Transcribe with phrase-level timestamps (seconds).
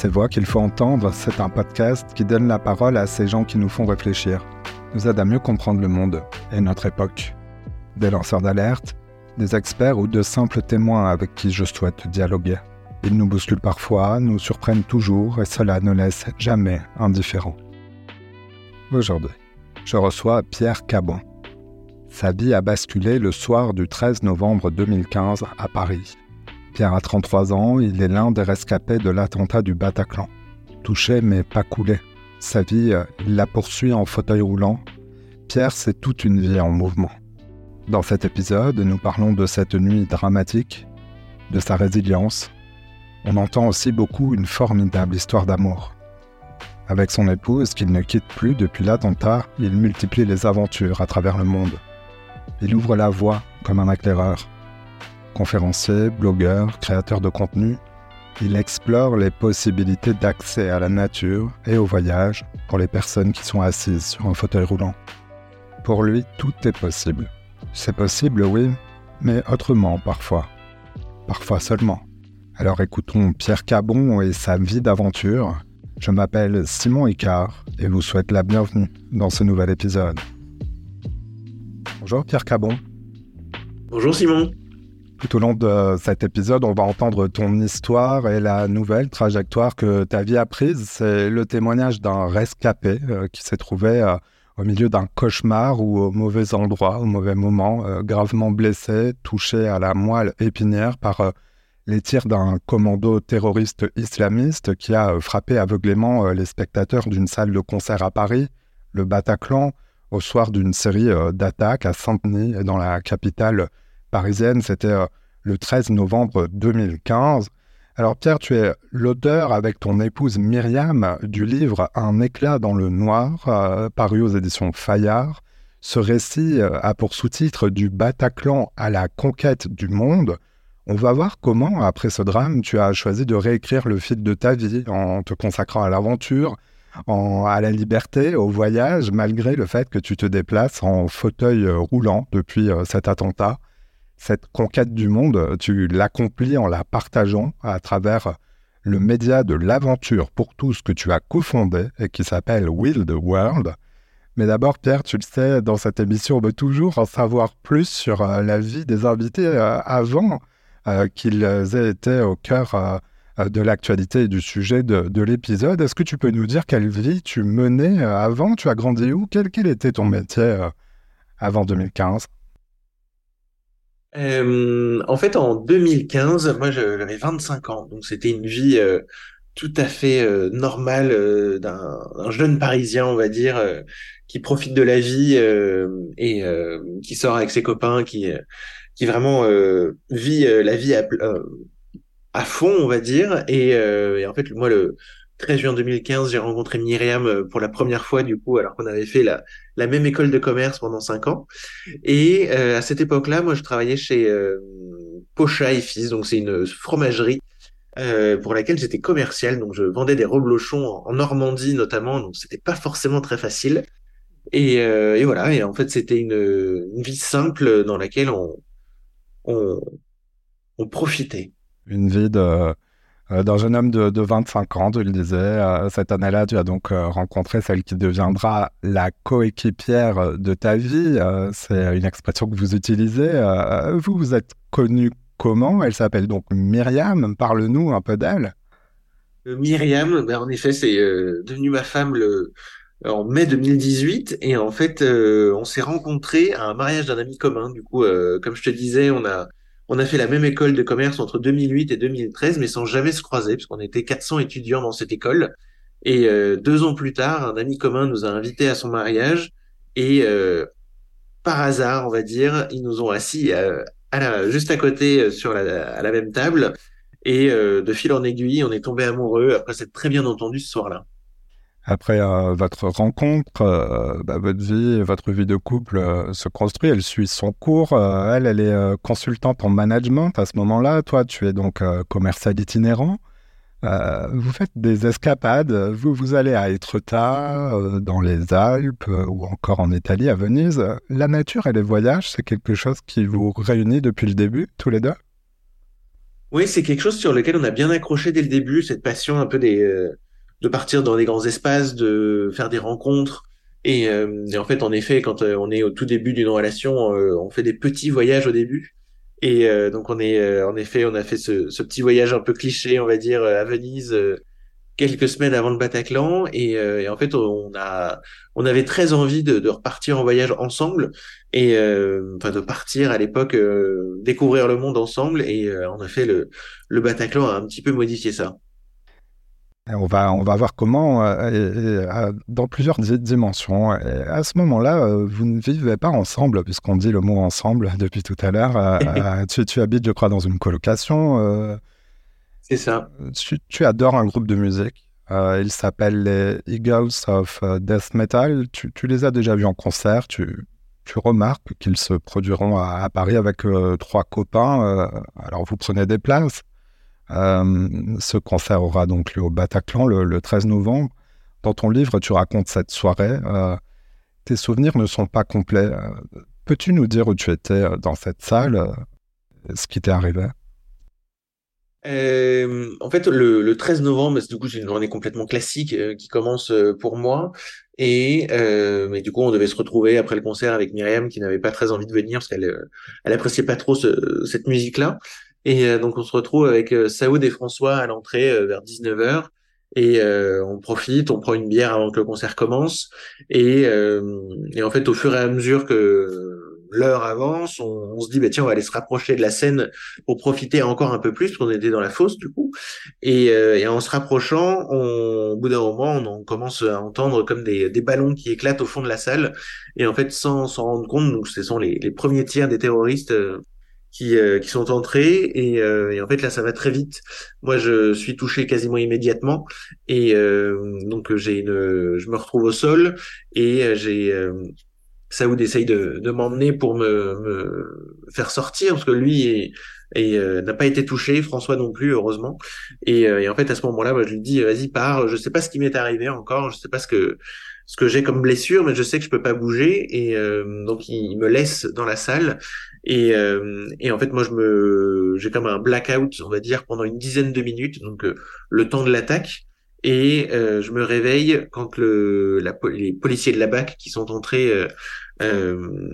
[0.00, 3.44] Ces voix qu'il faut entendre, c'est un podcast qui donne la parole à ces gens
[3.44, 4.42] qui nous font réfléchir,
[4.94, 6.22] nous aident à mieux comprendre le monde
[6.52, 7.34] et notre époque.
[7.98, 8.96] Des lanceurs d'alerte,
[9.36, 12.56] des experts ou de simples témoins avec qui je souhaite dialoguer.
[13.02, 17.58] Ils nous bousculent parfois, nous surprennent toujours et cela ne laisse jamais indifférents.
[18.92, 19.28] Aujourd'hui,
[19.84, 21.20] je reçois Pierre Cabon.
[22.08, 26.16] Sa vie a basculé le soir du 13 novembre 2015 à Paris.
[26.74, 30.28] Pierre a 33 ans, il est l'un des rescapés de l'attentat du Bataclan.
[30.82, 32.00] Touché mais pas coulé.
[32.38, 32.94] Sa vie,
[33.26, 34.80] il la poursuit en fauteuil roulant.
[35.48, 37.10] Pierre, c'est toute une vie en mouvement.
[37.88, 40.86] Dans cet épisode, nous parlons de cette nuit dramatique,
[41.50, 42.50] de sa résilience.
[43.24, 45.92] On entend aussi beaucoup une formidable histoire d'amour.
[46.88, 51.36] Avec son épouse, qu'il ne quitte plus depuis l'attentat, il multiplie les aventures à travers
[51.36, 51.78] le monde.
[52.62, 54.48] Il ouvre la voie comme un éclaireur.
[55.34, 57.76] Conférencier, blogueur, créateur de contenu,
[58.42, 63.44] il explore les possibilités d'accès à la nature et au voyage pour les personnes qui
[63.44, 64.94] sont assises sur un fauteuil roulant.
[65.84, 67.30] Pour lui, tout est possible.
[67.72, 68.70] C'est possible, oui,
[69.20, 70.46] mais autrement parfois.
[71.26, 72.00] Parfois seulement.
[72.56, 75.62] Alors écoutons Pierre Cabon et sa vie d'aventure.
[75.98, 80.18] Je m'appelle Simon Icard et vous souhaite la bienvenue dans ce nouvel épisode.
[82.00, 82.76] Bonjour Pierre Cabon.
[83.90, 84.50] Bonjour Simon.
[85.20, 89.76] Tout au long de cet épisode, on va entendre ton histoire et la nouvelle trajectoire
[89.76, 90.88] que ta vie a prise.
[90.88, 94.16] C'est le témoignage d'un rescapé euh, qui s'est trouvé euh,
[94.56, 99.68] au milieu d'un cauchemar ou au mauvais endroit, au mauvais moment, euh, gravement blessé, touché
[99.68, 101.34] à la moelle épinière par
[101.86, 107.60] les tirs d'un commando terroriste islamiste qui a frappé aveuglément les spectateurs d'une salle de
[107.60, 108.48] concert à Paris,
[108.92, 109.72] le Bataclan,
[110.10, 113.68] au soir d'une série d'attaques à Saint-Denis, dans la capitale
[114.10, 114.62] parisienne.
[114.62, 115.06] C'était euh,
[115.42, 117.48] le 13 novembre 2015.
[117.96, 122.88] Alors Pierre, tu es l'auteur avec ton épouse Myriam du livre Un éclat dans le
[122.88, 125.42] noir, euh, paru aux éditions Fayard.
[125.80, 130.36] Ce récit euh, a pour sous-titre Du Bataclan à la conquête du monde.
[130.86, 134.34] On va voir comment, après ce drame, tu as choisi de réécrire le fil de
[134.34, 136.56] ta vie en te consacrant à l'aventure,
[137.06, 142.26] à la liberté, au voyage, malgré le fait que tu te déplaces en fauteuil roulant
[142.32, 143.60] depuis cet attentat
[144.20, 148.34] cette conquête du monde, tu l'accomplis en la partageant à travers
[148.82, 153.72] le média de l'aventure pour tous que tu as cofondé et qui s'appelle Wild World.
[154.36, 157.88] Mais d'abord, Pierre, tu le sais, dans cette émission, on veut toujours en savoir plus
[157.88, 160.38] sur euh, la vie des invités euh, avant
[160.86, 163.00] euh, qu'ils aient été au cœur
[163.38, 165.80] de l'actualité et du sujet de, l'épisode.
[165.80, 168.54] Est-ce que tu peux nous dire quelle vie tu menais avant?
[168.54, 169.26] Tu as grandi où?
[169.26, 170.58] Quel, quel était ton métier
[171.38, 172.26] avant 2015
[174.16, 179.00] euh, en fait, en 2015, moi, j'avais 25 ans, donc c'était une vie euh,
[179.54, 181.98] tout à fait euh, normale euh, d'un
[182.30, 183.82] jeune Parisien, on va dire, euh,
[184.26, 185.36] qui profite de la vie
[186.16, 186.44] et
[187.02, 188.32] qui sort avec ses copains, qui
[188.94, 189.44] qui vraiment
[190.08, 191.04] vit la vie à,
[192.32, 193.42] à, fond, on va dire.
[193.48, 193.74] Et
[194.24, 194.96] en fait, moi, le
[195.40, 198.86] 13 juin 2015, j'ai rencontré Myriam euh, pour la première fois, du coup, alors qu'on
[198.86, 199.42] avait fait la,
[199.76, 201.46] même école de commerce pendant cinq ans.
[202.04, 204.60] Et euh, à cette époque-là, moi, je travaillais chez euh,
[205.34, 207.40] Pocha et Fils, donc c'est une fromagerie
[207.98, 209.58] euh, pour laquelle j'étais commercial.
[209.58, 213.84] Donc, je vendais des reblochons en, en Normandie notamment, donc c'était pas forcément très facile.
[214.52, 214.84] Et,
[215.24, 219.80] voilà, et en fait, c'était une, vie simple dans laquelle on,
[220.90, 221.52] profitait.
[221.86, 222.74] Une vie de
[223.30, 225.36] d'un jeune homme de, 25 ans, tu le disais.
[225.36, 230.76] Euh, cette année-là, tu as donc euh, rencontré celle qui deviendra la coéquipière de ta
[230.76, 231.18] vie.
[231.52, 233.30] c'est une expression que vous utilisez.
[233.94, 235.82] vous, vous êtes connu comment?
[235.82, 237.36] Elle s'appelle donc Myriam.
[237.36, 238.54] Parle-nous un peu d'elle.
[239.46, 242.52] Myriam, ben, en effet, c'est devenu ma femme le,
[243.04, 247.70] en mai 2018 et en fait on s'est rencontrés à un mariage d'un ami commun
[247.70, 248.04] du coup
[248.42, 249.48] comme je te disais on a
[249.90, 253.10] on a fait la même école de commerce entre 2008 et 2013, mais sans jamais
[253.10, 255.56] se croiser, puisqu'on était 400 étudiants dans cette école.
[256.04, 259.50] Et euh, deux ans plus tard, un ami commun nous a invités à son mariage,
[259.96, 260.64] et euh,
[261.42, 263.82] par hasard, on va dire, ils nous ont assis euh,
[264.12, 266.72] à, juste à côté sur la, à la même table,
[267.24, 270.70] et de fil en aiguille, on est tombé amoureux après s'être très bien entendu ce
[270.70, 271.04] soir-là
[271.84, 276.90] après euh, votre rencontre, euh, bah, votre vie, votre vie de couple euh, se construit,
[276.90, 277.92] elle suit son cours.
[277.92, 281.02] elle, elle est consultante en management à ce moment-là.
[281.02, 283.18] Toi, tu es donc commercial itinérant.
[283.82, 285.72] vous faites des escapades.
[285.72, 290.84] Vous, vous allez à Etretat, dans les Alpes ou encore en Italie, à Venise.
[291.08, 294.90] La nature et les voyages, c'est quelque chose qui vous réunit depuis le début, tous
[294.90, 295.14] les deux?
[296.52, 299.38] Oui, c'est quelque chose sur lequel on a bien accroché dès le début, cette passion
[299.38, 300.10] un peu des,
[300.62, 303.44] de partir dans des grands espaces, de faire des rencontres.
[303.84, 306.48] Et, euh, et en fait, en effet, quand euh, on est au tout début d'une
[306.48, 308.94] relation, on fait des petits voyages au début.
[309.42, 312.52] Et donc on est, en effet, on a fait ce, ce, petit voyage un peu
[312.52, 314.14] cliché, on va dire, à Venise
[315.00, 318.20] quelques semaines avant le Bataclan et, euh, et, en fait on a
[318.54, 321.12] on avait très envie de, de repartir en voyage ensemble
[321.54, 326.04] et euh, enfin de partir à l'époque euh, découvrir le monde ensemble et euh, en
[326.04, 326.50] effet le
[326.88, 328.58] le Bataclan a un petit peu modifié ça.
[329.94, 333.96] On va, on va voir comment, euh, dans plusieurs dimensions.
[333.96, 338.22] Et à ce moment-là, vous ne vivez pas ensemble, puisqu'on dit le mot ensemble depuis
[338.22, 338.98] tout à l'heure.
[339.48, 341.78] tu, tu, habites, je crois, dans une colocation.
[342.62, 343.10] C'est ça.
[343.34, 345.10] Tu, tu, adores un groupe de musique.
[345.30, 348.66] Euh, il s'appelle les Eagles of euh, Death Metal.
[348.72, 350.26] Tu, tu, les as déjà vus en concert.
[350.26, 350.66] Tu,
[351.16, 354.82] remarques qu'ils se produiront à, à Paris avec euh, trois copains.
[354.84, 356.62] Euh, alors vous prenez des places.
[357.30, 357.88] Euh,
[358.18, 361.10] ce concert aura donc lieu au Bataclan le, le, 13 novembre.
[361.62, 363.38] Dans ton livre, tu racontes cette soirée.
[364.44, 365.90] tes souvenirs ne sont pas complets.
[366.64, 368.94] Peux-tu nous dire où tu étais dans cette salle
[369.74, 370.46] Ce qui t'est arrivé?
[372.06, 376.14] Euh, en fait, le, le, 13 novembre, du coup, c'est une journée complètement classique euh,
[376.14, 377.52] qui commence euh, pour moi.
[377.98, 381.40] Et euh, mais du coup, on devait se retrouver après le concert avec Myriam, qui
[381.40, 382.90] n'avait pas très envie de venir parce qu'elle euh,
[383.24, 385.18] elle appréciait pas trop ce, cette musique-là.
[385.64, 389.44] Et donc, on se retrouve avec Saoud et François à l'entrée vers 19h.
[389.96, 390.22] Et
[390.62, 393.10] on profite, on prend une bière avant que le concert commence.
[393.50, 396.60] Et, et en fait, au fur et à mesure que
[396.90, 399.50] l'heure avance, on, on, se dit bah tiens on va aller se rapprocher de la
[399.50, 399.90] scène
[400.26, 402.72] pour profiter encore un peu plus parce qu'on était dans la fosse du coup
[403.22, 407.44] et, euh, et en se rapprochant, on, au bout d'un moment on, commence à entendre
[407.44, 409.52] comme des, des, ballons qui éclatent au fond de la salle
[409.96, 412.78] et en fait sans s'en rendre compte donc ce sont les, les premiers tiers des
[412.78, 413.60] terroristes euh,
[414.12, 417.22] qui, euh, qui sont entrés et, euh, et, en fait là ça va très vite.
[417.62, 419.66] Moi je suis touché quasiment immédiatement
[420.08, 420.34] et
[421.06, 423.16] donc j'ai une, je me retrouve au sol
[423.54, 424.32] et j'ai
[425.32, 429.72] Saoud essaye de, de m'emmener pour me, me, faire sortir parce que lui est,
[430.14, 432.58] et euh, n'a pas été touché, François non plus heureusement.
[433.06, 435.28] Et, euh, et en fait à ce moment-là, moi, je lui dis vas-y pars.
[435.28, 437.38] Je sais pas ce qui m'est arrivé encore, je sais pas ce que
[437.86, 440.06] ce que j'ai comme blessure, mais je sais que je peux pas bouger.
[440.16, 442.58] Et euh, donc il, me laisse dans la salle.
[443.04, 443.32] Et,
[443.98, 447.16] et en fait moi je me j'ai comme un blackout on va dire pendant une
[447.16, 448.26] dizaine de minutes donc
[448.68, 449.66] le temps de l'attaque
[450.02, 454.30] et euh, je me réveille quand le, la, les policiers de la BAC qui sont
[454.30, 454.88] entrés euh,
[455.42, 456.08] euh,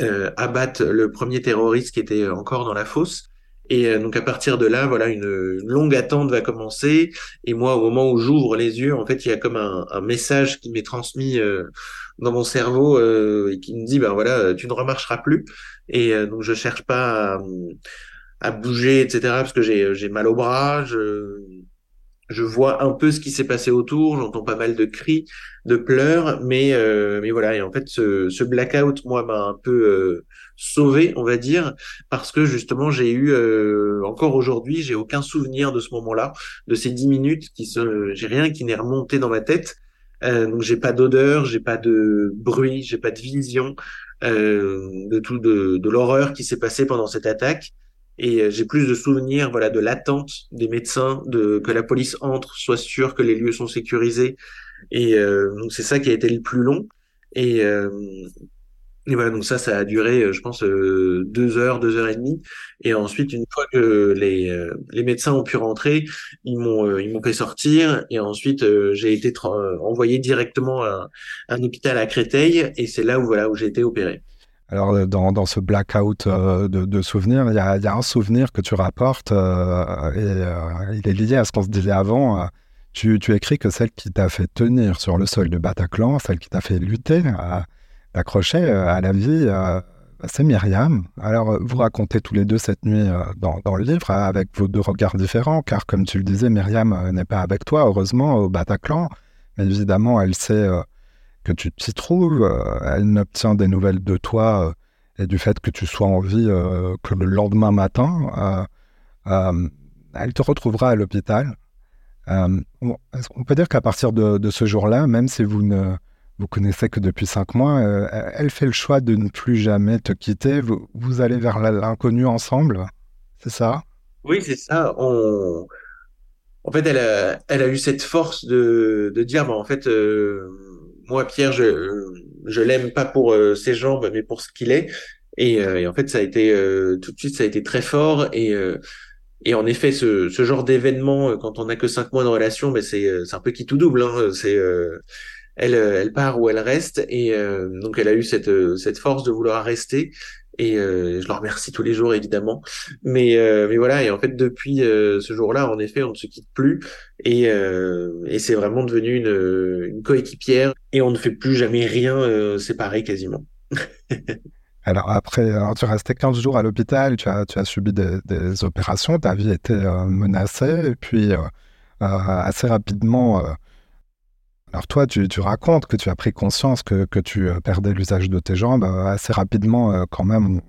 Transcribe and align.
euh, 0.00 0.30
abattent 0.36 0.80
le 0.80 1.10
premier 1.10 1.40
terroriste 1.40 1.94
qui 1.94 2.00
était 2.00 2.28
encore 2.28 2.64
dans 2.64 2.74
la 2.74 2.84
fosse. 2.84 3.28
Et 3.70 3.86
euh, 3.86 3.98
donc 3.98 4.16
à 4.16 4.22
partir 4.22 4.58
de 4.58 4.66
là, 4.66 4.86
voilà, 4.86 5.06
une, 5.08 5.22
une, 5.62 5.68
longue 5.68 5.94
attente 5.94 6.30
va 6.30 6.40
commencer. 6.40 7.10
Et 7.44 7.54
moi, 7.54 7.76
au 7.76 7.82
moment 7.82 8.10
où 8.10 8.18
j'ouvre 8.18 8.56
les 8.56 8.80
yeux, 8.80 8.94
en 8.94 9.06
fait, 9.06 9.24
il 9.24 9.28
y 9.28 9.32
a 9.32 9.36
comme 9.36 9.56
un, 9.56 9.86
un 9.90 10.00
message 10.00 10.58
qui 10.60 10.70
m'est 10.70 10.82
transmis 10.82 11.38
euh, 11.38 11.64
dans 12.18 12.32
mon 12.32 12.44
cerveau 12.44 12.98
et 13.50 13.60
qui 13.60 13.74
me 13.74 13.86
dit, 13.86 13.98
ben 13.98 14.12
voilà, 14.12 14.54
tu 14.54 14.66
ne 14.66 14.72
remarcheras 14.72 15.18
plus. 15.18 15.44
Et 15.88 16.14
donc 16.26 16.42
je 16.42 16.54
cherche 16.54 16.82
pas 16.82 17.34
à, 17.34 17.38
à 18.40 18.50
bouger, 18.50 19.00
etc. 19.00 19.20
Parce 19.22 19.52
que 19.52 19.62
j'ai 19.62 19.94
j'ai 19.94 20.08
mal 20.08 20.26
au 20.26 20.34
bras. 20.34 20.84
Je, 20.84 22.42
vois 22.42 22.82
un 22.82 22.92
peu 22.92 23.10
ce 23.10 23.20
qui 23.20 23.30
s'est 23.30 23.44
passé 23.46 23.70
autour, 23.70 24.18
j'entends 24.18 24.42
pas 24.42 24.56
mal 24.56 24.74
de 24.76 24.84
cris, 24.84 25.24
de 25.64 25.76
pleurs, 25.76 26.42
mais 26.42 26.74
euh, 26.74 27.20
mais 27.22 27.30
voilà. 27.30 27.56
Et 27.56 27.62
en 27.62 27.72
fait, 27.72 27.88
ce, 27.88 28.28
ce 28.28 28.44
blackout, 28.44 29.04
moi, 29.06 29.24
m'a 29.24 29.40
un 29.46 29.54
peu 29.54 29.88
euh, 29.88 30.26
sauvé, 30.56 31.14
on 31.16 31.24
va 31.24 31.36
dire, 31.38 31.74
parce 32.10 32.30
que 32.32 32.44
justement, 32.44 32.90
j'ai 32.90 33.12
eu 33.12 33.30
euh, 33.30 34.02
encore 34.04 34.34
aujourd'hui, 34.34 34.82
j'ai 34.82 34.94
aucun 34.94 35.22
souvenir 35.22 35.72
de 35.72 35.80
ce 35.80 35.88
moment-là, 35.94 36.32
de 36.66 36.74
ces 36.74 36.90
dix 36.90 37.08
minutes 37.08 37.48
qui 37.54 37.64
se, 37.66 38.12
j'ai 38.14 38.26
rien 38.26 38.50
qui 38.50 38.64
n'est 38.64 38.74
remonté 38.74 39.18
dans 39.18 39.30
ma 39.30 39.40
tête. 39.40 39.76
Euh, 40.24 40.46
donc 40.46 40.62
j'ai 40.62 40.76
pas 40.76 40.92
d'odeur, 40.92 41.44
j'ai 41.44 41.60
pas 41.60 41.76
de 41.76 42.32
bruit, 42.34 42.82
j'ai 42.82 42.98
pas 42.98 43.10
de 43.10 43.20
vision 43.20 43.76
euh, 44.24 44.88
de 45.08 45.18
tout 45.20 45.38
de, 45.38 45.76
de 45.76 45.90
l'horreur 45.90 46.32
qui 46.32 46.44
s'est 46.44 46.58
passée 46.58 46.86
pendant 46.86 47.06
cette 47.06 47.26
attaque. 47.26 47.72
Et 48.18 48.42
euh, 48.42 48.50
j'ai 48.50 48.64
plus 48.64 48.86
de 48.86 48.94
souvenirs, 48.94 49.50
voilà, 49.50 49.70
de 49.70 49.80
l'attente 49.80 50.30
des 50.50 50.68
médecins, 50.68 51.22
de 51.26 51.60
que 51.60 51.70
la 51.70 51.82
police 51.82 52.16
entre, 52.20 52.56
soit 52.56 52.76
sûr 52.76 53.14
que 53.14 53.22
les 53.22 53.36
lieux 53.36 53.52
sont 53.52 53.68
sécurisés. 53.68 54.36
Et 54.90 55.14
euh, 55.14 55.54
donc 55.54 55.72
c'est 55.72 55.82
ça 55.82 55.98
qui 56.00 56.10
a 56.10 56.12
été 56.12 56.28
le 56.28 56.40
plus 56.40 56.60
long. 56.60 56.88
Et, 57.34 57.62
euh, 57.62 57.90
et 59.08 59.14
voilà, 59.14 59.30
donc 59.30 59.44
ça, 59.44 59.58
ça 59.58 59.78
a 59.78 59.84
duré, 59.84 60.22
euh, 60.22 60.32
je 60.32 60.40
pense, 60.40 60.62
euh, 60.62 61.24
deux 61.26 61.56
heures, 61.58 61.80
deux 61.80 61.96
heures 61.96 62.08
et 62.08 62.16
demie. 62.16 62.40
Et 62.84 62.94
ensuite, 62.94 63.32
une 63.32 63.44
fois 63.50 63.64
que 63.72 64.14
les, 64.16 64.56
les 64.92 65.02
médecins 65.02 65.32
ont 65.32 65.42
pu 65.42 65.56
rentrer, 65.56 66.04
ils 66.44 66.58
m'ont 66.58 66.98
ils 66.98 67.12
m'ont 67.12 67.22
fait 67.22 67.32
sortir. 67.32 68.04
Et 68.10 68.20
ensuite, 68.20 68.64
j'ai 68.92 69.12
été 69.12 69.32
envoyé 69.80 70.18
directement 70.18 70.82
à, 70.82 71.08
un 71.48 71.62
hôpital 71.62 71.98
à 71.98 72.06
Créteil. 72.06 72.72
Et 72.76 72.86
c'est 72.86 73.02
là 73.02 73.18
où 73.18 73.26
voilà 73.26 73.48
où 73.48 73.54
j'ai 73.54 73.66
été 73.66 73.82
opéré. 73.82 74.22
Alors, 74.70 74.92
euh, 74.92 75.06
dans, 75.06 75.32
dans 75.32 75.46
ce 75.46 75.60
blackout 75.60 76.26
euh, 76.26 76.68
de, 76.68 76.84
de, 76.84 77.02
souvenirs, 77.02 77.46
il 77.48 77.54
y, 77.54 77.58
a, 77.58 77.78
y, 77.78 77.86
a, 77.86 77.94
un 77.94 78.02
souvenir 78.02 78.52
que 78.52 78.60
tu 78.60 78.74
rapportes 78.74 79.32
euh, 79.32 80.12
et 80.12 80.18
euh, 80.18 80.94
il 80.94 81.08
est 81.08 81.14
lié 81.14 81.36
à 81.36 81.44
ce 81.44 81.52
qu'on 81.52 81.62
se 81.62 81.68
disait 81.68 81.90
avant. 81.90 82.48
Tu, 82.92 83.18
tu, 83.18 83.34
écris 83.34 83.58
que 83.58 83.70
celle 83.70 83.90
qui 83.92 84.10
t'a 84.10 84.28
fait 84.28 84.48
tenir 84.52 85.00
sur 85.00 85.16
le 85.16 85.24
sol 85.24 85.48
du 85.48 85.58
Bataclan, 85.58 86.18
celle 86.18 86.38
qui 86.38 86.50
t'a 86.50 86.60
fait 86.60 86.78
lutter, 86.78 87.22
accrocher 88.18 88.62
à 88.62 89.00
la 89.00 89.12
vie, 89.12 89.48
c'est 90.24 90.44
Myriam. 90.44 91.04
Alors, 91.20 91.58
vous 91.60 91.76
racontez 91.76 92.20
tous 92.20 92.34
les 92.34 92.44
deux 92.44 92.58
cette 92.58 92.84
nuit 92.84 93.08
dans, 93.36 93.76
le 93.76 93.84
livre 93.84 94.10
avec 94.10 94.48
vos 94.56 94.68
deux 94.68 94.80
regards 94.80 95.16
différents, 95.16 95.62
car 95.62 95.86
comme 95.86 96.04
tu 96.04 96.18
le 96.18 96.24
disais, 96.24 96.50
Myriam 96.50 97.10
n'est 97.12 97.24
pas 97.24 97.40
avec 97.40 97.64
toi, 97.64 97.84
heureusement, 97.86 98.36
au 98.36 98.48
Bataclan. 98.48 99.08
Mais 99.56 99.64
évidemment, 99.64 100.20
elle 100.20 100.34
sait 100.34 100.68
que 101.48 101.52
tu 101.52 101.72
t'y 101.72 101.94
trouves, 101.94 102.42
euh, 102.42 102.78
elle 102.84 103.04
n'obtient 103.04 103.54
des 103.54 103.68
nouvelles 103.68 104.04
de 104.04 104.16
toi 104.16 104.68
euh, 104.68 104.72
et 105.22 105.26
du 105.26 105.38
fait 105.38 105.58
que 105.60 105.70
tu 105.70 105.86
sois 105.86 106.06
en 106.06 106.20
vie 106.20 106.46
euh, 106.48 106.94
que 107.02 107.14
le 107.14 107.26
lendemain 107.26 107.72
matin, 107.72 108.66
elle 110.14 110.32
te 110.32 110.42
retrouvera 110.42 110.90
à 110.90 110.94
l'hôpital. 110.94 111.56
on 112.26 113.44
peut 113.46 113.54
dire 113.54 113.68
qu'à 113.68 113.80
partir 113.80 114.12
de 114.12 114.50
ce 114.50 114.64
jour-là, 114.66 115.06
même 115.06 115.28
si 115.28 115.42
vous 115.42 115.62
ne 115.62 115.96
vous 116.38 116.46
connaissez 116.46 116.88
que 116.88 117.00
depuis 117.00 117.26
cinq 117.26 117.54
mois, 117.54 117.80
elle 118.34 118.50
fait 118.50 118.66
le 118.66 118.72
choix 118.72 119.00
de 119.00 119.16
ne 119.16 119.28
plus 119.28 119.56
jamais 119.56 119.98
te 119.98 120.12
quitter. 120.12 120.60
Vous, 120.60 120.88
vous 120.94 121.20
allez 121.20 121.38
vers 121.38 121.58
l'inconnu 121.58 122.26
ensemble, 122.26 122.86
c'est 123.38 123.50
ça? 123.50 123.82
Oui, 124.24 124.40
c'est 124.42 124.56
ça. 124.56 124.94
En 126.64 126.72
fait, 126.72 126.86
elle 126.86 126.98
a, 127.62 127.68
eu 127.68 127.76
cette 127.76 128.02
force 128.02 128.44
de, 128.44 129.12
dire, 129.26 129.46
bah, 129.46 129.54
en 129.54 129.64
fait, 129.64 129.86
euh, 129.86 130.48
moi, 131.08 131.26
Pierre, 131.26 131.52
je, 131.52 132.04
je 132.46 132.60
l'aime 132.60 132.92
pas 132.92 133.04
pour 133.04 133.32
euh, 133.32 133.54
ses 133.54 133.74
jambes, 133.74 134.10
mais 134.12 134.22
pour 134.22 134.40
ce 134.40 134.52
qu'il 134.52 134.70
est. 134.70 134.88
Et, 135.38 135.86
en 135.86 135.94
fait, 135.94 136.08
ça 136.10 136.18
a 136.18 136.20
été 136.20 136.52
tout 137.00 137.12
de 137.12 137.18
suite, 137.18 137.36
ça 137.36 137.44
a 137.44 137.46
été 137.46 137.62
très 137.62 137.82
fort. 137.82 138.28
Et 138.32 139.54
en 139.54 139.66
effet, 139.66 139.92
ce, 139.92 140.28
genre 140.28 140.64
d'événement, 140.64 141.36
quand 141.38 141.58
on 141.58 141.66
n'a 141.66 141.76
que 141.76 141.86
cinq 141.88 142.12
mois 142.12 142.24
de 142.24 142.28
relation, 142.28 142.70
ben 142.70 142.82
c'est 142.82 143.08
un 143.32 143.40
peu 143.40 143.52
qui 143.52 143.66
tout 143.66 143.76
double. 143.76 144.02
Hein, 144.02 144.30
elle, 145.58 145.74
elle 145.74 146.12
part 146.12 146.40
ou 146.40 146.48
elle 146.48 146.58
reste, 146.58 147.04
et 147.08 147.34
donc 147.82 147.98
elle 147.98 148.08
a 148.08 148.14
eu 148.14 148.22
cette 148.22 148.50
cette 148.76 148.98
force 148.98 149.24
de 149.24 149.30
vouloir 149.30 149.64
rester 149.64 150.12
et 150.58 150.76
euh, 150.76 151.22
je 151.22 151.28
leur 151.28 151.38
remercie 151.38 151.72
tous 151.72 151.82
les 151.82 151.94
jours 151.94 152.14
évidemment. 152.14 152.62
Mais 153.02 153.36
euh, 153.36 153.72
voilà 153.78 154.02
et 154.02 154.10
en 154.10 154.18
fait 154.18 154.36
depuis 154.36 154.82
euh, 154.82 155.20
ce 155.20 155.32
jour-là 155.32 155.70
en 155.70 155.78
effet 155.78 156.02
on 156.02 156.10
ne 156.10 156.14
se 156.14 156.26
quitte 156.26 156.48
plus 156.52 156.80
et 157.24 157.48
c'est 158.38 158.54
vraiment 158.54 158.84
devenu 158.84 159.16
une, 159.16 160.02
coéquipière 160.02 160.74
et 160.92 161.00
on 161.00 161.10
ne 161.10 161.16
fait 161.16 161.30
plus 161.30 161.54
jamais 161.54 161.86
rien 161.86 162.58
séparé 162.58 163.04
quasiment. 163.04 163.44
Alors 164.84 165.10
après 165.10 165.50
alors 165.50 165.74
tu 165.74 165.84
restais 165.84 166.14
15 166.14 166.40
jours 166.40 166.56
à 166.56 166.62
l'hôpital 166.62 167.16
tu 167.16 167.28
as 167.28 167.64
subi 167.64 167.92
des, 167.92 168.20
des 168.24 168.64
opérations 168.64 169.18
ta 169.18 169.34
vie 169.34 169.50
était 169.50 169.74
menacée 170.06 170.92
et 170.92 170.94
puis 170.94 171.32
assez 172.00 172.68
rapidement 172.68 173.42
alors 174.72 174.86
toi, 174.86 175.06
tu, 175.06 175.40
racontes 175.40 175.86
que 175.86 175.96
tu 175.96 176.10
as 176.10 176.16
pris 176.16 176.32
conscience 176.32 176.82
que, 176.82 177.20
tu 177.20 177.48
euh, 177.48 177.60
perdais 177.60 177.94
l'usage 177.94 178.28
de 178.28 178.38
tes 178.38 178.54
jambes 178.54 178.84
euh, 178.84 179.06
assez 179.06 179.32
rapidement 179.32 179.92
euh, 179.92 180.04
quand 180.10 180.24
même. 180.24 180.60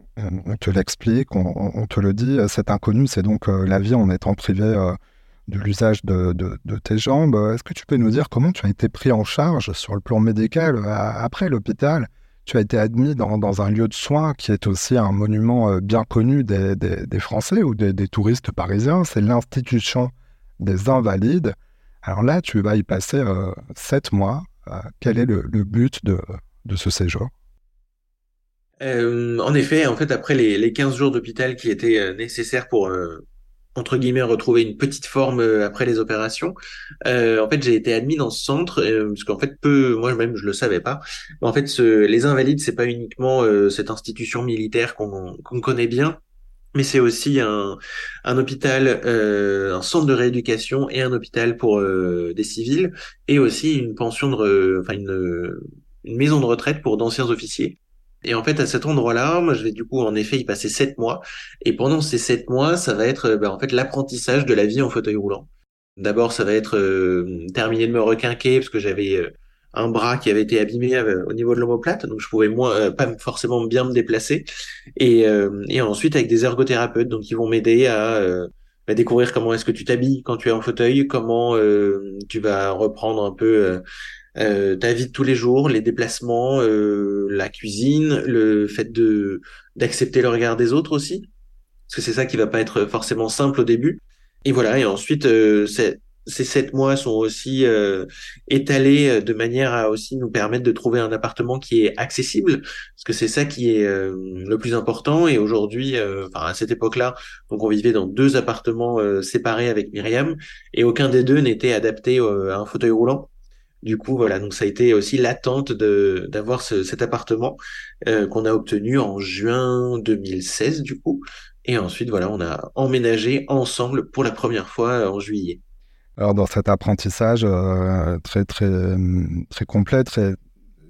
On, 0.45 0.57
te 0.57 0.69
l'explique, 0.69 1.33
on, 1.33 1.85
te 1.87 2.01
le 2.01 2.13
dit. 2.13 2.39
Cet 2.49 2.69
inconnu, 2.71 3.07
c'est 3.07 3.21
donc 3.21 3.47
la 3.47 3.79
vie 3.79 3.95
en 3.95 4.09
étant 4.09 4.33
privé 4.33 4.65
de 5.47 5.57
l'usage 5.57 6.03
de, 6.03 6.33
tes 6.83 6.97
jambes. 6.97 7.35
Est-ce 7.53 7.63
que 7.63 7.73
tu 7.73 7.85
peux 7.85 7.95
nous 7.95 8.09
dire 8.09 8.27
comment 8.27 8.51
tu 8.51 8.65
as 8.65 8.69
été 8.69 8.89
pris 8.89 9.13
en 9.13 9.23
charge 9.23 9.71
sur 9.71 9.95
le 9.95 10.01
plan 10.01 10.19
médical 10.19 10.85
après 10.85 11.47
l'hôpital? 11.47 12.09
Tu 12.43 12.57
as 12.57 12.59
été 12.59 12.77
admis 12.77 13.15
dans, 13.15 13.61
un 13.61 13.69
lieu 13.69 13.87
de 13.87 13.93
soins 13.93 14.33
qui 14.33 14.51
est 14.51 14.67
aussi 14.67 14.97
un 14.97 15.13
monument 15.13 15.77
bien 15.77 16.03
connu 16.03 16.43
des, 16.43 17.19
Français 17.19 17.63
ou 17.63 17.73
des 17.73 18.07
touristes 18.09 18.51
parisiens. 18.51 19.05
C'est 19.05 19.21
l'institution 19.21 20.09
des 20.59 20.89
invalides. 20.89 21.53
Alors 22.09 22.23
là, 22.23 22.41
tu 22.41 22.59
vas 22.61 22.75
y 22.75 22.81
passer 22.81 23.17
euh, 23.17 23.51
sept 23.75 24.11
mois. 24.11 24.41
Euh, 24.67 24.79
quel 24.99 25.19
est 25.19 25.27
le, 25.27 25.43
but 25.63 26.03
de, 26.03 26.17
ce 26.75 26.89
séjour? 26.89 27.29
Euh, 28.81 29.37
En 29.37 29.53
effet, 29.53 29.85
en 29.85 29.95
fait, 29.95 30.11
après 30.11 30.33
les, 30.33 30.57
les 30.57 30.73
15 30.73 30.95
jours 30.95 31.11
d'hôpital 31.11 31.55
qui 31.55 31.69
étaient 31.69 32.15
nécessaires 32.15 32.67
pour 32.67 32.91
entre 33.75 33.97
guillemets 33.97 34.23
retrouver 34.23 34.63
une 34.63 34.75
petite 34.75 35.05
forme 35.05 35.39
après 35.39 35.85
les 35.85 35.99
opérations. 35.99 36.55
en 37.05 37.47
fait, 37.47 37.61
j'ai 37.61 37.75
été 37.75 37.93
admis 37.93 38.15
dans 38.15 38.31
ce 38.31 38.43
centre 38.43 38.83
parce 39.09 39.23
qu'en 39.23 39.37
fait, 39.37 39.61
peu, 39.61 39.95
moi 39.95 40.15
même 40.15 40.35
je 40.35 40.47
le 40.47 40.53
savais 40.53 40.79
pas. 40.79 41.01
Mais 41.43 41.47
en 41.47 41.53
fait, 41.53 41.67
ce, 41.67 42.07
les 42.07 42.25
invalides, 42.25 42.59
c'est 42.59 42.75
pas 42.75 42.87
uniquement 42.87 43.43
cette 43.69 43.91
institution 43.91 44.41
militaire 44.41 44.95
qu'on 44.95 45.37
connaît 45.61 45.87
bien, 45.87 46.17
mais 46.75 46.83
c'est 46.83 46.99
aussi 46.99 47.39
un, 47.39 47.77
un 48.23 48.37
hôpital, 48.37 49.01
euh, 49.05 49.75
un 49.75 49.81
centre 49.81 50.05
de 50.05 50.13
rééducation 50.13 50.89
et 50.89 51.01
un 51.01 51.11
hôpital 51.11 51.57
pour 51.57 51.79
euh, 51.79 52.33
des 52.35 52.43
civils, 52.43 52.91
et 53.27 53.39
aussi 53.39 53.75
une 53.77 53.95
pension 53.95 54.29
de, 54.29 54.79
enfin 54.81 54.93
une, 54.93 55.59
une 56.03 56.17
maison 56.17 56.39
de 56.39 56.45
retraite 56.45 56.81
pour 56.81 56.97
d'anciens 56.97 57.29
officiers. 57.29 57.77
Et 58.23 58.33
en 58.33 58.43
fait, 58.43 58.59
à 58.59 58.65
cet 58.65 58.85
endroit-là, 58.85 59.39
moi, 59.39 59.53
je 59.53 59.63
vais 59.63 59.71
du 59.71 59.85
coup, 59.85 60.01
en 60.01 60.13
effet, 60.15 60.37
y 60.37 60.43
passer 60.45 60.69
sept 60.69 60.97
mois. 60.97 61.21
Et 61.63 61.73
pendant 61.75 62.01
ces 62.01 62.17
sept 62.17 62.49
mois, 62.49 62.75
ça 62.77 62.93
va 62.93 63.07
être, 63.07 63.35
ben, 63.35 63.49
en 63.49 63.59
fait, 63.59 63.71
l'apprentissage 63.71 64.45
de 64.45 64.53
la 64.53 64.65
vie 64.65 64.81
en 64.81 64.89
fauteuil 64.89 65.15
roulant. 65.15 65.47
D'abord, 65.97 66.31
ça 66.33 66.43
va 66.43 66.53
être 66.53 66.77
euh, 66.77 67.47
terminer 67.53 67.87
de 67.87 67.93
me 67.93 68.01
requinquer 68.01 68.59
parce 68.59 68.69
que 68.69 68.79
j'avais 68.79 69.15
euh, 69.15 69.31
un 69.73 69.87
bras 69.87 70.17
qui 70.17 70.29
avait 70.29 70.41
été 70.41 70.59
abîmé 70.59 70.95
euh, 70.95 71.25
au 71.27 71.33
niveau 71.33 71.53
de 71.55 71.59
l'omoplate, 71.59 72.05
donc 72.05 72.19
je 72.19 72.27
pouvais 72.27 72.49
moins, 72.49 72.75
euh, 72.75 72.91
pas 72.91 73.15
forcément 73.17 73.63
bien 73.65 73.83
me 73.83 73.93
déplacer. 73.93 74.45
Et, 74.97 75.27
euh, 75.27 75.63
et 75.67 75.81
ensuite 75.81 76.15
avec 76.15 76.27
des 76.27 76.45
ergothérapeutes, 76.45 77.07
donc 77.07 77.21
qui 77.21 77.35
vont 77.35 77.47
m'aider 77.47 77.87
à, 77.87 78.47
à, 78.87 78.93
découvrir 78.93 79.31
comment 79.33 79.53
est-ce 79.53 79.65
que 79.65 79.71
tu 79.71 79.85
t'habilles 79.85 80.23
quand 80.23 80.37
tu 80.37 80.49
es 80.49 80.51
en 80.51 80.61
fauteuil, 80.61 81.07
comment 81.07 81.55
tu 82.27 82.39
vas 82.39 82.71
reprendre 82.71 83.23
un 83.23 83.31
peu 83.31 83.81
ta 84.33 84.93
vie 84.93 85.07
de 85.07 85.11
tous 85.11 85.23
les 85.23 85.35
jours, 85.35 85.69
les 85.69 85.81
déplacements, 85.81 86.59
la 86.61 87.49
cuisine, 87.49 88.23
le 88.25 88.67
fait 88.67 88.91
de 88.91 89.41
d'accepter 89.75 90.23
le 90.23 90.29
regard 90.29 90.57
des 90.57 90.73
autres 90.73 90.91
aussi, 90.93 91.29
parce 91.87 91.97
que 91.97 92.01
c'est 92.01 92.13
ça 92.13 92.25
qui 92.25 92.35
va 92.35 92.47
pas 92.47 92.59
être 92.61 92.87
forcément 92.87 93.29
simple 93.29 93.61
au 93.61 93.63
début. 93.63 93.99
Et 94.43 94.51
voilà, 94.51 94.79
et 94.79 94.85
ensuite, 94.85 95.27
c'est 95.67 95.99
ces 96.29 96.43
sept 96.45 96.73
mois 96.73 96.95
sont 96.95 97.11
aussi 97.11 97.65
euh, 97.65 98.05
étalés 98.47 99.09
euh, 99.09 99.21
de 99.21 99.33
manière 99.33 99.73
à 99.73 99.89
aussi 99.89 100.17
nous 100.17 100.29
permettre 100.29 100.63
de 100.63 100.71
trouver 100.71 100.99
un 100.99 101.11
appartement 101.11 101.59
qui 101.59 101.85
est 101.85 101.93
accessible, 101.97 102.61
parce 102.61 103.03
que 103.05 103.13
c'est 103.13 103.27
ça 103.27 103.45
qui 103.45 103.75
est 103.75 103.85
euh, 103.85 104.15
le 104.15 104.57
plus 104.57 104.73
important. 104.73 105.27
Et 105.27 105.37
aujourd'hui, 105.37 105.95
enfin 105.99 106.47
à 106.47 106.53
cette 106.53 106.71
époque-là, 106.71 107.15
donc 107.49 107.63
on 107.63 107.69
vivait 107.69 107.91
dans 107.91 108.07
deux 108.07 108.35
appartements 108.37 108.99
séparés 109.21 109.69
avec 109.69 109.91
Myriam, 109.91 110.35
et 110.73 110.83
aucun 110.83 111.09
des 111.09 111.23
deux 111.23 111.39
n'était 111.39 111.73
adapté 111.73 112.19
à 112.19 112.57
un 112.57 112.65
fauteuil 112.65 112.91
roulant. 112.91 113.29
Du 113.83 113.97
coup, 113.97 114.17
voilà, 114.17 114.39
donc 114.39 114.53
ça 114.53 114.65
a 114.65 114.67
été 114.67 114.93
aussi 114.93 115.17
l'attente 115.17 115.71
de 115.71 116.27
d'avoir 116.29 116.61
cet 116.61 117.01
appartement 117.01 117.57
qu'on 118.05 118.45
a 118.45 118.53
obtenu 118.53 118.99
en 118.99 119.19
juin 119.19 119.99
2016, 119.99 120.81
du 120.81 120.99
coup. 120.99 121.21
Et 121.65 121.77
ensuite, 121.77 122.09
voilà, 122.09 122.29
on 122.31 122.41
a 122.41 122.71
emménagé 122.75 123.45
ensemble 123.47 124.09
pour 124.11 124.23
la 124.23 124.31
première 124.31 124.69
fois 124.69 125.09
en 125.11 125.19
juillet. 125.19 125.61
Alors 126.19 126.33
dans 126.33 126.45
cet 126.45 126.67
apprentissage 126.67 127.45
euh, 127.45 128.19
très 128.19 128.43
très 128.43 128.69
très 129.49 129.63
complet, 129.63 130.03
très 130.03 130.33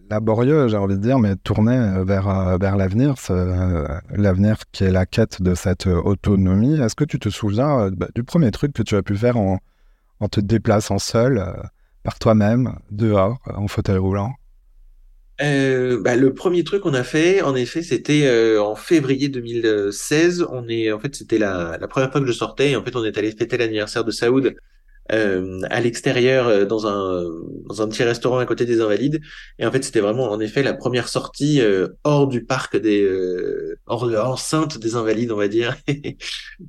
laborieux, 0.09 0.67
j'ai 0.69 0.77
envie 0.77 0.95
de 0.95 1.01
dire, 1.01 1.19
mais 1.19 1.35
tourné 1.35 2.03
vers 2.03 2.27
euh, 2.27 2.57
vers 2.57 2.75
l'avenir, 2.75 3.13
euh, 3.29 3.87
l'avenir 4.09 4.57
qui 4.71 4.85
est 4.85 4.91
la 4.91 5.05
quête 5.05 5.39
de 5.43 5.53
cette 5.53 5.85
autonomie. 5.85 6.81
Est-ce 6.81 6.95
que 6.95 7.03
tu 7.03 7.19
te 7.19 7.29
souviens 7.29 7.91
bah, 7.91 8.07
du 8.15 8.23
premier 8.23 8.49
truc 8.49 8.73
que 8.73 8.81
tu 8.81 8.95
as 8.95 9.03
pu 9.03 9.15
faire 9.15 9.37
en, 9.37 9.59
en 10.19 10.27
te 10.29 10.39
déplaçant 10.39 10.97
seul 10.97 11.45
par 12.01 12.17
toi-même 12.17 12.79
dehors 12.89 13.37
en 13.53 13.67
fauteuil 13.67 13.99
roulant? 13.99 14.31
Bah, 15.39 16.15
le 16.15 16.33
premier 16.33 16.63
truc 16.63 16.81
qu'on 16.81 16.95
a 16.95 17.03
fait, 17.03 17.43
en 17.43 17.55
effet, 17.55 17.83
c'était 17.83 18.57
en 18.57 18.73
février 18.73 19.29
2016. 19.29 20.47
On 20.51 20.67
est, 20.67 20.91
en 20.91 20.97
fait, 20.97 21.15
c'était 21.15 21.37
la, 21.37 21.77
première 21.87 22.11
fois 22.11 22.19
que 22.19 22.25
je 22.27 22.31
sortais. 22.31 22.75
En 22.75 22.83
fait, 22.83 22.95
on 22.95 23.05
est 23.05 23.15
allé 23.15 23.31
fêter 23.31 23.57
l'anniversaire 23.57 24.03
de 24.03 24.09
Saoud 24.11 24.55
euh, 25.11 25.61
à 25.69 25.81
l'extérieur 25.81 26.47
euh, 26.47 26.65
dans 26.65 26.85
un 26.85 27.23
dans 27.65 27.81
un 27.81 27.87
petit 27.87 28.03
restaurant 28.03 28.37
à 28.37 28.45
côté 28.45 28.65
des 28.65 28.81
Invalides. 28.81 29.21
Et 29.57 29.65
en 29.65 29.71
fait, 29.71 29.83
c'était 29.83 30.01
vraiment 30.01 30.29
en 30.31 30.39
effet 30.39 30.61
la 30.61 30.73
première 30.73 31.07
sortie 31.07 31.61
euh, 31.61 31.87
hors 32.03 32.27
du 32.27 32.45
parc 32.45 32.77
des 32.77 33.07
hors 33.87 34.07
de 34.07 34.13
l'enceinte 34.13 34.77
des 34.77 34.95
Invalides, 34.95 35.31
on 35.31 35.37
va 35.37 35.47
dire. 35.47 35.75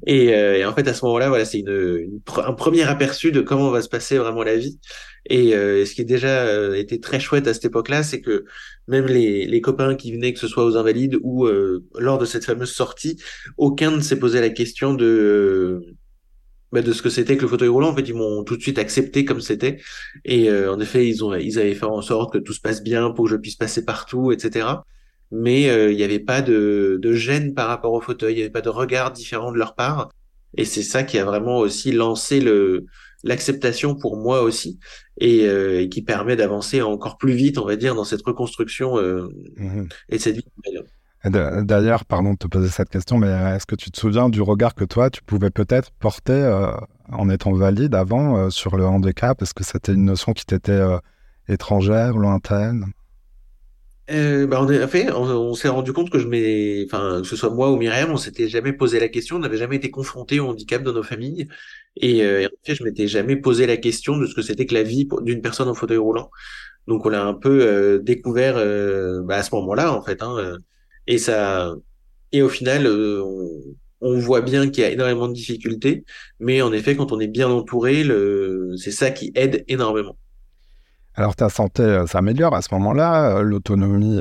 et, 0.07 0.25
et, 0.27 0.65
en 0.65 0.75
fait, 0.75 0.89
à 0.89 0.95
ce 0.95 1.05
moment-là, 1.05 1.29
voilà, 1.29 1.45
c'est 1.45 1.59
une, 1.59 2.21
un 2.37 2.53
premier 2.53 2.83
aperçu 2.83 3.33
de 3.33 3.41
comment 3.41 3.71
va 3.71 3.83
se 3.83 3.89
passer 3.89 4.19
vraiment 4.19 4.43
la 4.43 4.57
vie. 4.57 4.79
Et 5.29 5.51
ce 5.53 5.95
qui 5.95 6.01
est 6.01 6.05
déjà 6.05 6.77
été 6.77 7.01
très 7.01 7.21
chouette 7.21 7.47
à 7.47 7.55
cette 7.55 7.67
époque-là, 7.67 8.03
c'est 8.03 8.21
que 8.21 8.45
même 8.89 9.07
les, 9.07 9.47
les 9.47 9.61
copains 9.61 9.95
qui 9.95 10.13
venaient, 10.13 10.33
que 10.33 10.39
ce 10.39 10.49
soit 10.49 10.65
aux 10.65 10.77
Invalides 10.77 11.19
ou 11.23 11.47
lors 11.99 12.19
de 12.19 12.25
cette 12.25 12.45
fameuse 12.45 12.73
sortie, 12.73 13.19
aucun 13.57 13.91
ne 13.91 14.01
s'est 14.01 14.19
posé 14.19 14.41
la 14.41 14.51
question 14.51 14.95
de 14.95 15.97
bah, 16.73 16.83
de 16.83 16.93
ce 16.93 17.03
que 17.03 17.11
c'était 17.11 17.37
que 17.37 17.43
le 17.43 17.49
fauteuil 17.49 17.69
roulant. 17.69 17.91
En 17.91 17.97
fait, 17.97 18.09
ils 18.09 18.15
m'ont 18.15 18.45
tout 18.45 18.57
de 18.57 18.63
suite 18.63 18.79
accepté 18.79 19.25
comme 19.25 19.41
c'était. 19.41 19.79
Et 20.25 20.49
euh, 20.51 20.73
en 20.73 20.81
effet, 20.81 21.07
ils 21.07 21.25
ont, 21.25 21.35
ils 21.35 21.59
avaient 21.59 21.75
fait 21.75 21.87
en 21.87 22.03
sorte 22.03 22.33
que 22.33 22.39
tout 22.39 22.53
se 22.53 22.61
passe 22.61 22.83
bien 22.83 23.11
pour 23.11 23.25
que 23.27 23.31
je 23.31 23.37
puisse 23.37 23.57
passer 23.57 23.85
partout, 23.85 24.33
etc. 24.33 24.67
Mais 25.33 25.69
euh, 25.69 25.91
il 25.93 25.97
n'y 25.97 26.03
avait 26.03 26.21
pas 26.21 26.43
de, 26.43 26.99
de 27.01 27.13
gêne 27.13 27.55
par 27.55 27.69
rapport 27.69 27.93
au 27.93 28.01
fauteuil. 28.01 28.35
Il 28.35 28.37
n'y 28.37 28.43
avait 28.43 28.51
pas 28.51 28.61
de 28.61 28.69
regard 28.69 29.13
différent 29.13 29.53
de 29.53 29.59
leur 29.59 29.75
part. 29.75 30.11
Et 30.57 30.65
c'est 30.65 30.83
ça 30.83 31.03
qui 31.03 31.19
a 31.19 31.25
vraiment 31.25 31.59
aussi 31.59 31.93
lancé 31.93 32.41
le 32.41 32.87
l'acceptation 33.23 33.95
pour 33.95 34.17
moi 34.17 34.41
aussi 34.41 34.79
et, 35.19 35.47
euh, 35.47 35.83
et 35.83 35.91
qui 35.91 36.01
permet 36.01 36.37
d'avancer 36.37 36.81
encore 36.81 37.19
plus 37.19 37.35
vite, 37.35 37.59
on 37.59 37.67
va 37.67 37.77
dire, 37.77 37.95
dans 37.95 38.05
cette 38.05 38.23
reconstruction 38.23 38.97
mmh 38.97 39.89
et 40.09 40.19
cette 40.19 40.37
vie. 40.37 40.45
D'ailleurs, 41.25 42.07
pardon 42.07 42.33
de 42.33 42.39
te 42.39 42.47
poser 42.47 42.69
cette 42.69 42.89
question, 42.89 43.19
mais 43.19 43.29
est-ce 43.29 43.67
que 43.67 43.75
tu 43.75 43.91
te 43.91 43.99
souviens 43.99 44.31
du 44.31 44.41
regard 44.41 44.75
que 44.75 44.85
toi, 44.85 45.11
tu 45.11 45.23
pouvais 45.23 45.51
peut-être 45.51 45.91
porter 45.91 46.33
euh, 46.33 46.73
en 47.13 47.29
étant 47.29 47.53
valide 47.53 47.95
avant 47.95 48.39
euh, 48.39 48.51
sur 48.51 48.77
le 48.77 48.87
handicap? 48.87 49.43
Est-ce 49.43 49.53
que 49.53 49.63
c'était 49.63 49.93
une 49.93 50.07
notion 50.07 50.33
qui 50.33 50.47
t'était 50.47 50.73
euh, 50.73 50.97
étrangère, 51.47 52.17
lointaine? 52.17 52.87
Bah, 54.09 54.61
en 54.61 54.69
effet, 54.69 55.13
on, 55.13 55.55
s'est 55.55 55.69
rendu 55.69 55.93
compte 55.93 56.11
que 56.11 56.19
je 56.19 56.27
m'ai, 56.27 56.85
enfin, 56.87 57.21
que 57.21 57.29
ce 57.29 57.37
soit 57.37 57.51
moi 57.51 57.71
ou 57.71 57.77
Myriam, 57.77 58.11
on 58.11 58.17
s'était 58.17 58.49
jamais 58.49 58.73
posé 58.73 58.99
la 58.99 59.09
question, 59.09 59.37
on 59.37 59.39
n'avait 59.39 59.59
jamais 59.59 59.77
été 59.77 59.91
confronté 59.93 60.41
au 60.41 60.49
handicap 60.49 60.83
dans 60.83 60.93
nos 60.93 61.05
familles, 61.05 61.47
et, 61.95 62.25
en 62.45 62.49
fait, 62.67 62.75
je 62.75 62.83
m'étais 62.83 63.07
jamais 63.07 63.37
posé 63.37 63.67
la 63.67 63.77
question 63.77 64.17
de 64.17 64.27
ce 64.27 64.35
que 64.35 64.43
c'était 64.43 64.67
que 64.67 64.75
la 64.75 64.83
vie 64.83 65.09
d'une 65.23 65.41
personne 65.41 65.69
en 65.69 65.75
fauteuil 65.75 65.99
roulant. 65.99 66.29
Donc, 66.89 67.07
on 67.07 67.09
l'a 67.09 67.25
un 67.25 67.35
peu 67.35 68.01
découvert 68.03 68.57
bah, 69.23 69.37
à 69.37 69.43
ce 69.45 69.55
moment-là, 69.55 69.95
en 69.95 70.03
fait. 70.03 70.25
Hein, 70.25 70.59
et 71.11 71.19
ça, 71.19 71.75
et 72.31 72.41
au 72.41 72.49
final, 72.49 72.87
euh, 72.87 73.21
on, 74.01 74.19
voit 74.21 74.43
bien 74.43 74.71
qu'il 74.71 74.85
y 74.85 74.87
a 74.87 74.91
énormément 74.91 75.27
de 75.27 75.33
difficultés, 75.33 76.05
mais 76.39 76.63
en 76.63 76.73
effet, 76.73 76.95
quand 76.95 77.11
on 77.11 77.19
est 77.19 77.27
bien 77.27 77.49
entouré, 77.49 78.05
c'est 78.77 78.93
ça 78.93 79.11
qui 79.11 79.33
aide 79.35 79.65
énormément. 79.67 80.17
Alors 81.17 81.35
ta 81.35 81.49
santé 81.49 81.83
euh, 81.83 82.07
s'améliore 82.07 82.55
à 82.55 82.63
ce 82.63 82.73
moment-là, 82.75 83.39
euh, 83.39 83.43
l'autonomie 83.43 84.21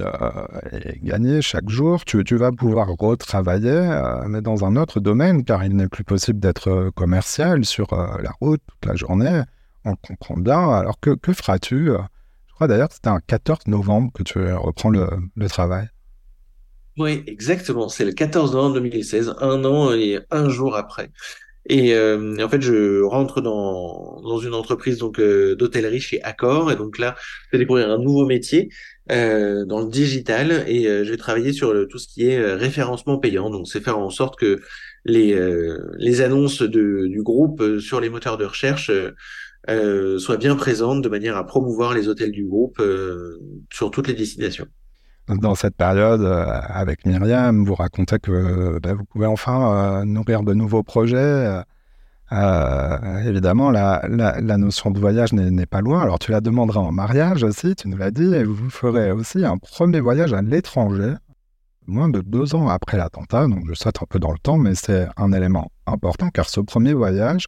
est 0.71 0.99
gagnée 1.03 1.43
chaque 1.43 1.69
jour, 1.69 2.03
tu, 2.03 2.23
vas 2.35 2.51
pouvoir 2.51 2.87
retravailler, 2.87 4.01
mais 4.27 4.41
dans 4.41 4.65
un 4.65 4.75
autre 4.75 4.99
domaine, 4.99 5.45
car 5.45 5.63
il 5.63 5.75
n'est 5.75 5.87
plus 5.87 6.03
possible 6.03 6.39
d'être 6.39 6.89
commercial 6.95 7.65
sur 7.65 7.93
la 7.93 8.31
route 8.41 8.61
toute 8.67 8.89
la 8.89 8.95
journée, 8.95 9.43
on 9.85 9.95
comprend 9.95 10.37
bien. 10.37 10.69
Alors 10.71 10.99
que, 10.99 11.15
feras-tu 11.31 11.91
Je 12.47 12.53
crois 12.55 12.67
d'ailleurs 12.67 12.89
que 12.89 12.95
c'était 12.95 13.09
un 13.09 13.19
14 13.19 13.67
novembre 13.67 14.11
que 14.11 14.23
tu 14.23 14.39
reprends 14.53 14.89
le 14.89 15.47
travail. 15.47 15.87
Oui, 16.99 17.23
exactement, 17.27 17.87
c'est 17.87 18.03
le 18.03 18.11
14 18.11 18.53
novembre 18.53 18.75
2016, 18.75 19.35
un 19.39 19.63
an 19.63 19.93
et 19.93 20.19
un 20.31 20.49
jour 20.49 20.75
après. 20.75 21.11
Et 21.67 21.93
euh, 21.95 22.37
en 22.43 22.49
fait, 22.49 22.61
je 22.61 23.03
rentre 23.03 23.41
dans, 23.41 24.21
dans 24.23 24.39
une 24.39 24.55
entreprise 24.55 24.99
donc 24.99 25.19
euh, 25.19 25.55
d'hôtellerie 25.55 26.01
chez 26.01 26.21
Accor. 26.23 26.71
Et 26.71 26.77
donc 26.77 26.97
là, 26.99 27.15
je 27.47 27.57
vais 27.57 27.59
découvrir 27.63 27.91
un 27.91 27.99
nouveau 27.99 28.25
métier 28.25 28.69
euh, 29.11 29.65
dans 29.65 29.81
le 29.81 29.89
digital. 29.89 30.65
Et 30.67 30.85
je 30.85 31.11
vais 31.11 31.17
travailler 31.17 31.53
sur 31.53 31.87
tout 31.89 31.99
ce 31.99 32.07
qui 32.07 32.27
est 32.27 32.41
référencement 32.55 33.19
payant. 33.19 33.51
Donc, 33.51 33.67
c'est 33.69 33.81
faire 33.81 33.99
en 33.99 34.09
sorte 34.09 34.39
que 34.39 34.61
les, 35.05 35.37
les 35.99 36.21
annonces 36.21 36.61
de, 36.63 37.07
du 37.07 37.23
groupe 37.23 37.79
sur 37.79 38.01
les 38.01 38.09
moteurs 38.09 38.37
de 38.37 38.45
recherche 38.45 38.91
soient 40.17 40.37
bien 40.37 40.55
présentes 40.55 41.03
de 41.03 41.09
manière 41.09 41.37
à 41.37 41.45
promouvoir 41.45 41.93
les 41.93 42.07
hôtels 42.07 42.31
du 42.31 42.45
groupe 42.45 42.81
sur 43.71 43.91
toutes 43.91 44.07
les 44.07 44.15
destinations 44.15 44.67
dans 45.37 45.55
cette 45.55 45.75
période, 45.75 46.21
euh, 46.21 46.59
avec 46.67 47.05
Myriam, 47.05 47.63
vous 47.63 47.75
racontez 47.75 48.19
que 48.19 48.79
ben, 48.79 48.95
vous 48.95 49.05
pouvez 49.05 49.27
enfin 49.27 49.73
euh, 50.01 50.05
nourrir 50.05 50.43
de 50.43 50.53
nouveaux 50.53 50.83
projets. 50.83 51.61
Euh, 52.31 53.19
évidemment, 53.25 53.71
la, 53.71 54.03
la, 54.07 54.57
notion 54.57 54.91
de 54.91 54.99
voyage 54.99 55.33
n'est 55.33 55.65
pas 55.65 55.81
loin. 55.81 56.01
Alors, 56.01 56.19
tu 56.19 56.31
la 56.31 56.41
demanderas 56.41 56.81
en 56.81 56.91
mariage 56.91 57.43
aussi, 57.43 57.75
tu 57.75 57.87
nous 57.87 57.97
l'as 57.97 58.11
dit, 58.11 58.33
et 58.33 58.43
vous 58.43 58.69
ferez 58.69 59.11
aussi 59.11 59.43
un 59.45 59.57
premier 59.57 59.99
voyage 59.99 60.33
à 60.33 60.41
l'étranger, 60.41 61.13
moins 61.87 62.09
de 62.09 62.21
deux 62.21 62.53
ans 62.53 62.67
après 62.67 62.97
l'attentat. 62.97 63.47
Donc, 63.47 63.63
je 63.67 63.73
saute 63.73 64.01
un 64.01 64.05
peu 64.07 64.19
dans 64.19 64.31
le 64.31 64.37
temps, 64.37 64.57
mais 64.57 64.75
c'est 64.75 65.07
un 65.17 65.31
élément 65.31 65.71
important, 65.87 66.29
car 66.29 66.47
ce 66.49 66.59
premier 66.59 66.93
voyage, 66.93 67.47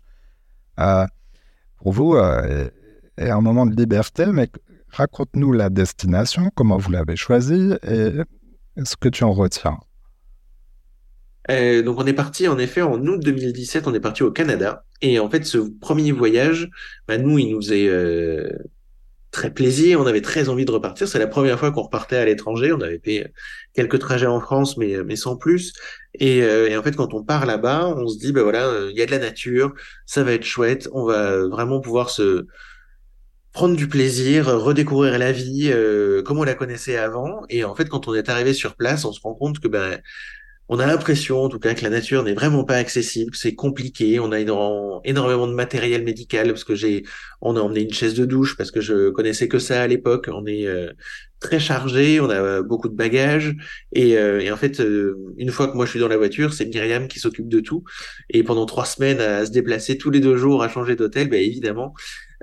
pour 1.78 1.94
vous, 1.94 2.16
est 2.16 3.30
un 3.30 3.42
moment 3.42 3.68
de 3.68 3.76
liberté, 3.76 4.26
mais 4.28 4.50
Raconte-nous 4.92 5.54
la 5.54 5.70
destination, 5.70 6.52
comment 6.56 6.78
vous 6.78 6.92
l'avez 6.92 7.16
choisie 7.16 7.74
et 7.84 8.12
ce 8.84 8.96
que 8.96 9.10
tu 9.10 9.24
en 9.24 9.32
retiens. 9.34 9.80
Euh, 11.50 11.82
donc 11.82 12.00
on 12.00 12.06
est 12.06 12.14
parti 12.14 12.48
en 12.48 12.60
effet 12.60 12.82
en 12.82 13.02
août 13.06 13.20
2017, 13.24 13.88
on 13.88 13.94
est 13.94 14.00
parti 14.00 14.22
au 14.24 14.32
Canada 14.32 14.86
et 15.02 15.20
en 15.20 15.30
fait 15.30 15.44
ce 15.44 15.58
premier 15.58 16.12
voyage, 16.12 16.70
bah, 17.08 17.18
nous 17.18 17.40
il 17.40 17.52
nous 17.52 17.62
faisait 17.62 17.88
euh, 17.88 18.48
très 19.32 19.52
plaisir, 19.52 20.00
on 20.00 20.06
avait 20.06 20.22
très 20.22 20.50
envie 20.50 20.66
de 20.66 20.72
repartir. 20.72 21.08
C'est 21.08 21.18
la 21.18 21.28
première 21.28 21.58
fois 21.58 21.72
qu'on 21.72 21.84
repartait 21.84 22.18
à 22.18 22.26
l'étranger, 22.26 22.72
on 22.74 22.82
avait 22.82 23.02
fait 23.04 23.32
quelques 23.74 23.98
trajets 24.00 24.28
en 24.28 24.40
France 24.40 24.78
mais 24.78 25.04
mais 25.04 25.16
sans 25.16 25.36
plus. 25.36 25.74
Et, 26.14 26.44
euh, 26.44 26.78
en 26.80 26.84
fait 26.84 26.96
quand 26.96 27.14
on 27.14 27.24
part 27.24 27.46
là-bas, 27.46 27.88
on 27.98 28.08
se 28.08 28.20
dit 28.20 28.32
bah 28.32 28.44
voilà 28.44 28.72
il 28.92 28.98
y 28.98 29.02
a 29.02 29.06
de 29.08 29.12
la 29.12 29.20
nature, 29.20 29.74
ça 30.06 30.24
va 30.24 30.34
être 30.34 30.44
chouette, 30.44 30.90
on 30.94 31.06
va 31.06 31.48
vraiment 31.48 31.80
pouvoir 31.82 32.12
se 32.12 32.46
prendre 33.54 33.76
du 33.76 33.88
plaisir, 33.88 34.48
redécouvrir 34.48 35.18
la 35.20 35.32
vie 35.32 35.70
euh, 35.74 36.22
comme 36.24 36.40
on 36.40 36.44
la 36.44 36.54
connaissait 36.54 36.98
avant. 36.98 37.42
Et 37.50 37.64
en 37.64 37.76
fait, 37.76 37.90
quand 37.90 38.08
on 38.08 38.14
est 38.14 38.30
arrivé 38.30 38.54
sur 38.54 38.76
place, 38.76 39.06
on 39.06 39.12
se 39.12 39.22
rend 39.22 39.34
compte 39.34 39.60
que 39.60 39.68
ben 39.68 40.00
on 40.74 40.80
a 40.80 40.86
l'impression, 40.86 41.44
en 41.44 41.50
tout 41.50 41.60
cas, 41.60 41.74
que 41.74 41.84
la 41.84 41.90
nature 41.90 42.24
n'est 42.24 42.34
vraiment 42.34 42.64
pas 42.64 42.78
accessible, 42.78 43.36
c'est 43.36 43.56
compliqué. 43.56 44.22
On 44.22 44.32
a 44.32 44.40
énormément 44.40 45.46
de 45.48 45.54
matériel 45.54 46.06
médical 46.06 46.48
parce 46.48 46.64
que 46.64 46.76
j'ai, 46.76 47.04
on 47.42 47.58
a 47.58 47.60
emmené 47.60 47.82
une 47.82 47.92
chaise 47.92 48.14
de 48.14 48.24
douche 48.24 48.56
parce 48.56 48.72
que 48.72 48.80
je 48.80 49.10
connaissais 49.10 49.50
que 49.50 49.60
ça 49.60 49.82
à 49.82 49.88
l'époque. 49.88 50.30
On 50.32 50.46
est 50.46 50.68
euh, 50.68 50.94
très 51.42 51.60
chargé, 51.60 52.22
on 52.22 52.30
a 52.30 52.62
beaucoup 52.62 52.88
de 52.88 52.96
bagages 52.96 53.54
et, 53.92 54.18
euh, 54.18 54.40
et 54.40 54.50
en 54.50 54.56
fait, 54.56 54.82
une 55.38 55.52
fois 55.52 55.68
que 55.68 55.76
moi 55.76 55.86
je 55.86 55.92
suis 55.92 56.00
dans 56.00 56.08
la 56.08 56.16
voiture, 56.16 56.54
c'est 56.54 56.66
Myriam 56.68 57.10
qui 57.10 57.20
s'occupe 57.20 57.50
de 57.50 57.60
tout. 57.60 57.84
Et 58.30 58.42
pendant 58.44 58.66
trois 58.66 58.86
semaines 58.86 59.20
à 59.20 59.46
se 59.46 59.52
déplacer 59.52 59.98
tous 59.98 60.10
les 60.10 60.22
deux 60.22 60.38
jours 60.38 60.64
à 60.64 60.70
changer 60.70 60.96
d'hôtel, 60.96 61.28
ben 61.28 61.42
évidemment, 61.42 61.94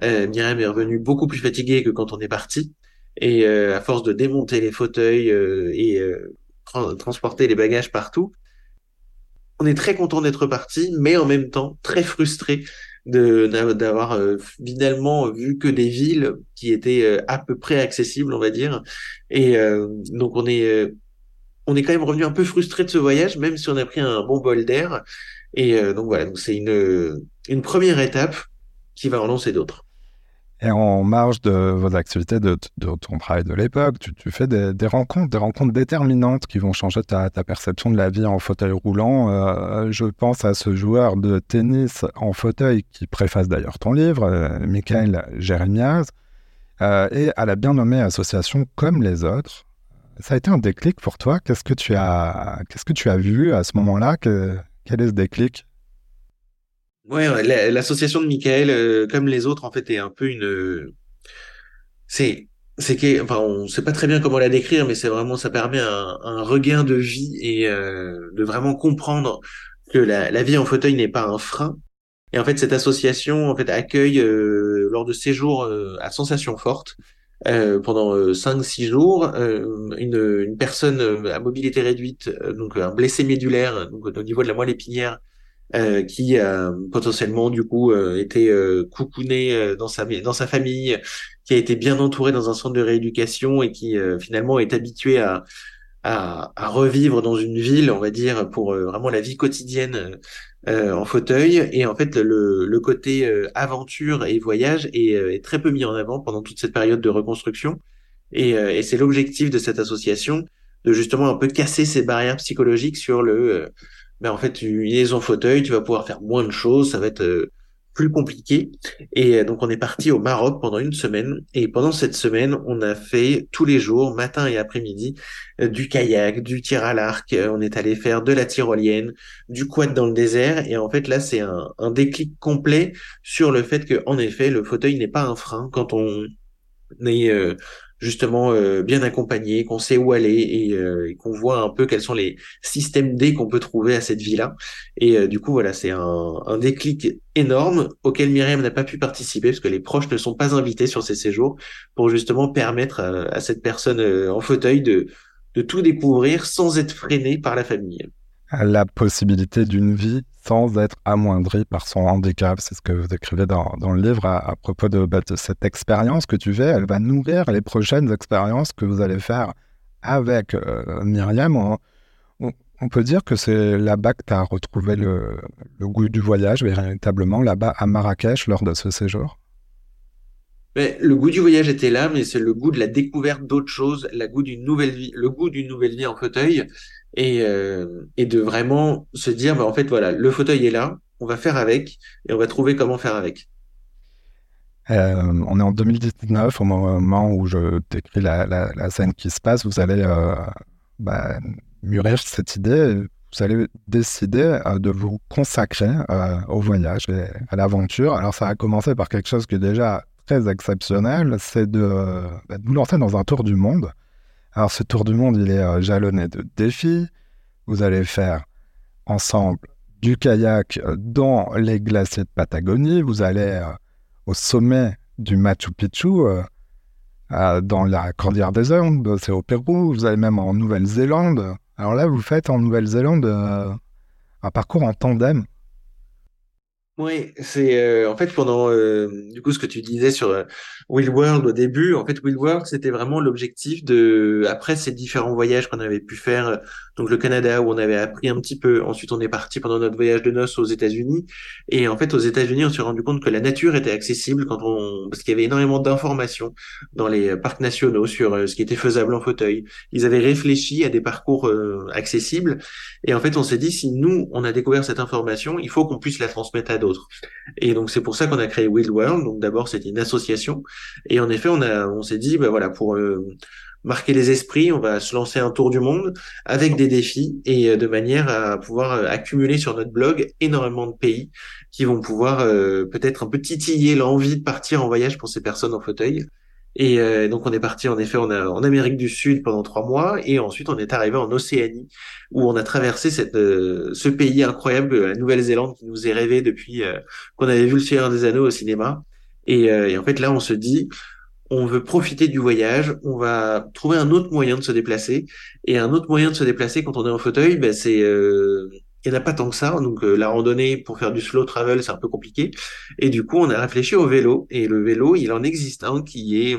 euh, 0.02 0.26
Myriam 0.28 0.60
est 0.60 0.66
revenue 0.66 0.98
beaucoup 0.98 1.26
plus 1.26 1.38
fatiguée 1.38 1.82
que 1.82 1.90
quand 1.90 2.12
on 2.12 2.20
est 2.20 2.28
parti. 2.28 2.72
Et 3.20 3.44
euh, 3.44 3.76
à 3.76 3.80
force 3.80 4.02
de 4.04 4.12
démonter 4.12 4.60
les 4.60 4.70
fauteuils 4.70 5.30
euh, 5.30 5.72
et 5.74 6.00
transporter 6.64 7.48
les 7.48 7.54
bagages 7.54 7.90
partout, 7.90 8.32
on 9.58 9.66
est 9.66 9.74
très 9.74 9.96
content 9.96 10.20
d'être 10.20 10.46
parti, 10.46 10.94
mais 11.00 11.16
en 11.16 11.26
même 11.26 11.50
temps 11.50 11.78
très 11.82 12.02
frustré 12.02 12.64
d'avoir 13.06 14.20
finalement 14.64 15.32
vu 15.32 15.56
que 15.56 15.66
des 15.66 15.88
villes 15.88 16.34
qui 16.54 16.72
étaient 16.72 17.18
à 17.26 17.38
peu 17.38 17.56
près 17.56 17.80
accessibles, 17.80 18.34
on 18.34 18.38
va 18.38 18.50
dire. 18.50 18.82
Et 19.30 19.56
donc 20.10 20.36
on 20.36 20.46
est 20.46 20.92
on 21.66 21.74
est 21.74 21.82
quand 21.82 21.92
même 21.92 22.04
revenu 22.04 22.24
un 22.24 22.30
peu 22.30 22.44
frustré 22.44 22.84
de 22.84 22.90
ce 22.90 22.98
voyage, 22.98 23.38
même 23.38 23.56
si 23.56 23.70
on 23.70 23.76
a 23.78 23.86
pris 23.86 24.00
un 24.00 24.22
bon 24.22 24.38
bol 24.40 24.64
d'air. 24.66 25.02
Et 25.54 25.80
donc 25.94 26.04
voilà, 26.04 26.30
c'est 26.34 26.54
une 26.54 27.26
une 27.48 27.62
première 27.62 27.98
étape 27.98 28.36
qui 28.94 29.08
va 29.08 29.22
en 29.22 29.26
lancer 29.26 29.52
d'autres. 29.52 29.87
Et 30.60 30.72
en 30.72 31.04
marge 31.04 31.40
de 31.40 31.52
vos 31.52 31.94
activités, 31.94 32.40
de, 32.40 32.56
ton 32.78 33.18
travail 33.18 33.44
de 33.44 33.54
l'époque, 33.54 33.96
tu, 33.98 34.30
fais 34.32 34.48
des, 34.48 34.86
rencontres, 34.88 35.30
des 35.30 35.38
rencontres 35.38 35.72
déterminantes 35.72 36.46
qui 36.46 36.58
vont 36.58 36.72
changer 36.72 37.02
ta, 37.02 37.30
perception 37.30 37.90
de 37.90 37.96
la 37.96 38.10
vie 38.10 38.26
en 38.26 38.40
fauteuil 38.40 38.72
roulant. 38.72 39.30
Euh, 39.30 39.92
je 39.92 40.06
pense 40.06 40.44
à 40.44 40.54
ce 40.54 40.74
joueur 40.74 41.16
de 41.16 41.38
tennis 41.38 42.04
en 42.16 42.32
fauteuil 42.32 42.84
qui 42.90 43.06
préface 43.06 43.46
d'ailleurs 43.46 43.78
ton 43.78 43.92
livre, 43.92 44.24
euh, 44.24 44.58
Michael 44.66 45.28
Jérémiaz, 45.38 46.08
euh, 46.80 47.08
et 47.12 47.30
à 47.36 47.46
la 47.46 47.54
bien 47.54 47.74
nommée 47.74 48.00
association 48.00 48.66
Comme 48.74 49.00
les 49.00 49.22
autres. 49.22 49.64
Ça 50.18 50.34
a 50.34 50.36
été 50.38 50.50
un 50.50 50.58
déclic 50.58 51.00
pour 51.00 51.18
toi. 51.18 51.38
Qu'est-ce 51.38 51.62
que 51.62 51.74
tu 51.74 51.94
as, 51.94 52.62
qu'est-ce 52.68 52.84
que 52.84 52.92
tu 52.92 53.08
as 53.08 53.16
vu 53.16 53.52
à 53.52 53.62
ce 53.62 53.76
moment-là? 53.76 54.16
Quel 54.16 55.00
est 55.00 55.06
ce 55.06 55.12
déclic? 55.12 55.67
Ouais, 57.08 57.42
l'association 57.70 58.20
de 58.20 58.26
Michael, 58.26 58.68
euh, 58.70 59.06
comme 59.06 59.28
les 59.28 59.46
autres, 59.46 59.64
en 59.64 59.72
fait, 59.72 59.88
est 59.90 59.96
un 59.98 60.10
peu 60.10 60.28
une. 60.30 60.92
C'est, 62.06 62.48
c'est 62.78 62.96
que, 62.96 63.22
enfin, 63.22 63.38
on 63.38 63.66
sait 63.68 63.82
pas 63.82 63.92
très 63.92 64.06
bien 64.06 64.20
comment 64.20 64.38
la 64.38 64.48
décrire, 64.48 64.86
mais 64.86 64.94
c'est 64.94 65.08
vraiment, 65.08 65.36
ça 65.36 65.50
permet 65.50 65.80
un, 65.80 66.18
un 66.22 66.42
regain 66.42 66.84
de 66.84 66.94
vie 66.94 67.36
et 67.40 67.68
euh, 67.68 68.30
de 68.34 68.44
vraiment 68.44 68.74
comprendre 68.74 69.40
que 69.92 69.98
la, 69.98 70.30
la 70.30 70.42
vie 70.42 70.58
en 70.58 70.64
fauteuil 70.64 70.94
n'est 70.94 71.08
pas 71.08 71.26
un 71.26 71.38
frein. 71.38 71.76
Et 72.32 72.38
en 72.38 72.44
fait, 72.44 72.58
cette 72.58 72.72
association, 72.74 73.50
en 73.50 73.56
fait, 73.56 73.70
accueille 73.70 74.20
euh, 74.20 74.88
lors 74.92 75.04
de 75.06 75.12
séjours 75.14 75.68
à 76.00 76.10
sensations 76.10 76.56
fortes. 76.58 76.96
pendant 77.44 78.32
5-6 78.34 78.88
jours, 78.88 79.24
une, 79.34 80.44
une 80.46 80.56
personne 80.58 81.26
à 81.28 81.38
mobilité 81.40 81.80
réduite, 81.82 82.30
donc 82.56 82.76
un 82.76 82.90
blessé 82.90 83.24
médulaire, 83.24 83.88
donc 83.90 84.06
au 84.06 84.22
niveau 84.22 84.42
de 84.42 84.48
la 84.48 84.54
moelle 84.54 84.70
épinière, 84.70 85.18
euh, 85.74 86.02
qui 86.02 86.38
a 86.38 86.72
potentiellement 86.90 87.50
du 87.50 87.62
coup 87.62 87.92
euh, 87.92 88.16
été 88.18 88.48
euh, 88.48 88.88
coucouné 88.90 89.76
dans 89.76 89.88
sa 89.88 90.06
dans 90.06 90.32
sa 90.32 90.46
famille, 90.46 90.98
qui 91.44 91.52
a 91.52 91.58
été 91.58 91.76
bien 91.76 91.98
entouré 91.98 92.32
dans 92.32 92.48
un 92.48 92.54
centre 92.54 92.74
de 92.74 92.80
rééducation 92.80 93.62
et 93.62 93.70
qui 93.70 93.96
finalement 94.18 94.58
est 94.58 94.72
habitué 94.72 95.18
à, 95.18 95.44
à, 96.04 96.52
à 96.56 96.68
revivre 96.68 97.20
dans 97.20 97.36
une 97.36 97.58
ville, 97.58 97.90
on 97.90 97.98
va 97.98 98.10
dire, 98.10 98.48
pour 98.50 98.74
vraiment 98.74 99.10
la 99.10 99.20
vie 99.20 99.36
quotidienne 99.36 100.18
en 100.66 101.04
fauteuil. 101.04 101.68
Et 101.72 101.84
en 101.86 101.94
fait, 101.94 102.16
le, 102.16 102.66
le 102.66 102.80
côté 102.80 103.30
aventure 103.54 104.24
et 104.24 104.38
voyage 104.38 104.86
est, 104.92 105.12
est, 105.12 105.44
très 105.44 105.60
peu 105.60 105.70
mis 105.70 105.84
en 105.84 105.94
avant 105.94 106.20
pendant 106.20 106.42
toute 106.42 106.58
cette 106.58 106.72
période 106.72 107.00
de 107.00 107.08
reconstruction. 107.08 107.78
Et, 108.32 108.50
et 108.50 108.82
c'est 108.82 108.96
l'objectif 108.96 109.50
de 109.50 109.58
cette 109.58 109.78
association 109.78 110.44
de 110.84 110.92
justement 110.92 111.28
un 111.28 111.34
peu 111.34 111.48
casser 111.48 111.84
ces 111.84 112.02
barrières 112.02 112.36
psychologiques 112.36 112.96
sur 112.96 113.22
le 113.22 113.68
mais 114.20 114.28
en 114.28 114.36
fait, 114.36 114.52
tu 114.52 114.90
es 114.90 115.12
en 115.12 115.20
fauteuil, 115.20 115.62
tu 115.62 115.72
vas 115.72 115.80
pouvoir 115.80 116.06
faire 116.06 116.20
moins 116.20 116.44
de 116.44 116.50
choses, 116.50 116.90
ça 116.92 116.98
va 116.98 117.06
être 117.06 117.22
euh, 117.22 117.52
plus 117.94 118.10
compliqué. 118.10 118.70
Et 119.12 119.38
euh, 119.38 119.44
donc, 119.44 119.62
on 119.62 119.70
est 119.70 119.76
parti 119.76 120.10
au 120.10 120.18
Maroc 120.18 120.60
pendant 120.60 120.78
une 120.78 120.92
semaine. 120.92 121.44
Et 121.54 121.68
pendant 121.68 121.92
cette 121.92 122.14
semaine, 122.14 122.56
on 122.66 122.82
a 122.82 122.94
fait 122.94 123.48
tous 123.52 123.64
les 123.64 123.78
jours, 123.78 124.14
matin 124.14 124.46
et 124.46 124.56
après-midi, 124.56 125.14
euh, 125.60 125.68
du 125.68 125.88
kayak, 125.88 126.42
du 126.42 126.62
tir 126.62 126.84
à 126.84 126.94
l'arc. 126.94 127.34
on 127.34 127.60
est 127.60 127.76
allé 127.76 127.94
faire 127.96 128.22
de 128.22 128.32
la 128.32 128.44
tyrolienne, 128.44 129.14
du 129.48 129.66
quad 129.66 129.94
dans 129.94 130.06
le 130.06 130.14
désert. 130.14 130.66
Et 130.68 130.76
en 130.76 130.90
fait, 130.90 131.08
là, 131.08 131.20
c'est 131.20 131.40
un, 131.40 131.70
un 131.78 131.90
déclic 131.90 132.38
complet 132.40 132.92
sur 133.22 133.52
le 133.52 133.62
fait 133.62 133.84
que, 133.84 134.02
en 134.06 134.18
effet, 134.18 134.50
le 134.50 134.64
fauteuil 134.64 134.98
n'est 134.98 135.08
pas 135.08 135.22
un 135.22 135.36
frein 135.36 135.68
quand 135.72 135.92
on 135.92 136.26
est 137.06 137.30
justement 137.98 138.52
euh, 138.52 138.82
bien 138.82 139.02
accompagné, 139.02 139.64
qu'on 139.64 139.78
sait 139.78 139.96
où 139.96 140.12
aller 140.12 140.72
euh, 140.72 141.10
et, 141.10 141.16
qu'on 141.16 141.32
voit 141.32 141.60
un 141.60 141.70
peu 141.70 141.86
quels 141.86 142.00
sont 142.00 142.14
les 142.14 142.36
systèmes 142.62 143.16
D 143.16 143.34
qu'on 143.34 143.48
peut 143.48 143.60
trouver 143.60 143.96
à 143.96 144.00
cette 144.00 144.20
vie-là. 144.20 144.54
Et 144.96 145.16
euh, 145.16 145.26
du 145.26 145.40
coup, 145.40 145.52
voilà, 145.52 145.72
c'est 145.72 145.90
un, 145.90 146.34
un, 146.46 146.58
déclic 146.58 147.20
énorme 147.34 147.88
auquel 148.02 148.30
Myriam 148.30 148.62
n'a 148.62 148.70
pas 148.70 148.84
pu 148.84 148.98
participer 148.98 149.50
parce 149.50 149.60
que 149.60 149.68
les 149.68 149.80
proches 149.80 150.10
ne 150.10 150.16
sont 150.16 150.34
pas 150.34 150.54
invités 150.54 150.86
sur 150.86 151.02
ces 151.02 151.14
séjours 151.14 151.56
pour 151.94 152.08
justement 152.08 152.48
permettre 152.48 153.00
à, 153.00 153.40
cette 153.40 153.62
personne 153.62 154.00
en 154.28 154.40
fauteuil 154.40 154.82
de, 154.82 155.06
de 155.54 155.62
tout 155.62 155.82
découvrir 155.82 156.46
sans 156.46 156.78
être 156.78 156.92
freiné 156.92 157.38
par 157.38 157.54
la 157.54 157.64
famille. 157.64 158.08
La 158.52 158.86
possibilité 158.86 159.64
d'une 159.64 159.94
vie 159.94 160.22
sans 160.46 160.78
être 160.78 160.96
amoindri 161.04 161.64
par 161.64 161.86
son 161.86 162.00
handicap. 162.00 162.60
C'est 162.60 162.74
ce 162.74 162.80
que 162.80 162.92
vous 162.92 163.14
écrivez 163.14 163.46
dans, 163.46 163.74
le 163.80 164.00
livre 164.00 164.24
à, 164.24 164.56
propos 164.56 164.88
de, 164.88 165.04
bah, 165.04 165.20
de, 165.26 165.36
cette 165.36 165.64
expérience 165.64 166.26
que 166.26 166.36
tu 166.36 166.54
fais. 166.54 166.64
Elle 166.64 166.86
va 166.86 166.98
nourrir 166.98 167.44
les 167.50 167.60
prochaines 167.60 168.10
expériences 168.10 168.72
que 168.72 168.84
vous 168.84 169.00
allez 169.00 169.18
faire 169.18 169.52
avec 170.02 170.54
euh, 170.54 171.02
Myriam. 171.04 171.76
On, 172.80 172.88
peut 172.88 173.02
dire 173.02 173.24
que 173.24 173.34
c'est 173.34 173.76
là-bas 173.76 174.14
que 174.14 174.22
tu 174.24 174.32
as 174.32 174.42
retrouvé 174.42 174.94
le, 174.94 175.36
goût 175.80 176.08
du 176.08 176.20
voyage, 176.20 176.62
véritablement, 176.62 177.42
là-bas 177.42 177.74
à 177.76 177.86
Marrakech 177.86 178.46
lors 178.46 178.62
de 178.62 178.72
ce 178.72 178.90
séjour? 178.90 179.38
Mais 180.76 180.96
le 181.00 181.16
goût 181.16 181.30
du 181.30 181.40
voyage 181.40 181.68
était 181.68 181.90
là, 181.90 182.08
mais 182.08 182.22
c'est 182.22 182.38
le 182.38 182.54
goût 182.54 182.70
de 182.70 182.78
la 182.78 182.86
découverte 182.86 183.44
d'autres 183.44 183.72
choses, 183.72 184.08
goût 184.32 184.44
d'une 184.44 184.64
nouvelle 184.64 184.90
vie, 184.90 185.10
le 185.12 185.28
goût 185.28 185.50
d'une 185.50 185.66
nouvelle 185.66 185.96
vie 185.96 186.06
en 186.06 186.14
fauteuil 186.14 186.68
et, 187.14 187.42
euh, 187.42 188.08
et 188.16 188.26
de 188.26 188.40
vraiment 188.40 189.06
se 189.14 189.30
dire, 189.30 189.56
bah, 189.56 189.64
en 189.64 189.72
fait, 189.72 189.84
voilà, 189.84 190.12
le 190.12 190.30
fauteuil 190.30 190.66
est 190.66 190.70
là, 190.70 190.98
on 191.20 191.26
va 191.26 191.36
faire 191.36 191.56
avec 191.56 191.98
et 192.28 192.32
on 192.32 192.38
va 192.38 192.46
trouver 192.46 192.76
comment 192.76 192.98
faire 192.98 193.14
avec. 193.14 193.48
Euh, 194.90 195.44
on 195.46 195.60
est 195.60 195.62
en 195.62 195.72
2019, 195.72 196.60
au 196.60 196.64
moment 196.64 197.30
où 197.30 197.46
je 197.46 197.80
décris 197.90 198.20
la, 198.20 198.90
scène 198.90 199.12
qui 199.12 199.30
se 199.30 199.40
passe, 199.40 199.66
vous 199.66 199.80
allez 199.80 200.02
euh, 200.02 200.34
bah, 200.98 201.38
mûrir 201.82 202.18
cette 202.18 202.56
idée, 202.56 202.94
vous 202.94 203.42
allez 203.42 203.66
décider 203.86 204.58
de 204.76 204.90
vous 204.90 205.18
consacrer 205.28 205.90
au 206.48 206.60
voyage 206.60 207.04
et 207.10 207.26
à 207.50 207.56
l'aventure. 207.56 208.14
Alors 208.14 208.34
ça 208.34 208.48
a 208.48 208.54
commencé 208.54 208.94
par 208.94 209.10
quelque 209.10 209.28
chose 209.28 209.44
qui 209.44 209.56
est 209.56 209.58
déjà 209.58 210.04
très 210.24 210.48
exceptionnel, 210.48 211.36
c'est 211.38 211.70
de, 211.70 212.24
bah, 212.48 212.56
de 212.56 212.66
vous 212.66 212.74
lancer 212.74 212.96
dans 212.96 213.16
un 213.18 213.24
tour 213.24 213.44
du 213.44 213.54
monde. 213.54 213.90
Alors 214.58 214.72
ce 214.72 214.82
tour 214.82 215.04
du 215.04 215.14
monde, 215.14 215.36
il 215.36 215.52
est 215.52 215.62
euh, 215.62 215.80
jalonné 215.80 216.26
de 216.26 216.44
défis. 216.56 217.06
Vous 217.66 217.84
allez 217.84 218.02
faire 218.02 218.42
ensemble 219.06 219.60
du 220.02 220.16
kayak 220.16 220.80
euh, 220.84 220.96
dans 220.98 221.54
les 221.54 221.80
glaciers 221.80 222.24
de 222.24 222.28
Patagonie. 222.34 223.00
Vous 223.00 223.22
allez 223.22 223.60
euh, 223.62 223.72
au 224.26 224.34
sommet 224.34 224.96
du 225.16 225.36
Machu 225.36 225.70
Picchu, 225.70 226.08
dans 227.30 227.84
la 227.84 228.12
Cordillère 228.12 228.50
des 228.50 228.72
Andes, 228.72 229.16
c'est 229.22 229.30
au 229.30 229.42
Pérou. 229.42 229.94
Vous 229.94 230.06
allez 230.06 230.16
même 230.16 230.40
en 230.40 230.52
Nouvelle-Zélande. 230.54 231.54
Alors 231.76 231.94
là, 231.94 232.08
vous 232.08 232.20
faites 232.20 232.50
en 232.50 232.58
Nouvelle-Zélande 232.58 233.26
un 233.26 234.50
parcours 234.50 234.82
en 234.82 234.92
tandem 234.92 235.44
oui, 237.00 237.32
c'est 237.40 238.04
en 238.06 238.16
fait 238.16 238.34
pendant 238.34 238.70
ce 238.70 239.58
que 239.60 239.66
tu 239.66 239.82
disais 239.82 240.10
sur 240.10 240.44
Will 240.88 241.10
World 241.10 241.44
au 241.44 241.52
début, 241.52 241.94
en 241.94 242.06
fait 242.06 242.22
Will 242.22 242.36
World 242.36 242.64
c'était 242.64 242.90
vraiment 242.90 243.20
l'objectif 243.20 243.84
de 243.84 244.44
après 244.48 244.74
ces 244.74 244.90
différents 244.90 245.34
voyages 245.34 245.68
qu'on 245.68 245.80
avait 245.80 246.00
pu 246.00 246.16
faire 246.16 246.60
donc 246.96 247.10
le 247.10 247.16
Canada 247.18 247.60
où 247.60 247.70
on 247.70 247.76
avait 247.76 247.96
appris 247.96 248.28
un 248.28 248.40
petit 248.40 248.58
peu, 248.58 248.82
ensuite 248.82 249.12
on 249.12 249.20
est 249.20 249.28
parti 249.28 249.60
pendant 249.60 249.78
notre 249.78 249.96
voyage 249.96 250.22
de 250.22 250.30
noces 250.30 250.58
aux 250.58 250.64
États-Unis. 250.64 251.26
Et 251.68 251.88
en 251.88 251.96
fait 251.98 252.14
aux 252.14 252.18
États-Unis 252.18 252.64
on 252.64 252.70
s'est 252.70 252.82
rendu 252.82 253.02
compte 253.02 253.22
que 253.22 253.28
la 253.28 253.40
nature 253.40 253.76
était 253.76 253.90
accessible 253.90 254.46
quand 254.46 254.58
on 254.62 255.08
parce 255.10 255.22
qu'il 255.22 255.32
y 255.32 255.34
avait 255.34 255.44
énormément 255.44 255.78
d'informations 255.78 256.54
dans 256.94 257.06
les 257.06 257.36
parcs 257.36 257.60
nationaux 257.60 258.06
sur 258.06 258.48
ce 258.48 258.54
qui 258.54 258.62
était 258.62 258.74
faisable 258.74 259.14
en 259.14 259.20
fauteuil. 259.20 259.64
Ils 259.92 260.06
avaient 260.06 260.18
réfléchi 260.18 260.84
à 260.84 260.88
des 260.88 261.00
parcours 261.00 261.52
accessibles. 261.92 262.58
Et 263.04 263.12
en 263.14 263.20
fait 263.20 263.36
on 263.36 263.42
s'est 263.42 263.58
dit 263.58 263.70
si 263.72 263.90
nous 263.92 264.28
on 264.32 264.42
a 264.42 264.52
découvert 264.52 264.84
cette 264.84 265.00
information, 265.00 265.58
il 265.58 265.68
faut 265.68 265.86
qu'on 265.86 265.98
puisse 265.98 266.18
la 266.18 266.28
transmettre 266.28 266.70
à 266.70 266.78
d'autres. 266.78 267.08
Et 267.58 267.74
donc 267.74 267.90
c'est 267.90 268.00
pour 268.00 268.16
ça 268.16 268.26
qu'on 268.26 268.38
a 268.38 268.46
créé 268.46 268.66
Wild 268.66 268.90
World. 268.90 269.22
Donc 269.24 269.38
d'abord 269.38 269.68
c'était 269.68 269.90
une 269.90 269.98
association 269.98 270.62
et 271.08 271.20
en 271.20 271.30
effet 271.30 271.48
on 271.48 271.62
a 271.62 271.86
on 271.88 272.02
s'est 272.02 272.18
dit 272.18 272.38
ben 272.38 272.48
voilà 272.48 272.70
pour 272.70 272.96
euh, 272.96 273.26
marquer 273.84 274.12
les 274.12 274.30
esprits, 274.30 274.72
on 274.72 274.80
va 274.80 275.00
se 275.00 275.14
lancer 275.14 275.38
un 275.38 275.50
tour 275.50 275.70
du 275.70 275.80
monde 275.80 276.14
avec 276.44 276.76
des 276.76 276.88
défis 276.88 277.40
et 277.44 277.70
euh, 277.70 277.76
de 277.76 277.86
manière 277.86 278.28
à 278.28 278.58
pouvoir 278.58 278.92
euh, 278.92 279.06
accumuler 279.08 279.58
sur 279.58 279.76
notre 279.76 279.90
blog 279.90 280.28
énormément 280.40 280.86
de 280.86 280.96
pays 280.96 281.30
qui 281.70 281.84
vont 281.84 282.00
pouvoir 282.00 282.38
peut-être 282.38 283.22
un 283.22 283.26
peu 283.28 283.40
titiller 283.40 283.94
l'envie 283.94 284.38
de 284.38 284.42
partir 284.42 284.82
en 284.82 284.88
voyage 284.88 285.18
pour 285.18 285.28
ces 285.28 285.42
personnes 285.42 285.74
en 285.74 285.80
fauteuil. 285.80 286.26
Et 286.78 287.00
euh, 287.00 287.28
donc 287.28 287.44
on 287.44 287.52
est 287.52 287.60
parti 287.60 287.88
en 287.88 287.98
effet 287.98 288.18
en, 288.18 288.30
en, 288.30 288.62
Amérique 288.62 288.96
du 288.96 289.08
Sud 289.08 289.42
pendant 289.42 289.62
trois 289.64 289.84
mois 289.84 290.18
et 290.24 290.38
ensuite 290.38 290.68
on 290.68 290.78
est 290.78 290.92
arrivé 290.92 291.16
en 291.16 291.30
Océanie 291.32 291.88
où 292.30 292.48
on 292.48 292.54
a 292.56 292.62
traversé 292.62 293.10
cette, 293.10 293.34
euh, 293.34 293.92
ce 293.94 294.08
pays 294.08 294.44
incroyable, 294.44 295.06
la 295.08 295.14
Nouvelle-Zélande 295.14 295.76
qui 295.76 295.86
nous 295.86 296.06
est 296.06 296.12
rêvé 296.12 296.40
depuis 296.40 296.84
euh, 296.84 297.00
qu'on 297.36 297.48
avait 297.48 297.66
vu 297.66 297.74
le 297.74 297.80
Seigneur 297.80 298.10
des 298.10 298.24
Anneaux 298.24 298.46
au 298.46 298.50
cinéma. 298.50 299.02
Et, 299.48 299.64
et, 299.64 299.98
en 299.98 300.04
fait 300.04 300.20
là 300.20 300.30
on 300.32 300.40
se 300.40 300.52
dit 300.52 300.88
on 301.50 301.66
veut 301.66 301.82
profiter 301.82 302.28
du 302.28 302.38
voyage, 302.38 302.94
on 303.02 303.16
va 303.16 303.68
trouver 303.74 303.96
un 303.96 304.10
autre 304.10 304.30
moyen 304.30 304.56
de 304.56 304.62
se 304.62 304.72
déplacer 304.72 305.24
et 305.66 305.78
un 305.78 305.92
autre 305.92 306.06
moyen 306.08 306.30
de 306.30 306.36
se 306.36 306.44
déplacer 306.44 306.84
quand 306.84 306.96
on 306.96 307.06
est 307.06 307.10
en 307.10 307.18
fauteuil, 307.18 307.56
ben 307.56 307.72
c'est 307.72 308.04
il 309.04 309.12
n'y 309.12 309.16
en 309.16 309.20
a 309.20 309.22
pas 309.22 309.32
tant 309.32 309.48
que 309.48 309.56
ça, 309.56 309.78
donc 309.80 310.02
la 310.02 310.28
randonnée 310.28 310.76
pour 310.76 310.98
faire 310.98 311.12
du 311.12 311.20
slow 311.20 311.44
travel, 311.44 311.82
c'est 311.82 311.92
un 311.92 311.96
peu 311.96 312.08
compliqué. 312.08 312.50
Et 312.98 313.10
du 313.10 313.24
coup, 313.24 313.38
on 313.38 313.48
a 313.48 313.60
réfléchi 313.60 313.94
au 313.94 314.06
vélo. 314.06 314.46
Et 314.50 314.66
le 314.66 314.82
vélo, 314.82 315.14
il 315.14 315.32
en 315.32 315.42
existe 315.42 315.84
un 315.84 316.02
qui 316.02 316.50
est 316.50 316.58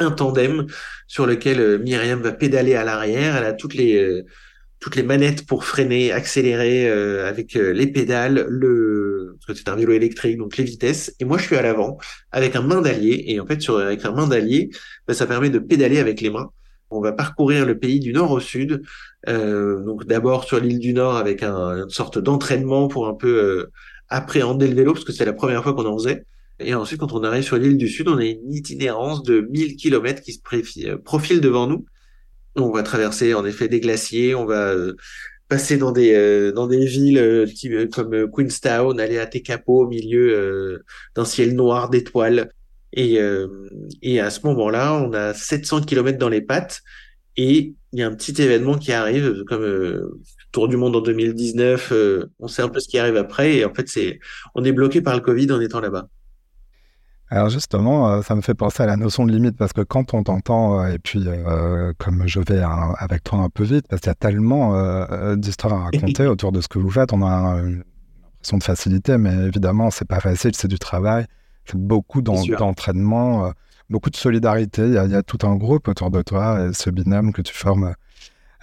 un 0.00 0.10
tandem 0.10 0.66
sur 1.06 1.26
lequel 1.26 1.78
Myriam 1.78 2.20
va 2.20 2.32
pédaler 2.32 2.74
à 2.74 2.84
l'arrière. 2.84 3.36
Elle 3.36 3.44
a 3.44 3.52
toutes 3.52 3.74
les 3.74 4.24
toutes 4.84 4.96
les 4.96 5.02
manettes 5.02 5.46
pour 5.46 5.64
freiner, 5.64 6.12
accélérer 6.12 6.86
avec 6.86 7.54
les 7.54 7.86
pédales, 7.86 8.44
le 8.50 9.36
parce 9.46 9.46
que 9.46 9.64
c'est 9.64 9.70
un 9.70 9.76
vélo 9.76 9.92
électrique, 9.92 10.36
donc 10.36 10.58
les 10.58 10.64
vitesses. 10.64 11.14
Et 11.20 11.24
moi, 11.24 11.38
je 11.38 11.44
suis 11.44 11.56
à 11.56 11.62
l'avant 11.62 11.96
avec 12.32 12.54
un 12.54 12.60
main 12.62 12.80
d'allier. 12.80 13.24
Et 13.28 13.40
en 13.40 13.46
fait, 13.46 13.60
sur 13.60 13.78
avec 13.78 14.04
un 14.04 14.12
main 14.12 14.26
d'allier, 14.26 14.70
bah, 15.06 15.14
ça 15.14 15.26
permet 15.26 15.50
de 15.50 15.58
pédaler 15.58 15.98
avec 15.98 16.20
les 16.20 16.30
mains. 16.30 16.50
On 16.90 17.00
va 17.00 17.12
parcourir 17.12 17.66
le 17.66 17.78
pays 17.78 17.98
du 17.98 18.12
nord 18.12 18.30
au 18.30 18.40
sud. 18.40 18.82
Euh, 19.28 19.82
donc 19.82 20.04
d'abord 20.06 20.44
sur 20.44 20.60
l'île 20.60 20.78
du 20.78 20.92
Nord 20.92 21.16
avec 21.16 21.42
un, 21.42 21.84
une 21.84 21.90
sorte 21.90 22.18
d'entraînement 22.18 22.88
pour 22.88 23.08
un 23.08 23.14
peu 23.14 23.42
euh, 23.42 23.72
appréhender 24.08 24.68
le 24.68 24.74
vélo 24.74 24.92
parce 24.92 25.04
que 25.04 25.12
c'est 25.12 25.24
la 25.24 25.32
première 25.32 25.62
fois 25.62 25.74
qu'on 25.74 25.86
en 25.86 25.98
faisait. 25.98 26.24
Et 26.60 26.74
ensuite, 26.74 27.00
quand 27.00 27.12
on 27.12 27.24
arrive 27.24 27.42
sur 27.42 27.56
l'île 27.56 27.78
du 27.78 27.88
Sud, 27.88 28.06
on 28.06 28.18
a 28.18 28.24
une 28.24 28.52
itinérance 28.52 29.24
de 29.24 29.40
1000 29.40 29.76
km 29.76 30.22
qui 30.22 30.32
se 30.32 30.86
euh, 30.86 30.98
profile 30.98 31.40
devant 31.40 31.66
nous. 31.66 31.84
On 32.56 32.70
va 32.70 32.82
traverser 32.82 33.34
en 33.34 33.44
effet 33.44 33.68
des 33.68 33.80
glaciers, 33.80 34.34
on 34.34 34.44
va 34.44 34.74
passer 35.48 35.76
dans 35.76 35.92
des 35.92 36.52
dans 36.52 36.66
des 36.66 36.86
villes 36.86 37.48
comme 37.92 38.30
Queenstown, 38.30 38.98
aller 39.00 39.18
à 39.18 39.26
Tekapo 39.26 39.84
au 39.84 39.88
milieu 39.88 40.82
d'un 41.16 41.24
ciel 41.24 41.54
noir 41.54 41.90
d'étoiles. 41.90 42.50
Et, 42.92 43.18
et 44.02 44.20
à 44.20 44.30
ce 44.30 44.46
moment-là, 44.46 44.94
on 44.94 45.12
a 45.12 45.34
700 45.34 45.82
km 45.82 46.16
dans 46.16 46.28
les 46.28 46.42
pattes 46.42 46.80
et 47.36 47.74
il 47.92 48.00
y 48.00 48.02
a 48.02 48.06
un 48.06 48.14
petit 48.14 48.40
événement 48.40 48.76
qui 48.76 48.92
arrive, 48.92 49.44
comme 49.44 49.62
euh, 49.62 50.20
Tour 50.52 50.68
du 50.68 50.76
Monde 50.76 50.96
en 50.96 51.00
2019. 51.00 51.90
Euh, 51.92 52.26
on 52.38 52.48
sait 52.48 52.62
un 52.62 52.68
peu 52.68 52.80
ce 52.80 52.88
qui 52.88 52.98
arrive 52.98 53.16
après, 53.16 53.56
et 53.56 53.64
en 53.64 53.74
fait, 53.74 53.88
c'est, 53.88 54.18
on 54.54 54.64
est 54.64 54.72
bloqué 54.72 55.00
par 55.00 55.14
le 55.14 55.20
Covid 55.20 55.50
en 55.52 55.60
étant 55.60 55.80
là-bas. 55.80 56.08
Alors 57.34 57.48
justement, 57.48 58.08
euh, 58.08 58.22
ça 58.22 58.34
me 58.34 58.40
fait 58.40 58.54
penser 58.54 58.82
à 58.82 58.86
la 58.86 58.96
notion 58.96 59.26
de 59.26 59.32
limite 59.32 59.56
parce 59.56 59.72
que 59.72 59.80
quand 59.80 60.14
on 60.14 60.22
t'entend, 60.22 60.86
et 60.86 60.98
puis 60.98 61.26
comme 61.98 62.26
je 62.26 62.40
vais 62.40 62.62
avec 62.98 63.24
toi 63.24 63.40
un 63.40 63.48
peu 63.48 63.64
vite, 63.64 63.86
parce 63.88 64.00
qu'il 64.00 64.10
y 64.10 64.12
a 64.12 64.14
tellement 64.14 64.72
d'histoires 65.36 65.74
à 65.74 65.84
raconter 65.84 66.26
autour 66.26 66.52
de 66.52 66.60
ce 66.60 66.68
que 66.68 66.78
vous 66.78 66.90
faites, 66.90 67.12
on 67.12 67.22
a 67.22 67.56
une 67.56 67.82
impression 68.36 68.58
de 68.58 68.62
facilité, 68.62 69.18
mais 69.18 69.34
évidemment, 69.46 69.90
c'est 69.90 70.06
pas 70.06 70.20
facile, 70.20 70.52
c'est 70.54 70.68
du 70.68 70.78
travail, 70.78 71.26
c'est 71.66 71.76
beaucoup 71.76 72.22
d'entraînement 72.22 73.52
beaucoup 73.90 74.10
de 74.10 74.16
solidarité. 74.16 74.82
Il 74.86 74.94
y, 74.94 74.98
a, 74.98 75.22
tout 75.22 75.46
un 75.46 75.56
groupe 75.56 75.88
autour 75.88 76.10
de 76.10 76.22
toi, 76.22 76.72
ce 76.72 76.90
binôme 76.90 77.32
que 77.32 77.42
tu 77.42 77.54
formes 77.54 77.94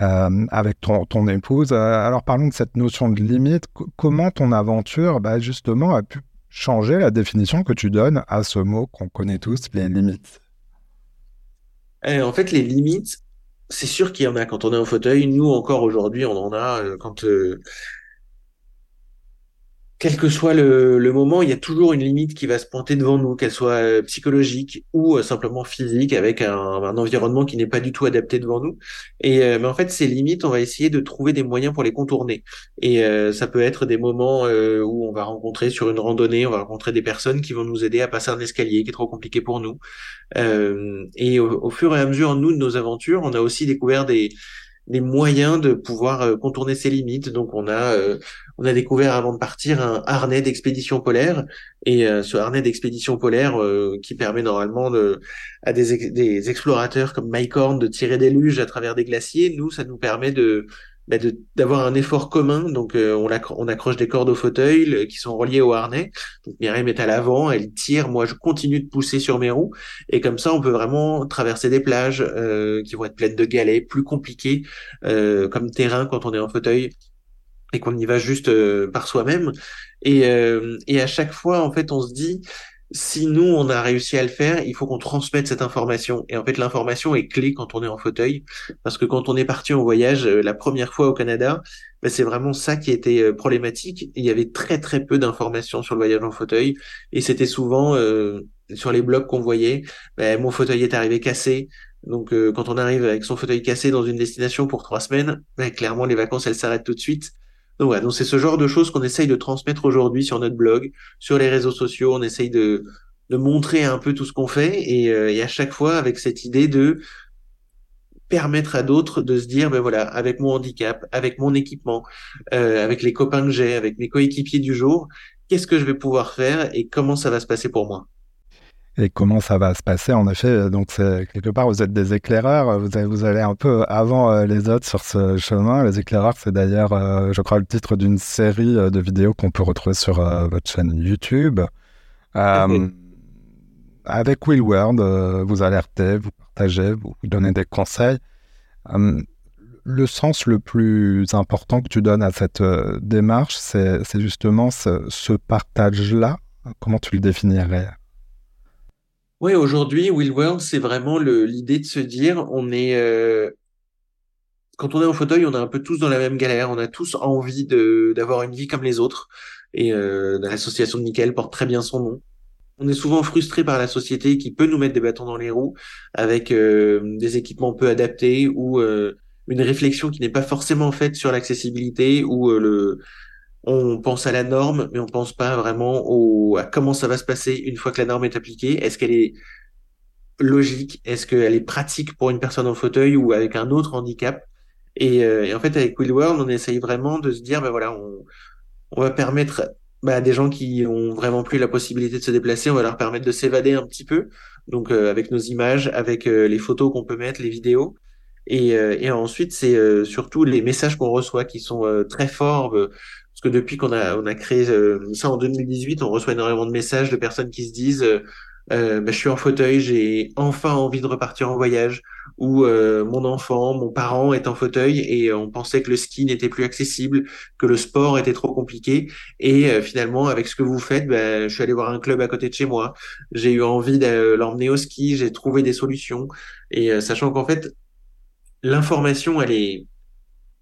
euh, 0.02 0.46
avec 0.50 0.82
ton, 0.82 1.06
ton 1.06 1.28
épouse. 1.28 1.72
Euh, 1.72 2.08
alors 2.08 2.24
parlons 2.24 2.48
de 2.48 2.54
cette 2.54 2.76
notion 2.76 3.10
de 3.10 3.22
limite. 3.22 3.66
comment 3.98 4.32
ton 4.32 4.52
aventure, 4.52 5.20
bah, 5.20 5.40
justement, 5.40 5.96
a 5.96 6.02
pu 6.02 6.22
changer 6.52 7.00
la 7.00 7.10
définition 7.10 7.64
que 7.64 7.74
tu 7.74 7.90
donnes 7.90 8.24
à 8.28 8.44
ce 8.44 8.60
mot 8.60 8.86
qu'on 8.86 9.10
connaît 9.10 9.40
tous, 9.40 9.70
les 9.74 9.90
limites 9.90 10.42
eh, 12.06 12.22
En 12.22 12.34
fait, 12.34 12.52
les 12.52 12.62
limites, 12.62 13.18
c'est 13.70 13.88
sûr 13.88 14.12
qu'il 14.12 14.26
y 14.26 14.28
en 14.28 14.36
a 14.36 14.46
quand 14.46 14.66
on 14.66 14.74
est 14.74 14.78
en 14.78 14.86
fauteuil. 14.86 15.26
Nous, 15.28 15.50
encore 15.50 15.82
aujourd'hui, 15.82 16.26
on 16.26 16.38
en 16.38 16.52
a 16.54 16.84
euh, 16.84 16.98
quand 16.98 17.24
quel 20.02 20.18
que 20.18 20.30
soit 20.30 20.56
le, 20.56 20.98
le, 20.98 21.14
moment, 21.14 21.44
il 21.44 21.50
y 21.50 21.52
a 21.52 21.58
toujours 21.58 21.94
une 21.94 22.02
limite 22.02 22.34
qui 22.34 22.48
va 22.48 22.58
se 22.58 22.66
pointer 22.66 22.96
devant 22.96 23.20
nous, 23.20 23.36
qu'elle 23.36 23.52
soit 23.52 23.74
euh, 23.74 24.02
psychologique 24.02 24.84
ou 24.94 25.18
euh, 25.18 25.22
simplement 25.22 25.64
physique, 25.64 26.14
avec 26.14 26.42
un, 26.42 26.56
environnement 26.98 27.46
qui 27.46 27.56
n'est 27.56 27.68
pas 27.68 27.80
du 27.80 27.92
tout 27.92 28.08
adapté 28.08 28.40
devant 28.40 28.60
nous. 28.60 28.80
Et 29.20 29.44
euh, 29.44 29.60
mais 29.60 29.68
en 29.68 29.76
fait, 29.76 29.92
ces 29.92 30.08
limites, 30.08 30.44
on 30.44 30.50
va 30.50 30.60
essayer 30.60 30.90
de 30.90 31.00
trouver 31.02 31.34
des 31.34 31.44
moyens 31.44 31.72
pour 31.72 31.84
les 31.84 31.94
contourner. 31.94 32.44
Et 32.82 33.04
ça 33.32 33.46
peut 33.46 33.62
être 33.62 33.86
des 33.86 33.98
moments 33.98 34.46
où 34.46 35.08
on 35.08 35.12
va 35.12 35.24
rencontrer 35.24 35.70
sur 35.70 35.92
une 35.92 36.00
randonnée, 36.00 36.48
on 36.48 36.52
va 36.52 36.62
rencontrer 36.62 36.92
des 36.92 37.04
personnes 37.04 37.42
qui 37.42 37.54
vont 37.54 37.64
nous 37.64 37.84
aider 37.86 38.02
à 38.02 38.08
passer 38.08 38.32
un 38.32 38.40
escalier 38.40 38.84
qui 38.84 38.90
est 38.90 38.94
trop 38.94 39.08
compliqué 39.08 39.40
pour 39.42 39.60
nous. 39.60 39.78
et 40.36 41.40
au, 41.40 41.64
au, 41.64 41.70
fur 41.70 41.96
et 41.96 42.00
à 42.00 42.08
mesure, 42.08 42.34
nous, 42.36 42.52
de 42.52 42.58
nos 42.58 42.76
aventures, 42.76 43.22
on 43.24 43.34
a 43.34 43.40
aussi 43.40 43.68
découvert 43.68 44.06
des 44.06 44.30
des 44.88 45.02
moyens 45.02 45.62
de 45.62 45.74
pouvoir 45.74 46.40
contourner 46.40 46.76
ces 46.76 46.90
limites. 46.90 47.30
Donc 47.30 47.54
on 47.54 47.68
a 47.68 47.96
on 48.62 48.66
a 48.66 48.74
découvert 48.74 49.16
avant 49.16 49.34
de 49.34 49.40
partir 49.40 49.82
un 49.82 50.04
harnais 50.06 50.44
d'expédition 50.44 51.02
polaire 51.02 51.46
et 51.88 52.08
euh, 52.08 52.22
ce 52.22 52.38
harnais 52.38 52.62
d'expédition 52.62 53.18
polaire 53.18 53.60
euh, 53.60 53.98
qui 54.04 54.14
permet 54.14 54.44
normalement 54.44 54.92
de, 54.92 55.20
à 55.64 55.74
des, 55.74 56.12
des 56.12 56.50
explorateurs 56.52 57.14
comme 57.14 57.28
Mike 57.28 57.58
Horn 57.58 57.80
de 57.80 57.88
tirer 57.88 58.20
des 58.20 58.30
luges 58.30 58.60
à 58.60 58.68
travers 58.68 58.94
des 58.94 59.04
glaciers, 59.04 59.56
nous 59.58 59.72
ça 59.72 59.84
nous 59.84 59.98
permet 59.98 60.32
de 60.32 60.68
bah, 61.12 61.18
d'avoir 61.58 61.86
un 61.86 61.94
effort 61.94 62.30
commun. 62.30 62.70
Donc 62.70 62.96
euh, 62.96 63.14
on, 63.16 63.68
accroche 63.68 63.98
des 63.98 64.08
cordes 64.08 64.30
au 64.30 64.36
fauteuil 64.36 65.10
qui 65.10 65.18
sont 65.18 65.38
reliées 65.38 65.60
au 65.60 65.74
harnais. 65.74 66.10
Donc 66.46 66.56
Myriam 66.62 66.88
est 66.88 67.02
à 67.02 67.06
l'avant, 67.06 67.52
elle 67.52 67.74
tire, 67.74 68.08
moi 68.08 68.26
je 68.26 68.34
continue 68.34 68.80
de 68.80 68.88
pousser 68.88 69.20
sur 69.20 69.38
mes 69.38 69.52
roues. 69.52 69.74
Et 70.08 70.22
comme 70.22 70.38
ça, 70.38 70.54
on 70.54 70.62
peut 70.62 70.70
vraiment 70.70 71.28
traverser 71.28 71.70
des 71.70 71.82
plages 71.82 72.22
euh, 72.22 72.82
qui 72.84 72.96
vont 72.96 73.04
être 73.04 73.18
pleines 73.18 73.36
de 73.36 73.44
galets, 73.44 73.86
plus 73.90 74.04
compliquées 74.04 74.64
euh, 75.04 75.50
comme 75.50 75.70
terrain 75.70 76.06
quand 76.06 76.26
on 76.26 76.34
est 76.34 76.40
en 76.40 76.48
fauteuil 76.48 76.92
et 77.74 77.82
qu'on 77.82 77.98
y 77.98 78.06
va 78.06 78.18
juste 78.18 78.50
par 78.92 79.06
soi-même. 79.06 79.52
Et, 80.04 80.24
et 80.88 81.02
à 81.02 81.08
chaque 81.08 81.32
fois, 81.32 81.62
en 81.62 81.72
fait, 81.72 81.94
on 81.94 82.02
se 82.02 82.14
dit, 82.14 82.42
si 82.94 83.26
nous, 83.26 83.44
on 83.44 83.70
a 83.70 83.82
réussi 83.82 84.18
à 84.18 84.24
le 84.24 84.30
faire, 84.30 84.64
il 84.66 84.76
faut 84.76 84.86
qu'on 84.86 84.98
transmette 84.98 85.48
cette 85.48 85.62
information. 85.62 86.26
Et 86.30 86.36
en 86.38 86.44
fait, 86.44 86.58
l'information 86.58 87.16
est 87.16 87.28
clé 87.28 87.54
quand 87.54 87.74
on 87.74 87.84
est 87.84 87.88
en 87.88 87.98
fauteuil, 87.98 88.44
parce 88.84 88.98
que 88.98 89.06
quand 89.06 89.30
on 89.30 89.38
est 89.38 89.46
parti 89.46 89.74
en 89.74 89.82
voyage 89.82 90.26
euh, 90.26 90.42
la 90.42 90.54
première 90.54 90.94
fois 90.94 91.08
au 91.08 91.14
Canada, 91.14 91.62
ben, 92.02 92.10
c'est 92.10 92.24
vraiment 92.24 92.54
ça 92.54 92.76
qui 92.76 92.92
était 92.92 93.22
euh, 93.22 93.34
problématique. 93.34 94.10
Il 94.16 94.26
y 94.26 94.30
avait 94.30 94.50
très 94.50 94.80
très 94.80 95.06
peu 95.06 95.18
d'informations 95.18 95.84
sur 95.84 95.96
le 95.96 96.00
voyage 96.00 96.24
en 96.24 96.32
fauteuil, 96.32 96.76
et 97.14 97.22
c'était 97.22 97.46
souvent 97.46 97.96
euh, 97.96 98.42
sur 98.74 98.92
les 98.92 99.02
blogs 99.02 99.28
qu'on 99.28 99.42
voyait, 99.42 99.84
ben, 100.18 100.42
mon 100.42 100.52
fauteuil 100.52 100.84
est 100.84 100.94
arrivé 100.94 101.20
cassé. 101.20 101.70
Donc 102.04 102.34
quand 102.56 102.68
on 102.68 102.78
arrive 102.78 103.06
avec 103.06 103.24
son 103.24 103.36
fauteuil 103.36 103.62
cassé 103.62 103.92
dans 103.92 104.04
une 104.04 104.16
destination 104.16 104.66
pour 104.66 104.82
trois 104.82 105.00
semaines, 105.00 105.44
ben, 105.56 105.70
clairement 105.70 106.06
les 106.06 106.16
vacances 106.16 106.48
elles 106.48 106.56
s'arrêtent 106.56 106.84
tout 106.84 106.96
de 106.96 107.00
suite. 107.00 107.32
Donc 107.80 107.88
voilà, 107.88 108.02
donc 108.02 108.14
c'est 108.14 108.26
ce 108.26 108.38
genre 108.38 108.58
de 108.58 108.68
choses 108.68 108.92
qu'on 108.92 109.02
essaye 109.02 109.28
de 109.28 109.36
transmettre 109.36 109.86
aujourd'hui 109.86 110.24
sur 110.24 110.40
notre 110.40 110.56
blog, 110.56 110.92
sur 111.20 111.38
les 111.38 111.50
réseaux 111.50 111.72
sociaux. 111.72 112.14
On 112.14 112.22
essaye 112.22 112.50
de, 112.50 112.84
de 113.30 113.38
montrer 113.38 113.84
un 113.84 113.98
peu 113.98 114.14
tout 114.14 114.26
ce 114.26 114.34
qu'on 114.34 114.48
fait 114.48 114.82
et, 114.90 115.10
euh, 115.10 115.44
à 115.44 115.48
chaque 115.48 115.72
fois 115.72 115.96
avec 115.96 116.20
cette 116.20 116.44
idée 116.46 116.68
de 116.68 117.00
permettre 118.28 118.76
à 118.76 118.84
d'autres 118.84 119.22
de 119.22 119.40
se 119.40 119.48
dire 119.48 119.70
ben 119.70 119.80
voilà 119.82 120.04
avec 120.04 120.40
mon 120.40 120.52
handicap 120.52 121.06
avec 121.12 121.38
mon 121.40 121.54
équipement 121.54 122.04
euh, 122.54 122.84
avec 122.84 123.02
les 123.02 123.12
copains 123.12 123.44
que 123.44 123.50
j'ai 123.50 123.74
avec 123.74 123.98
mes 123.98 124.08
coéquipiers 124.08 124.60
du 124.60 124.74
jour 124.74 125.10
qu'est-ce 125.50 125.68
que 125.68 125.78
je 125.78 125.84
vais 125.84 125.94
pouvoir 125.96 126.34
faire 126.34 126.74
et 126.74 126.88
comment 126.88 127.18
ça 127.18 127.30
va 127.30 127.42
se 127.42 127.46
passer 127.46 127.68
pour 127.70 127.88
moi? 127.88 128.08
Et 128.98 129.10
comment 129.10 129.40
ça 129.40 129.58
va 129.58 129.74
se 129.74 129.84
passer. 129.84 130.14
En 130.14 130.28
effet, 130.28 130.70
donc 130.70 130.88
c'est 130.92 131.28
quelque 131.32 131.50
part 131.50 131.68
vous 131.68 131.82
êtes 131.82 131.94
des 131.94 132.14
éclaireurs, 132.14 132.80
vous, 132.80 132.90
vous 133.10 133.24
allez 133.24 133.42
un 133.42 133.56
peu 133.56 133.86
avant 133.88 134.32
euh, 134.32 134.46
les 134.46 134.70
autres 134.70 134.88
sur 134.88 135.02
ce 135.04 135.38
chemin. 135.38 135.84
Les 135.84 136.00
éclaireurs, 136.00 136.36
c'est 136.38 136.52
d'ailleurs, 136.52 136.94
euh, 136.94 137.32
je 137.34 137.42
crois, 137.42 137.60
le 137.60 137.66
titre 137.66 137.96
d'une 137.96 138.18
série 138.18 138.78
euh, 138.78 138.90
de 138.90 139.00
vidéos 139.00 139.34
qu'on 139.34 139.52
peut 139.52 139.64
retrouver 139.64 139.94
sur 139.96 140.22
votre 140.50 140.70
chaîne 140.70 140.94
YouTube. 140.96 141.62
avec 144.06 144.48
Will 144.48 144.62
Word, 144.62 144.96
vous 145.46 145.64
alertez, 145.64 146.18
vous 146.18 146.32
partagez, 146.32 146.94
vous, 146.94 147.16
donnez 147.24 147.52
des 147.52 147.66
conseils. 147.66 148.18
le 149.84 150.06
sens 150.06 150.46
le 150.46 150.60
plus 150.60 151.34
important 151.34 151.82
que 151.82 151.90
tu 151.90 152.02
donnes 152.02 152.24
à 152.24 152.32
cette 152.32 152.64
démarche, 153.02 153.56
c'est 153.56 154.20
justement 154.20 154.72
ce, 154.72 155.06
ce 155.08 155.34
partage-là. 155.34 156.38
Comment 156.80 157.00
tu 157.00 157.16
le 157.16 157.22
définirais? 157.22 157.90
Oui, 159.42 159.56
aujourd'hui, 159.56 160.12
Will 160.12 160.32
World, 160.32 160.62
c'est 160.62 160.78
vraiment 160.78 161.18
l'idée 161.18 161.80
de 161.80 161.86
se 161.86 162.00
dire, 162.00 162.48
on 162.52 162.72
est, 162.72 162.96
euh, 162.96 163.50
quand 164.78 164.94
on 164.96 165.02
est 165.02 165.06
en 165.06 165.14
fauteuil, 165.14 165.46
on 165.48 165.54
est 165.54 165.58
un 165.58 165.68
peu 165.68 165.82
tous 165.82 165.98
dans 165.98 166.10
la 166.10 166.20
même 166.20 166.38
galère, 166.38 166.70
on 166.70 166.78
a 166.78 166.88
tous 166.88 167.16
envie 167.16 167.66
de 167.66 168.14
d'avoir 168.16 168.44
une 168.44 168.54
vie 168.54 168.68
comme 168.68 168.84
les 168.84 169.00
autres. 169.00 169.30
Et 169.74 169.94
euh, 169.94 170.40
l'association 170.42 171.00
de 171.00 171.04
Nickel 171.04 171.34
porte 171.34 171.52
très 171.52 171.66
bien 171.66 171.82
son 171.82 172.00
nom. 172.00 172.22
On 172.78 172.88
est 172.88 172.94
souvent 172.94 173.24
frustré 173.24 173.64
par 173.64 173.78
la 173.80 173.88
société 173.88 174.38
qui 174.38 174.52
peut 174.52 174.68
nous 174.68 174.78
mettre 174.78 174.94
des 174.94 175.02
bâtons 175.02 175.26
dans 175.26 175.38
les 175.38 175.50
roues 175.50 175.76
avec 176.14 176.52
euh, 176.52 177.02
des 177.18 177.38
équipements 177.38 177.74
peu 177.74 177.90
adaptés 177.90 178.48
ou 178.48 178.80
euh, 178.80 179.18
une 179.48 179.62
réflexion 179.62 180.10
qui 180.12 180.20
n'est 180.20 180.30
pas 180.30 180.42
forcément 180.42 180.92
faite 180.92 181.16
sur 181.16 181.32
l'accessibilité 181.32 182.24
ou 182.24 182.52
le 182.52 183.00
on 183.64 184.00
pense 184.00 184.26
à 184.26 184.32
la 184.32 184.44
norme, 184.44 184.90
mais 184.92 185.00
on 185.00 185.06
pense 185.06 185.34
pas 185.34 185.56
vraiment 185.56 186.04
au, 186.06 186.58
à 186.58 186.64
comment 186.64 186.94
ça 186.94 187.08
va 187.08 187.18
se 187.18 187.24
passer 187.24 187.54
une 187.54 187.78
fois 187.78 187.92
que 187.92 188.02
la 188.02 188.08
norme 188.08 188.26
est 188.26 188.36
appliquée. 188.36 188.84
Est-ce 188.84 188.98
qu'elle 188.98 189.12
est 189.12 189.34
logique? 190.40 191.00
Est-ce 191.06 191.28
qu'elle 191.28 191.54
est 191.54 191.62
pratique 191.62 192.18
pour 192.18 192.32
une 192.32 192.40
personne 192.40 192.66
en 192.66 192.74
fauteuil 192.74 193.16
ou 193.16 193.34
avec 193.34 193.56
un 193.56 193.70
autre 193.70 193.94
handicap? 193.94 194.44
Et, 194.96 195.24
euh, 195.24 195.56
en 195.56 195.60
fait, 195.60 195.78
avec 195.78 195.98
Will 196.00 196.12
World, 196.12 196.42
on 196.42 196.50
essaye 196.50 196.80
vraiment 196.80 197.20
de 197.20 197.32
se 197.32 197.42
dire, 197.42 197.62
ben 197.62 197.70
voilà, 197.70 197.94
on, 197.94 198.26
on 198.92 199.02
va 199.02 199.12
permettre 199.12 199.70
bah, 200.02 200.16
à 200.16 200.22
des 200.22 200.34
gens 200.34 200.50
qui 200.50 200.86
ont 200.88 201.14
vraiment 201.14 201.44
plus 201.44 201.60
la 201.60 201.68
possibilité 201.68 202.18
de 202.18 202.24
se 202.24 202.32
déplacer, 202.32 202.72
on 202.72 202.74
va 202.74 202.82
leur 202.82 202.98
permettre 202.98 203.26
de 203.26 203.32
s'évader 203.32 203.74
un 203.74 203.86
petit 203.86 204.06
peu. 204.06 204.30
Donc 204.68 204.92
euh, 204.92 205.12
avec 205.12 205.30
nos 205.30 205.38
images, 205.38 205.88
avec 205.94 206.28
euh, 206.28 206.48
les 206.48 206.58
photos 206.58 206.92
qu'on 206.92 207.04
peut 207.04 207.18
mettre, 207.18 207.42
les 207.42 207.50
vidéos. 207.50 207.96
Et, 208.48 208.70
et 208.70 209.12
ensuite, 209.12 209.54
c'est 209.54 210.04
surtout 210.04 210.44
les 210.44 210.64
messages 210.64 210.98
qu'on 210.98 211.12
reçoit 211.12 211.46
qui 211.46 211.60
sont 211.60 212.04
très 212.10 212.28
forts 212.28 212.76
parce 213.42 213.54
que 213.54 213.58
depuis 213.58 213.78
qu'on 213.78 213.92
a, 213.92 214.16
on 214.18 214.26
a 214.28 214.36
créé 214.36 214.70
euh, 214.70 215.00
ça 215.14 215.32
en 215.32 215.38
2018, 215.38 216.04
on 216.04 216.10
reçoit 216.10 216.34
énormément 216.34 216.66
de 216.66 216.72
messages 216.72 217.10
de 217.10 217.16
personnes 217.16 217.50
qui 217.50 217.68
se 217.68 217.74
disent 217.74 218.04
euh, 218.04 218.20
euh 218.72 219.02
bah, 219.02 219.12
je 219.12 219.18
suis 219.18 219.30
en 219.30 219.36
fauteuil, 219.36 219.80
j'ai 219.80 220.32
enfin 220.36 220.74
envie 220.74 221.02
de 221.02 221.08
repartir 221.08 221.50
en 221.50 221.56
voyage, 221.56 222.04
ou 222.38 222.66
euh, 222.66 223.04
mon 223.04 223.26
enfant, 223.26 223.74
mon 223.74 223.90
parent 223.90 224.34
est 224.34 224.48
en 224.48 224.54
fauteuil 224.54 225.00
et 225.00 225.34
on 225.34 225.50
pensait 225.50 225.82
que 225.82 225.90
le 225.90 225.98
ski 225.98 226.26
n'était 226.26 226.50
plus 226.50 226.64
accessible, 226.64 227.24
que 227.58 227.66
le 227.66 227.78
sport 227.78 228.20
était 228.20 228.34
trop 228.34 228.54
compliqué, 228.54 229.12
et 229.40 229.82
finalement 229.82 230.28
avec 230.28 230.48
ce 230.48 230.56
que 230.56 230.64
vous 230.64 230.80
faites, 230.80 231.08
bah, 231.08 231.48
je 231.48 231.54
suis 231.54 231.64
allé 231.64 231.74
voir 231.74 231.90
un 231.90 232.00
club 232.00 232.22
à 232.22 232.28
côté 232.28 232.48
de 232.48 232.54
chez 232.54 232.68
moi, 232.68 232.94
j'ai 233.32 233.54
eu 233.54 233.64
envie 233.64 233.98
de 233.98 234.36
l'emmener 234.36 234.70
au 234.70 234.78
ski, 234.78 235.18
j'ai 235.18 235.32
trouvé 235.32 235.64
des 235.64 235.74
solutions, 235.74 236.28
et 236.70 237.02
sachant 237.02 237.32
qu'en 237.32 237.46
fait 237.46 237.74
l'information 238.64 239.42
elle 239.42 239.52
est 239.52 239.86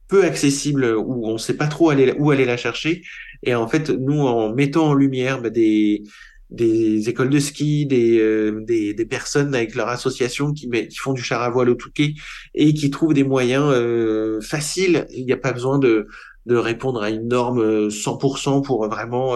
peu 0.10 0.26
accessible 0.26 0.96
où 0.98 1.26
on 1.28 1.38
sait 1.38 1.56
pas 1.56 1.68
trop 1.68 1.92
aller, 1.92 2.14
où 2.18 2.32
aller 2.32 2.46
la 2.46 2.58
chercher. 2.58 3.04
Et 3.44 3.56
en 3.56 3.68
fait, 3.68 3.90
nous, 3.90 4.20
en 4.20 4.54
mettant 4.54 4.88
en 4.90 4.94
lumière 4.94 5.42
bah, 5.42 5.50
des, 5.50 6.04
des 6.50 7.10
écoles 7.10 7.30
de 7.30 7.40
ski, 7.40 7.86
des, 7.86 8.20
euh, 8.20 8.62
des, 8.66 8.94
des, 8.94 9.06
personnes 9.06 9.54
avec 9.56 9.76
leur 9.76 9.88
association 9.88 10.52
qui, 10.52 10.70
qui 10.70 10.98
font 10.98 11.14
du 11.14 11.22
char 11.22 11.42
à 11.42 11.50
voile 11.50 11.70
au 11.70 11.76
Touquet 11.76 12.16
et 12.56 12.74
qui 12.74 12.90
trouvent 12.90 13.14
des 13.14 13.24
moyens 13.24 13.72
euh, 13.74 14.42
faciles. 14.42 15.06
Il 15.12 15.26
n'y 15.26 15.32
a 15.32 15.38
pas 15.38 15.54
besoin 15.54 15.78
de, 15.78 16.08
de 16.48 16.56
répondre 16.56 17.02
à 17.02 17.12
une 17.12 17.28
norme 17.28 17.88
100% 17.90 18.58
euh, 18.58 18.62
pour 18.62 18.88
vraiment 18.88 19.36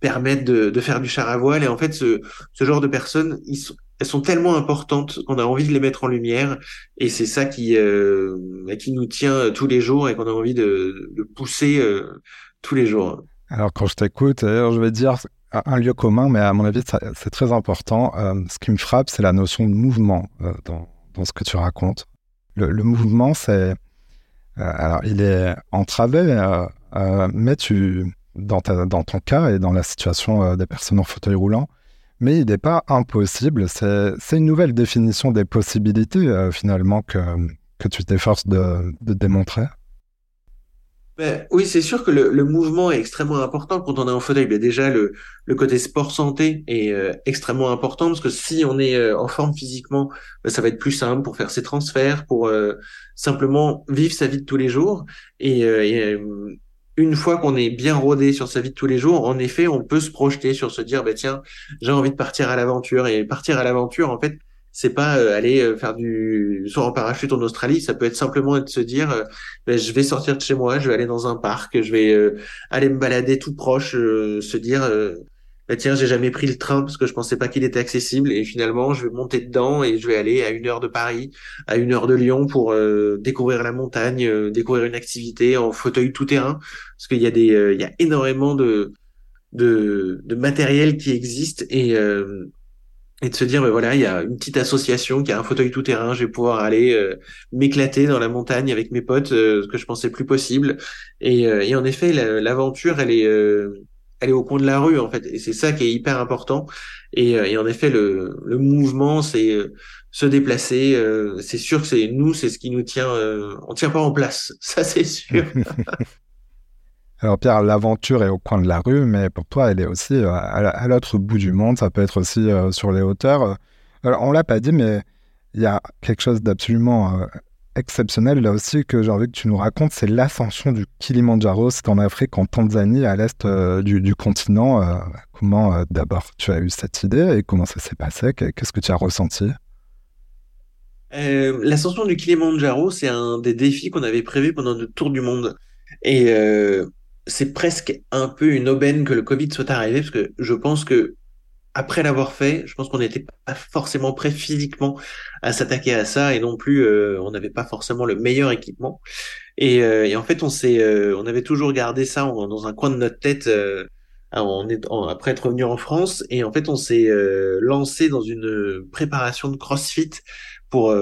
permettre 0.00 0.44
de, 0.44 0.70
de, 0.70 0.80
faire 0.80 1.00
du 1.00 1.08
char 1.08 1.28
à 1.28 1.36
voile. 1.36 1.62
Et 1.62 1.68
en 1.68 1.78
fait, 1.78 1.94
ce, 1.94 2.20
ce 2.52 2.64
genre 2.64 2.80
de 2.80 2.88
personnes, 2.88 3.40
ils 3.46 3.56
sont, 3.56 3.76
elles 4.02 4.06
sont 4.06 4.20
tellement 4.20 4.56
importantes 4.56 5.20
qu'on 5.26 5.38
a 5.38 5.44
envie 5.44 5.64
de 5.64 5.72
les 5.72 5.78
mettre 5.78 6.02
en 6.02 6.08
lumière 6.08 6.58
et 6.98 7.08
c'est 7.08 7.24
ça 7.24 7.44
qui 7.44 7.76
euh, 7.76 8.36
qui 8.80 8.90
nous 8.90 9.06
tient 9.06 9.32
euh, 9.32 9.50
tous 9.52 9.68
les 9.68 9.80
jours 9.80 10.08
et 10.08 10.16
qu'on 10.16 10.26
a 10.26 10.32
envie 10.32 10.54
de, 10.54 11.12
de 11.16 11.22
pousser 11.22 11.78
euh, 11.78 12.20
tous 12.62 12.74
les 12.74 12.84
jours. 12.84 13.22
Alors 13.48 13.72
quand 13.72 13.86
je 13.86 13.94
t'écoute, 13.94 14.40
je 14.40 14.80
vais 14.80 14.90
dire 14.90 15.18
un 15.52 15.76
lieu 15.76 15.94
commun, 15.94 16.28
mais 16.28 16.40
à 16.40 16.52
mon 16.52 16.64
avis 16.64 16.82
c'est 17.14 17.30
très 17.30 17.52
important. 17.52 18.12
ce 18.48 18.58
qui 18.58 18.72
me 18.72 18.76
frappe, 18.76 19.08
c'est 19.08 19.22
la 19.22 19.32
notion 19.32 19.68
de 19.68 19.74
mouvement 19.74 20.28
dans, 20.64 20.88
dans, 21.14 21.24
ce 21.24 21.32
que 21.32 21.44
tu 21.44 21.56
racontes. 21.56 22.06
Le, 22.56 22.70
le 22.70 22.82
mouvement, 22.82 23.34
c'est 23.34 23.74
alors 24.56 25.00
il 25.04 25.20
est 25.20 25.54
entravé, 25.70 26.22
mais 27.34 27.54
tu 27.54 28.12
dans, 28.34 28.60
ta, 28.60 28.86
dans 28.86 29.04
ton 29.04 29.20
cas 29.20 29.50
et 29.50 29.58
dans 29.60 29.72
la 29.72 29.84
situation 29.84 30.56
des 30.56 30.66
personnes 30.66 30.98
en 30.98 31.04
fauteuil 31.04 31.34
roulant, 31.34 31.68
mais 32.22 32.38
il 32.38 32.46
n'est 32.46 32.56
pas 32.56 32.84
impossible. 32.86 33.66
C'est 33.68 34.36
une 34.36 34.46
nouvelle 34.46 34.72
définition 34.72 35.32
des 35.32 35.44
possibilités, 35.44 36.28
euh, 36.28 36.52
finalement, 36.52 37.02
que, 37.02 37.18
tu 37.90 38.04
t'efforces 38.04 38.46
de, 38.46 38.94
de, 39.00 39.12
démontrer. 39.12 39.64
Ben, 41.18 41.46
oui, 41.50 41.66
c'est 41.66 41.82
sûr 41.82 42.04
que 42.04 42.12
le, 42.12 42.44
mouvement 42.44 42.92
est 42.92 43.00
extrêmement 43.00 43.42
important 43.42 43.80
quand 43.80 43.98
on 43.98 44.06
est 44.06 44.12
en 44.12 44.20
fauteuil. 44.20 44.46
Ben, 44.46 44.60
déjà, 44.60 44.88
le, 44.88 45.14
côté 45.56 45.78
sport 45.78 46.12
santé 46.12 46.62
est 46.68 46.92
euh, 46.92 47.12
extrêmement 47.26 47.72
important 47.72 48.06
parce 48.06 48.20
que 48.20 48.30
si 48.30 48.64
on 48.64 48.78
est 48.78 48.94
euh, 48.94 49.18
en 49.18 49.26
forme 49.26 49.52
physiquement, 49.52 50.08
ben, 50.44 50.50
ça 50.50 50.62
va 50.62 50.68
être 50.68 50.78
plus 50.78 50.92
simple 50.92 51.22
pour 51.22 51.36
faire 51.36 51.50
ses 51.50 51.64
transferts, 51.64 52.24
pour 52.26 52.48
simplement 53.16 53.84
vivre 53.88 54.14
sa 54.14 54.28
vie 54.28 54.38
de 54.38 54.46
tous 54.46 54.56
les 54.56 54.68
jours. 54.68 55.06
Et 55.40 55.66
une 56.96 57.16
fois 57.16 57.38
qu'on 57.38 57.56
est 57.56 57.70
bien 57.70 57.96
rodé 57.96 58.32
sur 58.32 58.48
sa 58.48 58.60
vie 58.60 58.70
de 58.70 58.74
tous 58.74 58.86
les 58.86 58.98
jours, 58.98 59.26
en 59.26 59.38
effet, 59.38 59.68
on 59.68 59.82
peut 59.82 60.00
se 60.00 60.10
projeter 60.10 60.54
sur 60.54 60.70
se 60.70 60.82
dire, 60.82 61.04
bah, 61.04 61.14
tiens, 61.14 61.42
j'ai 61.80 61.92
envie 61.92 62.10
de 62.10 62.16
partir 62.16 62.50
à 62.50 62.56
l'aventure. 62.56 63.06
Et 63.06 63.24
partir 63.24 63.58
à 63.58 63.64
l'aventure, 63.64 64.10
en 64.10 64.20
fait, 64.20 64.38
c'est 64.72 64.94
pas 64.94 65.18
euh, 65.18 65.36
aller 65.36 65.60
euh, 65.60 65.76
faire 65.76 65.94
du 65.94 66.64
saut 66.68 66.82
en 66.82 66.92
parachute 66.92 67.32
en 67.32 67.40
Australie. 67.40 67.80
Ça 67.80 67.94
peut 67.94 68.06
être 68.06 68.16
simplement 68.16 68.58
de 68.58 68.68
se 68.68 68.80
dire, 68.80 69.10
euh, 69.10 69.24
bah, 69.66 69.76
je 69.76 69.92
vais 69.92 70.02
sortir 70.02 70.36
de 70.36 70.42
chez 70.42 70.54
moi, 70.54 70.78
je 70.78 70.88
vais 70.88 70.94
aller 70.94 71.06
dans 71.06 71.26
un 71.26 71.36
parc, 71.36 71.80
je 71.80 71.92
vais 71.92 72.34
aller 72.70 72.88
me 72.88 72.98
balader 72.98 73.38
tout 73.38 73.54
proche, 73.54 73.92
se 73.92 74.56
dire, 74.56 74.88
bah 75.68 75.76
tiens, 75.76 75.94
j'ai 75.94 76.06
jamais 76.06 76.30
pris 76.30 76.46
le 76.46 76.56
train 76.58 76.82
parce 76.82 76.96
que 76.96 77.06
je 77.06 77.12
pensais 77.12 77.36
pas 77.36 77.48
qu'il 77.48 77.64
était 77.64 77.78
accessible 77.78 78.32
et 78.32 78.44
finalement 78.44 78.94
je 78.94 79.06
vais 79.06 79.12
monter 79.12 79.40
dedans 79.40 79.82
et 79.84 79.98
je 79.98 80.06
vais 80.06 80.16
aller 80.16 80.42
à 80.42 80.50
une 80.50 80.66
heure 80.66 80.80
de 80.80 80.88
Paris, 80.88 81.30
à 81.66 81.76
une 81.76 81.92
heure 81.92 82.06
de 82.06 82.14
Lyon 82.14 82.46
pour 82.46 82.72
euh, 82.72 83.18
découvrir 83.20 83.62
la 83.62 83.72
montagne, 83.72 84.26
euh, 84.26 84.50
découvrir 84.50 84.84
une 84.84 84.94
activité 84.94 85.56
en 85.56 85.72
fauteuil 85.72 86.12
tout 86.12 86.24
terrain 86.24 86.58
parce 86.96 87.08
qu'il 87.08 87.22
y 87.22 87.26
a 87.26 87.30
des, 87.30 87.52
euh, 87.52 87.74
il 87.74 87.80
y 87.80 87.84
a 87.84 87.92
énormément 87.98 88.54
de, 88.54 88.92
de, 89.52 90.20
de 90.24 90.34
matériel 90.34 90.96
qui 90.96 91.12
existe 91.12 91.66
et 91.70 91.96
et 93.22 93.30
de 93.30 93.36
se 93.36 93.44
dire, 93.44 93.62
ben 93.62 93.70
voilà, 93.70 93.94
il 93.94 94.00
y 94.00 94.06
a 94.06 94.22
une 94.22 94.36
petite 94.36 94.56
association 94.56 95.22
qui 95.22 95.30
a 95.30 95.38
un 95.38 95.44
fauteuil 95.44 95.70
tout 95.70 95.82
terrain, 95.82 96.12
je 96.12 96.24
vais 96.24 96.30
pouvoir 96.30 96.58
aller 96.58 96.92
euh, 96.92 97.16
m'éclater 97.52 98.06
dans 98.06 98.18
la 98.18 98.28
montagne 98.28 98.72
avec 98.72 98.90
mes 98.90 99.00
potes, 99.00 99.30
euh, 99.30 99.62
ce 99.62 99.68
que 99.68 99.78
je 99.78 99.86
pensais 99.86 100.10
plus 100.10 100.26
possible. 100.26 100.76
Et, 101.20 101.46
euh, 101.46 101.62
et 101.62 101.76
en 101.76 101.84
effet, 101.84 102.12
l'aventure, 102.12 102.98
elle 102.98 103.12
est, 103.12 103.28
elle 104.22 104.30
est 104.30 104.32
au 104.32 104.44
coin 104.44 104.58
de 104.58 104.64
la 104.64 104.80
rue 104.80 104.98
en 104.98 105.10
fait, 105.10 105.26
et 105.26 105.38
c'est 105.38 105.52
ça 105.52 105.72
qui 105.72 105.84
est 105.84 105.92
hyper 105.92 106.18
important. 106.18 106.66
Et, 107.12 107.32
et 107.32 107.58
en 107.58 107.66
effet, 107.66 107.90
le, 107.90 108.38
mouvement, 108.58 109.20
c'est 109.20 109.54
se 110.10 110.26
déplacer. 110.26 110.96
c'est 111.40 111.58
sûr 111.58 111.82
que 111.82 111.86
c'est 111.86 112.08
nous, 112.08 112.32
c'est 112.32 112.48
ce 112.48 112.58
qui 112.58 112.70
nous 112.70 112.82
tient. 112.82 113.12
on 113.68 113.74
tient 113.74 113.90
pas 113.90 114.00
en 114.00 114.12
place, 114.12 114.52
ça 114.60 114.84
c'est 114.84 115.04
sûr. 115.04 115.44
Alors 117.22 117.38
Pierre, 117.38 117.62
l'aventure 117.62 118.24
est 118.24 118.28
au 118.28 118.38
coin 118.38 118.60
de 118.60 118.66
la 118.66 118.80
rue, 118.80 119.06
mais 119.06 119.30
pour 119.30 119.46
toi, 119.46 119.70
elle 119.70 119.78
est 119.78 119.86
aussi 119.86 120.14
euh, 120.14 120.32
à 120.32 120.88
l'autre 120.88 121.18
bout 121.18 121.38
du 121.38 121.52
monde. 121.52 121.78
Ça 121.78 121.88
peut 121.88 122.02
être 122.02 122.18
aussi 122.18 122.50
euh, 122.50 122.72
sur 122.72 122.90
les 122.90 123.00
hauteurs. 123.00 123.58
Alors, 124.02 124.22
on 124.22 124.32
l'a 124.32 124.42
pas 124.42 124.58
dit, 124.58 124.72
mais 124.72 125.02
il 125.54 125.62
y 125.62 125.66
a 125.66 125.80
quelque 126.00 126.20
chose 126.20 126.42
d'absolument 126.42 127.20
euh, 127.20 127.26
exceptionnel 127.76 128.40
là 128.40 128.52
aussi 128.52 128.84
que 128.84 129.02
j'ai 129.02 129.10
envie 129.10 129.26
que 129.26 129.32
tu 129.32 129.48
nous 129.48 129.56
racontes. 129.56 129.92
C'est 129.92 130.08
l'ascension 130.08 130.72
du 130.72 130.86
Kilimanjaro. 130.98 131.70
C'est 131.70 131.88
en 131.88 131.98
Afrique, 131.98 132.36
en 132.38 132.46
Tanzanie, 132.46 133.04
à 133.06 133.16
l'est 133.16 133.46
du, 133.82 134.14
continent. 134.14 134.80
comment 135.32 135.84
d'abord 135.90 136.30
tu 136.36 136.50
as 136.52 136.60
eu 136.60 136.70
cette 136.70 137.02
idée 137.02 137.38
et 137.38 137.42
comment 137.42 137.66
ça 137.66 137.80
s'est 137.80 137.96
passé? 137.96 138.32
Qu'est-ce 138.34 138.72
que 138.72 138.80
tu 138.80 138.92
as 138.92 138.96
ressenti? 138.96 139.50
L'ascension 141.10 142.06
du 142.06 142.16
Kilimanjaro, 142.16 142.90
c'est 142.90 143.08
un 143.08 143.38
des 143.38 143.54
défis 143.54 143.90
qu'on 143.90 144.02
avait 144.02 144.22
prévu 144.22 144.54
pendant 144.54 144.74
le 144.74 144.86
tour 144.86 145.10
du 145.10 145.20
monde. 145.20 145.56
Et 146.02 146.34
c'est 147.26 147.52
presque 147.52 148.00
un 148.10 148.28
peu 148.28 148.52
une 148.52 148.68
aubaine 148.68 149.04
que 149.04 149.14
le 149.14 149.22
Covid 149.22 149.50
soit 149.52 149.70
arrivé, 149.70 150.00
parce 150.00 150.10
que 150.10 150.32
je 150.38 150.54
pense 150.54 150.84
que 150.84 151.16
après 151.74 152.02
l'avoir 152.02 152.32
fait, 152.32 152.64
je 152.66 152.74
pense 152.74 152.88
qu'on 152.88 152.98
n'était 152.98 153.24
pas 153.44 153.54
forcément 153.54 154.12
prêt 154.12 154.30
physiquement 154.30 154.98
à 155.42 155.52
s'attaquer 155.52 155.94
à 155.94 156.04
ça, 156.04 156.34
et 156.34 156.40
non 156.40 156.56
plus, 156.56 156.84
euh, 156.84 157.20
on 157.22 157.30
n'avait 157.30 157.50
pas 157.50 157.64
forcément 157.64 158.04
le 158.04 158.16
meilleur 158.16 158.50
équipement. 158.50 159.00
Et, 159.56 159.82
euh, 159.82 160.06
et 160.06 160.16
en 160.16 160.22
fait, 160.22 160.42
on 160.42 160.50
s'est, 160.50 160.80
euh, 160.80 161.16
on 161.16 161.26
avait 161.26 161.42
toujours 161.42 161.72
gardé 161.72 162.04
ça 162.04 162.22
dans 162.22 162.66
un 162.66 162.72
coin 162.74 162.90
de 162.90 162.96
notre 162.96 163.18
tête. 163.18 163.46
Est, 163.46 164.86
après 165.10 165.30
être 165.32 165.46
revenu 165.46 165.64
en 165.64 165.76
France, 165.76 166.24
et 166.30 166.42
en 166.42 166.52
fait, 166.52 166.68
on 166.70 166.76
s'est 166.76 167.08
lancé 167.60 168.08
dans 168.08 168.22
une 168.22 168.82
préparation 168.90 169.48
de 169.48 169.56
CrossFit 169.56 170.10
pour 170.70 170.94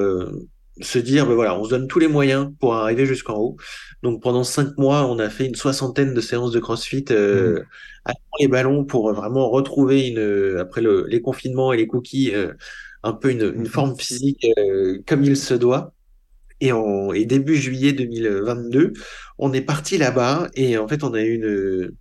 se 0.83 0.99
dire, 0.99 1.27
ben 1.27 1.35
voilà, 1.35 1.59
on 1.59 1.65
se 1.65 1.71
donne 1.71 1.87
tous 1.89 1.99
les 1.99 2.09
moyens 2.09 2.51
pour 2.61 2.75
arriver 2.75 3.07
jusqu'en 3.07 3.37
haut. 3.37 3.57
Donc 4.03 4.23
pendant 4.23 4.45
cinq 4.45 4.77
mois, 4.79 5.07
on 5.07 5.19
a 5.19 5.29
fait 5.31 5.47
une 5.47 5.55
soixantaine 5.55 6.15
de 6.15 6.21
séances 6.21 6.53
de 6.53 6.61
CrossFit 6.61 7.05
euh, 7.11 7.61
mmh. 7.61 7.65
à 8.07 8.13
les 8.41 8.49
ballons 8.49 8.85
pour 8.85 9.13
vraiment 9.13 9.51
retrouver 9.51 10.09
une 10.09 10.57
après 10.59 10.81
le, 10.81 11.07
les 11.09 11.21
confinements 11.21 11.73
et 11.73 11.77
les 11.77 11.87
cookies 11.87 12.35
euh, 12.35 12.55
un 13.03 13.13
peu 13.13 13.31
une, 13.31 13.43
une 13.43 13.63
mmh. 13.63 13.67
forme 13.67 13.97
physique 13.97 14.47
euh, 14.59 14.99
comme 15.07 15.25
il 15.25 15.37
se 15.37 15.55
doit. 15.55 15.93
Et, 16.63 16.73
en, 16.73 17.13
et 17.13 17.25
début 17.25 17.57
juillet 17.57 17.93
2022, 17.93 18.93
on 19.39 19.53
est 19.53 19.63
parti 19.63 19.97
là-bas 19.99 20.49
et 20.55 20.77
en 20.77 20.87
fait 20.89 21.03
on 21.05 21.15
a 21.15 21.23
eu 21.23 21.35
une 21.35 21.97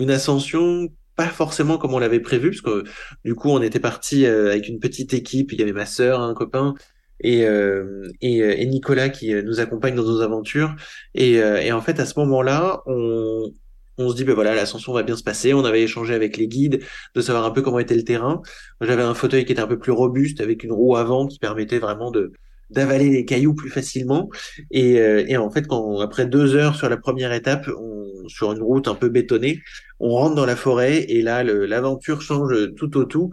une 0.00 0.10
ascension 0.10 0.88
pas 1.16 1.28
forcément 1.28 1.78
comme 1.78 1.94
on 1.94 1.98
l'avait 1.98 2.20
prévu 2.20 2.50
parce 2.50 2.62
que 2.62 2.84
du 3.24 3.34
coup 3.34 3.50
on 3.50 3.60
était 3.62 3.78
parti 3.78 4.24
euh, 4.24 4.50
avec 4.50 4.68
une 4.68 4.80
petite 4.80 5.12
équipe. 5.14 5.52
Il 5.52 5.58
y 5.58 5.62
avait 5.62 5.72
ma 5.72 5.86
sœur, 5.86 6.20
un 6.20 6.34
copain 6.34 6.74
et, 7.20 7.44
euh, 7.44 8.08
et, 8.20 8.42
euh, 8.42 8.54
et, 8.58 8.66
Nicolas 8.66 9.08
qui 9.08 9.32
euh, 9.34 9.42
nous 9.42 9.60
accompagne 9.60 9.94
dans 9.94 10.04
nos 10.04 10.20
aventures. 10.20 10.74
Et, 11.14 11.34
et 11.34 11.72
en 11.72 11.80
fait, 11.80 12.00
à 12.00 12.06
ce 12.06 12.18
moment-là, 12.20 12.82
on, 12.86 13.52
on 13.98 14.08
se 14.08 14.16
dit, 14.16 14.24
ben 14.24 14.34
voilà, 14.34 14.54
l'ascension 14.54 14.92
va 14.92 15.02
bien 15.02 15.16
se 15.16 15.22
passer. 15.22 15.52
On 15.52 15.64
avait 15.64 15.82
échangé 15.82 16.14
avec 16.14 16.36
les 16.36 16.48
guides 16.48 16.82
de 17.14 17.20
savoir 17.20 17.44
un 17.44 17.50
peu 17.50 17.62
comment 17.62 17.78
était 17.78 17.96
le 17.96 18.04
terrain. 18.04 18.42
J'avais 18.80 19.02
un 19.02 19.14
fauteuil 19.14 19.44
qui 19.44 19.52
était 19.52 19.62
un 19.62 19.66
peu 19.66 19.78
plus 19.78 19.92
robuste 19.92 20.40
avec 20.40 20.64
une 20.64 20.72
roue 20.72 20.96
avant 20.96 21.26
qui 21.26 21.38
permettait 21.38 21.78
vraiment 21.78 22.10
de 22.10 22.32
d'avaler 22.70 23.10
les 23.10 23.24
cailloux 23.24 23.52
plus 23.52 23.68
facilement. 23.68 24.30
Et, 24.70 24.92
et 24.92 25.36
en 25.36 25.50
fait, 25.50 25.66
quand 25.66 25.98
après 25.98 26.24
deux 26.26 26.54
heures 26.54 26.76
sur 26.76 26.88
la 26.88 26.96
première 26.96 27.32
étape, 27.32 27.68
on, 27.76 28.28
sur 28.28 28.52
une 28.52 28.62
route 28.62 28.86
un 28.86 28.94
peu 28.94 29.08
bétonnée, 29.08 29.60
on 29.98 30.10
rentre 30.10 30.36
dans 30.36 30.46
la 30.46 30.54
forêt 30.54 31.04
et 31.08 31.20
là, 31.20 31.42
l'aventure 31.42 32.22
change 32.22 32.54
tout 32.76 32.96
au 32.96 33.04
tout. 33.04 33.32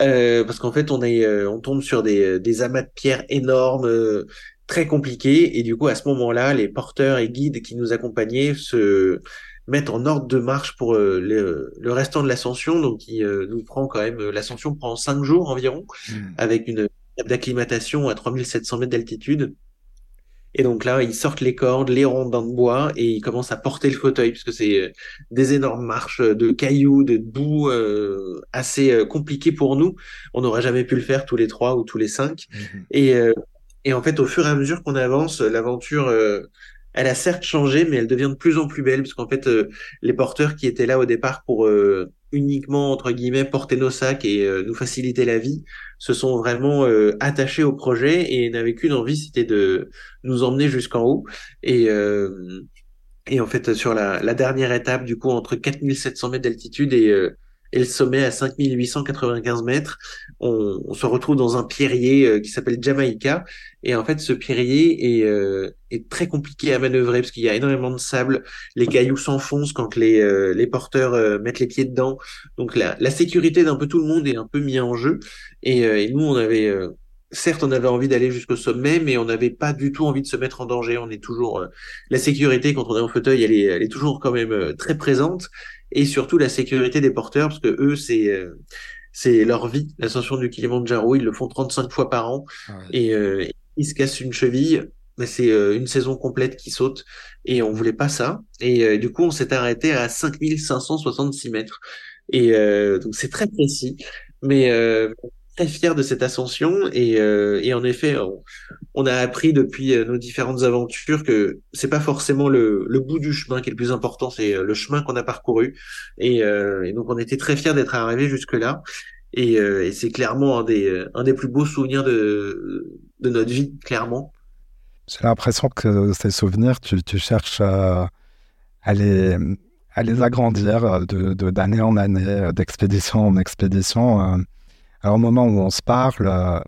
Euh, 0.00 0.44
parce 0.44 0.58
qu'en 0.58 0.72
fait 0.72 0.90
on 0.90 1.02
est 1.02 1.24
euh, 1.24 1.48
on 1.48 1.60
tombe 1.60 1.80
sur 1.80 2.02
des, 2.02 2.40
des 2.40 2.62
amas 2.62 2.82
de 2.82 2.90
pierres 2.92 3.24
énormes 3.28 3.86
euh, 3.86 4.26
très 4.66 4.88
compliqués 4.88 5.58
et 5.58 5.62
du 5.62 5.76
coup 5.76 5.86
à 5.86 5.94
ce 5.94 6.08
moment-là 6.08 6.52
les 6.52 6.68
porteurs 6.68 7.18
et 7.18 7.28
guides 7.28 7.62
qui 7.62 7.76
nous 7.76 7.92
accompagnaient 7.92 8.54
se 8.54 9.20
mettent 9.68 9.90
en 9.90 10.04
ordre 10.04 10.26
de 10.26 10.38
marche 10.38 10.76
pour 10.76 10.94
le, 10.94 11.72
le, 11.78 11.92
restant 11.92 12.22
de 12.22 12.28
l'ascension. 12.28 12.80
Donc 12.80 13.06
il 13.06 13.24
nous 13.48 13.62
prend 13.62 13.86
quand 13.86 14.00
même 14.00 14.18
l'ascension 14.30 14.74
prend 14.74 14.96
cinq 14.96 15.22
jours 15.22 15.48
environ 15.48 15.86
mmh. 16.08 16.14
avec 16.38 16.66
une 16.66 16.88
d'acclimatation 17.24 18.08
à 18.08 18.14
3700 18.14 18.78
mètres 18.78 18.90
d'altitude 18.90 19.54
et 20.54 20.62
donc 20.62 20.84
là, 20.84 21.02
ils 21.02 21.14
sortent 21.14 21.40
les 21.40 21.54
cordes, 21.54 21.88
les 21.88 22.04
rondins 22.04 22.42
de 22.42 22.52
bois 22.52 22.92
et 22.96 23.04
ils 23.04 23.20
commencent 23.20 23.50
à 23.50 23.56
porter 23.56 23.90
le 23.90 23.96
fauteuil 23.96 24.30
puisque 24.30 24.52
c'est 24.52 24.80
euh, 24.80 24.92
des 25.30 25.52
énormes 25.52 25.84
marches 25.84 26.20
de 26.20 26.52
cailloux, 26.52 27.02
de 27.02 27.16
boue 27.16 27.70
euh, 27.70 28.40
assez 28.52 28.92
euh, 28.92 29.04
compliquées 29.04 29.52
pour 29.52 29.74
nous. 29.76 29.96
On 30.32 30.42
n'aurait 30.42 30.62
jamais 30.62 30.84
pu 30.84 30.94
le 30.94 31.00
faire 31.00 31.26
tous 31.26 31.36
les 31.36 31.48
trois 31.48 31.76
ou 31.76 31.82
tous 31.82 31.98
les 31.98 32.08
cinq. 32.08 32.46
Mhm. 32.52 32.86
Et, 32.92 33.14
et 33.84 33.92
en 33.92 34.02
fait, 34.02 34.20
au 34.20 34.26
fur 34.26 34.46
et 34.46 34.50
à 34.50 34.54
mesure 34.54 34.82
qu'on 34.82 34.94
avance, 34.94 35.40
l'aventure, 35.40 36.12
elle 36.92 37.06
a 37.06 37.14
certes 37.14 37.42
changé, 37.42 37.84
mais 37.84 37.96
elle 37.96 38.06
devient 38.06 38.30
de 38.30 38.36
plus 38.36 38.56
en 38.56 38.66
plus 38.66 38.82
belle 38.82 39.02
parce 39.02 39.14
qu'en 39.14 39.28
fait, 39.28 39.48
les 40.02 40.12
porteurs 40.12 40.56
qui 40.56 40.66
étaient 40.66 40.86
là 40.86 40.98
au 40.98 41.04
départ 41.04 41.42
pour 41.44 41.68
uniquement 42.34 42.92
entre 42.92 43.12
guillemets 43.12 43.44
porter 43.44 43.76
nos 43.76 43.90
sacs 43.90 44.24
et 44.24 44.46
nous 44.66 44.74
faciliter 44.74 45.24
la 45.24 45.38
vie 45.38 45.64
se 46.04 46.12
sont 46.12 46.36
vraiment 46.36 46.84
euh, 46.84 47.16
attachés 47.20 47.62
au 47.62 47.72
projet 47.72 48.32
et 48.34 48.50
n'avaient 48.50 48.74
qu'une 48.74 48.92
envie, 48.92 49.16
c'était 49.16 49.44
de 49.44 49.90
nous 50.22 50.42
emmener 50.42 50.68
jusqu'en 50.68 51.02
haut. 51.02 51.24
Et, 51.62 51.88
euh, 51.88 52.62
et 53.26 53.40
en 53.40 53.46
fait, 53.46 53.72
sur 53.72 53.94
la, 53.94 54.22
la, 54.22 54.34
dernière 54.34 54.72
étape, 54.72 55.06
du 55.06 55.16
coup, 55.16 55.30
entre 55.30 55.56
4700 55.56 56.28
mètres 56.28 56.44
d'altitude 56.44 56.92
et, 56.92 57.08
euh, 57.08 57.38
et 57.74 57.78
le 57.80 57.84
sommet 57.84 58.24
à 58.24 58.30
5895 58.30 59.64
mètres, 59.64 59.98
on, 60.38 60.80
on, 60.86 60.94
se 60.94 61.06
retrouve 61.06 61.34
dans 61.34 61.56
un 61.56 61.64
pierrier 61.64 62.24
euh, 62.24 62.38
qui 62.38 62.48
s'appelle 62.48 62.78
Jamaïca. 62.80 63.44
Et 63.82 63.96
en 63.96 64.04
fait, 64.04 64.20
ce 64.20 64.32
pierrier 64.32 65.18
est, 65.18 65.24
euh, 65.24 65.70
est 65.90 66.08
très 66.08 66.28
compliqué 66.28 66.72
à 66.72 66.78
manœuvrer 66.78 67.20
parce 67.20 67.32
qu'il 67.32 67.42
y 67.42 67.48
a 67.48 67.54
énormément 67.54 67.90
de 67.90 67.98
sable. 67.98 68.44
Les 68.76 68.86
cailloux 68.86 69.16
s'enfoncent 69.16 69.72
quand 69.72 69.96
les, 69.96 70.20
euh, 70.20 70.54
les 70.54 70.68
porteurs 70.68 71.40
mettent 71.40 71.58
les 71.58 71.66
pieds 71.66 71.84
dedans. 71.84 72.16
Donc 72.58 72.76
la, 72.76 72.96
la 73.00 73.10
sécurité 73.10 73.64
d'un 73.64 73.74
peu 73.74 73.88
tout 73.88 73.98
le 73.98 74.06
monde 74.06 74.28
est 74.28 74.36
un 74.36 74.46
peu 74.46 74.60
mise 74.60 74.78
en 74.78 74.94
jeu. 74.94 75.18
Et, 75.64 75.80
et 75.80 76.12
nous, 76.12 76.22
on 76.22 76.36
avait 76.36 76.72
certes, 77.32 77.64
on 77.64 77.72
avait 77.72 77.88
envie 77.88 78.06
d'aller 78.06 78.30
jusqu'au 78.30 78.54
sommet, 78.54 79.00
mais 79.00 79.16
on 79.16 79.24
n'avait 79.24 79.50
pas 79.50 79.72
du 79.72 79.90
tout 79.90 80.06
envie 80.06 80.22
de 80.22 80.28
se 80.28 80.36
mettre 80.36 80.60
en 80.60 80.66
danger. 80.66 80.96
On 80.96 81.10
est 81.10 81.22
toujours 81.22 81.66
la 82.08 82.18
sécurité 82.18 82.72
quand 82.72 82.86
on 82.88 82.96
est 82.96 83.00
en 83.00 83.08
fauteuil, 83.08 83.42
elle 83.42 83.52
est, 83.52 83.64
elle 83.64 83.82
est 83.82 83.88
toujours 83.88 84.20
quand 84.20 84.30
même 84.30 84.74
très 84.76 84.96
présente 84.96 85.48
et 85.92 86.04
surtout 86.04 86.38
la 86.38 86.48
sécurité 86.48 87.00
des 87.00 87.10
porteurs, 87.10 87.48
parce 87.48 87.60
que 87.60 87.76
eux, 87.80 87.96
c'est 87.96 88.28
euh, 88.28 88.60
c'est 89.12 89.44
leur 89.44 89.68
vie, 89.68 89.94
l'ascension 89.98 90.36
du 90.36 90.50
Kilimanjaro, 90.50 91.14
ils 91.14 91.22
le 91.22 91.32
font 91.32 91.46
35 91.46 91.90
fois 91.92 92.10
par 92.10 92.30
an, 92.30 92.44
et 92.90 93.14
euh, 93.14 93.46
ils 93.76 93.86
se 93.86 93.94
cassent 93.94 94.20
une 94.20 94.32
cheville, 94.32 94.90
mais 95.18 95.26
c'est 95.26 95.52
euh, 95.52 95.76
une 95.76 95.86
saison 95.86 96.16
complète 96.16 96.56
qui 96.56 96.70
saute, 96.70 97.04
et 97.44 97.62
on 97.62 97.72
voulait 97.72 97.92
pas 97.92 98.08
ça, 98.08 98.42
et 98.60 98.98
du 98.98 99.12
coup, 99.12 99.22
on 99.22 99.30
s'est 99.30 99.52
arrêté 99.52 99.92
à 99.92 100.08
5566 100.08 101.50
mètres, 101.50 101.80
et 102.32 102.52
donc 102.98 103.14
c'est 103.14 103.30
très 103.30 103.46
précis, 103.46 103.96
mais 104.42 104.68
très 105.56 105.66
fier 105.66 105.94
de 105.94 106.02
cette 106.02 106.22
ascension. 106.22 106.88
Et, 106.92 107.18
euh, 107.20 107.60
et 107.62 107.74
en 107.74 107.84
effet 107.84 108.16
on, 108.16 108.42
a 109.06 109.14
appris 109.14 109.52
depuis 109.52 109.94
euh, 109.94 110.04
nos 110.04 110.18
différentes 110.18 110.62
aventures 110.62 111.24
que 111.24 111.60
c'est 111.72 111.88
pas 111.88 112.00
forcément 112.00 112.48
le, 112.48 112.86
bout 113.00 113.18
du 113.18 113.32
chemin 113.32 113.60
qui 113.60 113.68
est 113.68 113.72
le 113.72 113.76
plus 113.76 113.92
important 113.92 114.30
c'est 114.30 114.54
euh, 114.54 114.62
le 114.62 114.74
chemin 114.74 115.02
qu'on 115.02 115.16
a 115.16 115.22
parcouru. 115.22 115.76
Et, 116.18 116.38
et, 116.38 116.92
donc 116.92 117.06
on 117.08 117.18
était 117.18 117.36
très 117.36 117.56
fiers 117.56 117.74
d'être 117.74 117.94
arrivé 117.94 118.28
jusque 118.28 118.54
là 118.54 118.82
et, 119.32 119.58
c'est 119.92 120.10
clairement 120.10 120.60
un 120.60 120.64
des 121.24 121.34
plus 121.34 121.48
beaux 121.48 121.66
souvenirs 121.66 122.04
de 122.04 122.96
notre 123.20 123.50
vie 123.50 123.76
clairement. 123.84 124.32
J'ai 125.08 125.24
l'impression 125.24 125.68
que 125.68 126.12
ces 126.12 126.30
souvenirs 126.30 126.80
tu, 126.80 127.18
cherches 127.18 127.60
à, 127.60 128.10
les 128.94 129.36
à 129.94 130.02
les 130.02 130.22
agrandir 130.22 131.04
de 131.06 131.50
d'année 131.50 131.80
en 131.80 131.96
année 131.96 132.50
d'expédition 132.54 133.26
en 133.26 133.36
expédition. 133.36 134.44
Alors, 135.04 135.16
au 135.16 135.18
moment 135.18 135.44
où 135.44 135.60
on 135.60 135.68
se 135.68 135.82
parle, 135.82 136.26
euh, 136.26 136.60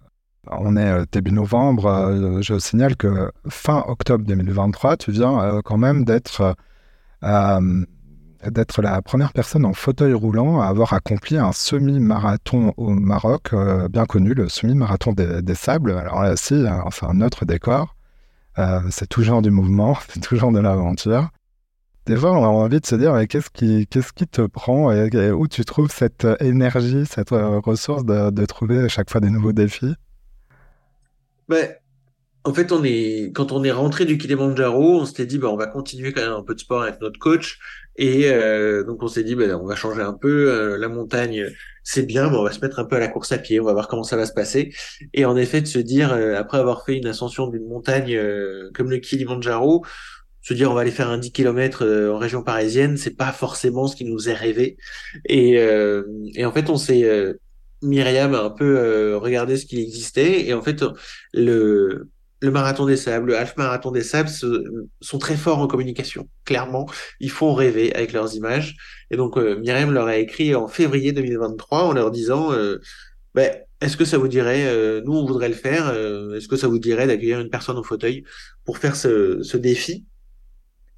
on 0.51 0.77
est 0.77 0.91
euh, 0.91 1.05
début 1.11 1.33
novembre, 1.33 1.87
euh, 1.87 2.41
je 2.43 2.59
signale 2.59 2.97
que 2.97 3.31
fin 3.49 3.85
octobre 3.87 4.25
2023, 4.25 4.97
tu 4.97 5.11
viens 5.11 5.61
quand 5.65 5.79
même 5.79 6.05
d'être 6.05 6.55
la 7.23 9.03
première 9.03 9.33
personne 9.33 9.65
en 9.65 9.73
fauteuil 9.73 10.13
roulant 10.13 10.61
à 10.61 10.67
avoir 10.67 10.93
accompli 10.93 11.37
un 11.37 11.53
semi-marathon 11.53 12.73
au 12.77 12.91
Maroc, 12.91 13.55
bien 13.91 14.07
connu, 14.07 14.35
le 14.35 14.49
semi-marathon 14.49 15.13
des, 15.13 15.55
sables. 15.55 15.93
Alors 15.93 16.23
là 16.23 16.33
aussi, 16.33 16.65
c'est 16.91 17.07
un 17.07 17.21
autre 17.21 17.45
décor. 17.45 17.97
c'est 18.91 19.09
toujours 19.09 19.43
du 19.43 19.51
mouvement, 19.51 19.97
c'est 20.09 20.21
toujours 20.21 20.53
de 20.53 20.61
l'aventure. 20.61 21.31
des 22.07 22.17
fois, 22.17 22.33
on 22.33 22.45
a 22.45 22.49
envie 22.49 22.81
de 22.81 22.87
se 22.87 22.95
dire, 22.97 23.17
qu'est-ce 23.29 23.51
qui, 23.51 23.87
qu'est-ce 23.89 24.13
qui 24.13 24.27
te 24.27 24.43
prend 24.43 24.93
et, 24.93 25.33
où 25.33 25.49
tu 25.49 25.65
trouves 25.65 25.91
cette 25.91 26.27
énergie, 26.41 27.05
cette 27.07 27.31
ressource 27.31 28.05
de, 28.05 28.31
de 28.31 28.45
trouver 28.47 28.81
à 28.81 28.89
chaque 28.89 29.11
fois 29.11 29.21
des 29.21 29.31
nouveaux 29.31 29.53
défis? 29.53 29.95
Ben, 31.49 31.75
en 32.47 32.55
fait, 32.55 32.71
on 32.71 32.85
est, 32.85 33.33
quand 33.35 33.51
on 33.51 33.65
est 33.65 33.73
rentré 33.73 34.05
du 34.05 34.19
Kilimanjaro, 34.19 35.01
on 35.01 35.05
s'était 35.05 35.27
dit, 35.27 35.39
bah, 35.39 35.49
on 35.51 35.57
va 35.57 35.67
continuer 35.67 36.13
quand 36.13 36.23
même 36.23 36.31
un 36.31 36.45
peu 36.45 36.55
de 36.55 36.61
sport 36.61 36.83
avec 36.83 37.01
notre 37.01 37.19
coach. 37.19 37.59
Et 37.97 38.31
euh, 38.31 38.85
donc, 38.85 39.03
on 39.03 39.09
s'est 39.09 39.25
dit, 39.25 39.35
bah, 39.35 39.59
on 39.61 39.67
va 39.67 39.75
changer 39.75 40.03
un 40.03 40.13
peu. 40.13 40.49
Euh, 40.49 40.79
la 40.79 40.89
montagne, 40.89 41.45
c'est 41.83 42.05
bien, 42.05 42.31
mais 42.31 42.37
on 42.37 42.45
va 42.45 42.53
se 42.53 42.61
mettre 42.61 42.79
un 42.79 42.85
peu 42.85 42.95
à 42.95 43.01
la 43.01 43.09
course 43.09 43.33
à 43.33 43.39
pied. 43.39 43.59
On 43.59 43.65
va 43.65 43.73
voir 43.73 43.89
comment 43.89 44.05
ça 44.05 44.17
va 44.17 44.27
se 44.27 44.33
passer. 44.33 44.73
Et 45.13 45.25
en 45.25 45.37
effet, 45.37 45.61
de 45.61 45.67
se 45.67 45.81
dire, 45.81 46.13
euh, 46.13 46.37
après 46.37 46.59
avoir 46.59 46.85
fait 46.85 46.97
une 46.97 47.07
ascension 47.07 47.49
d'une 47.49 47.67
montagne 47.67 48.17
comme 48.75 48.91
le 48.91 48.99
Kilimanjaro, 48.99 49.85
se 50.41 50.55
dire 50.55 50.71
on 50.71 50.75
va 50.75 50.83
aller 50.83 50.93
faire 50.93 51.09
un 51.09 51.19
10 51.19 51.33
km 51.33 51.85
en 52.13 52.19
région 52.19 52.45
parisienne, 52.45 52.97
c'est 52.97 53.17
pas 53.17 53.33
forcément 53.33 53.89
ce 53.89 53.97
qui 53.97 54.05
nous 54.05 54.29
est 54.29 54.35
rêvé. 54.35 54.77
Et, 55.25 55.55
et 56.35 56.45
en 56.45 56.53
fait, 56.53 56.71
on 56.71 56.77
s'est 56.77 57.35
Myriam 57.87 58.35
a 58.35 58.43
un 58.43 58.51
peu 58.51 59.17
regardé 59.17 59.57
ce 59.57 59.67
qui 59.67 59.81
existait 59.81 60.47
et 60.47 60.55
en 60.55 60.63
fait 60.63 60.85
le 62.41 62.51
marathon 62.51 62.87
des 62.87 62.97
sables, 62.97 63.29
le 63.29 63.39
half 63.39 63.57
marathon 63.57 63.91
des 63.91 64.03
sables 64.03 64.29
sont 65.01 65.19
très 65.19 65.37
forts 65.37 65.59
en 65.59 65.67
communication. 65.67 66.29
Clairement, 66.45 66.87
ils 67.21 67.31
font 67.31 67.55
rêver 67.55 67.95
avec 67.95 68.13
leurs 68.13 68.35
images. 68.35 68.77
Et 69.11 69.17
donc, 69.17 69.37
euh, 69.37 69.59
Myriam 69.59 69.93
leur 69.93 70.07
a 70.07 70.17
écrit 70.17 70.55
en 70.55 70.69
février 70.69 71.13
2023 71.13 71.85
en 71.85 71.93
leur 71.93 72.11
disant 72.11 72.53
euh, 72.53 72.79
ben, 73.35 73.57
Est-ce 73.81 73.97
que 73.97 74.05
ça 74.05 74.19
vous 74.19 74.29
dirait, 74.29 74.67
euh, 74.67 75.01
nous 75.05 75.15
on 75.15 75.27
voudrait 75.27 75.49
le 75.49 75.55
faire, 75.55 75.91
est-ce 76.35 76.49
que 76.49 76.57
ça 76.57 76.69
vous 76.69 76.79
dirait 76.79 77.07
d'accueillir 77.07 77.41
une 77.41 77.51
personne 77.51 77.79
au 77.79 77.83
fauteuil 77.83 78.25
pour 78.65 78.79
faire 78.79 78.97
ce, 78.97 79.43
ce 79.43 79.57
défi? 79.57 80.05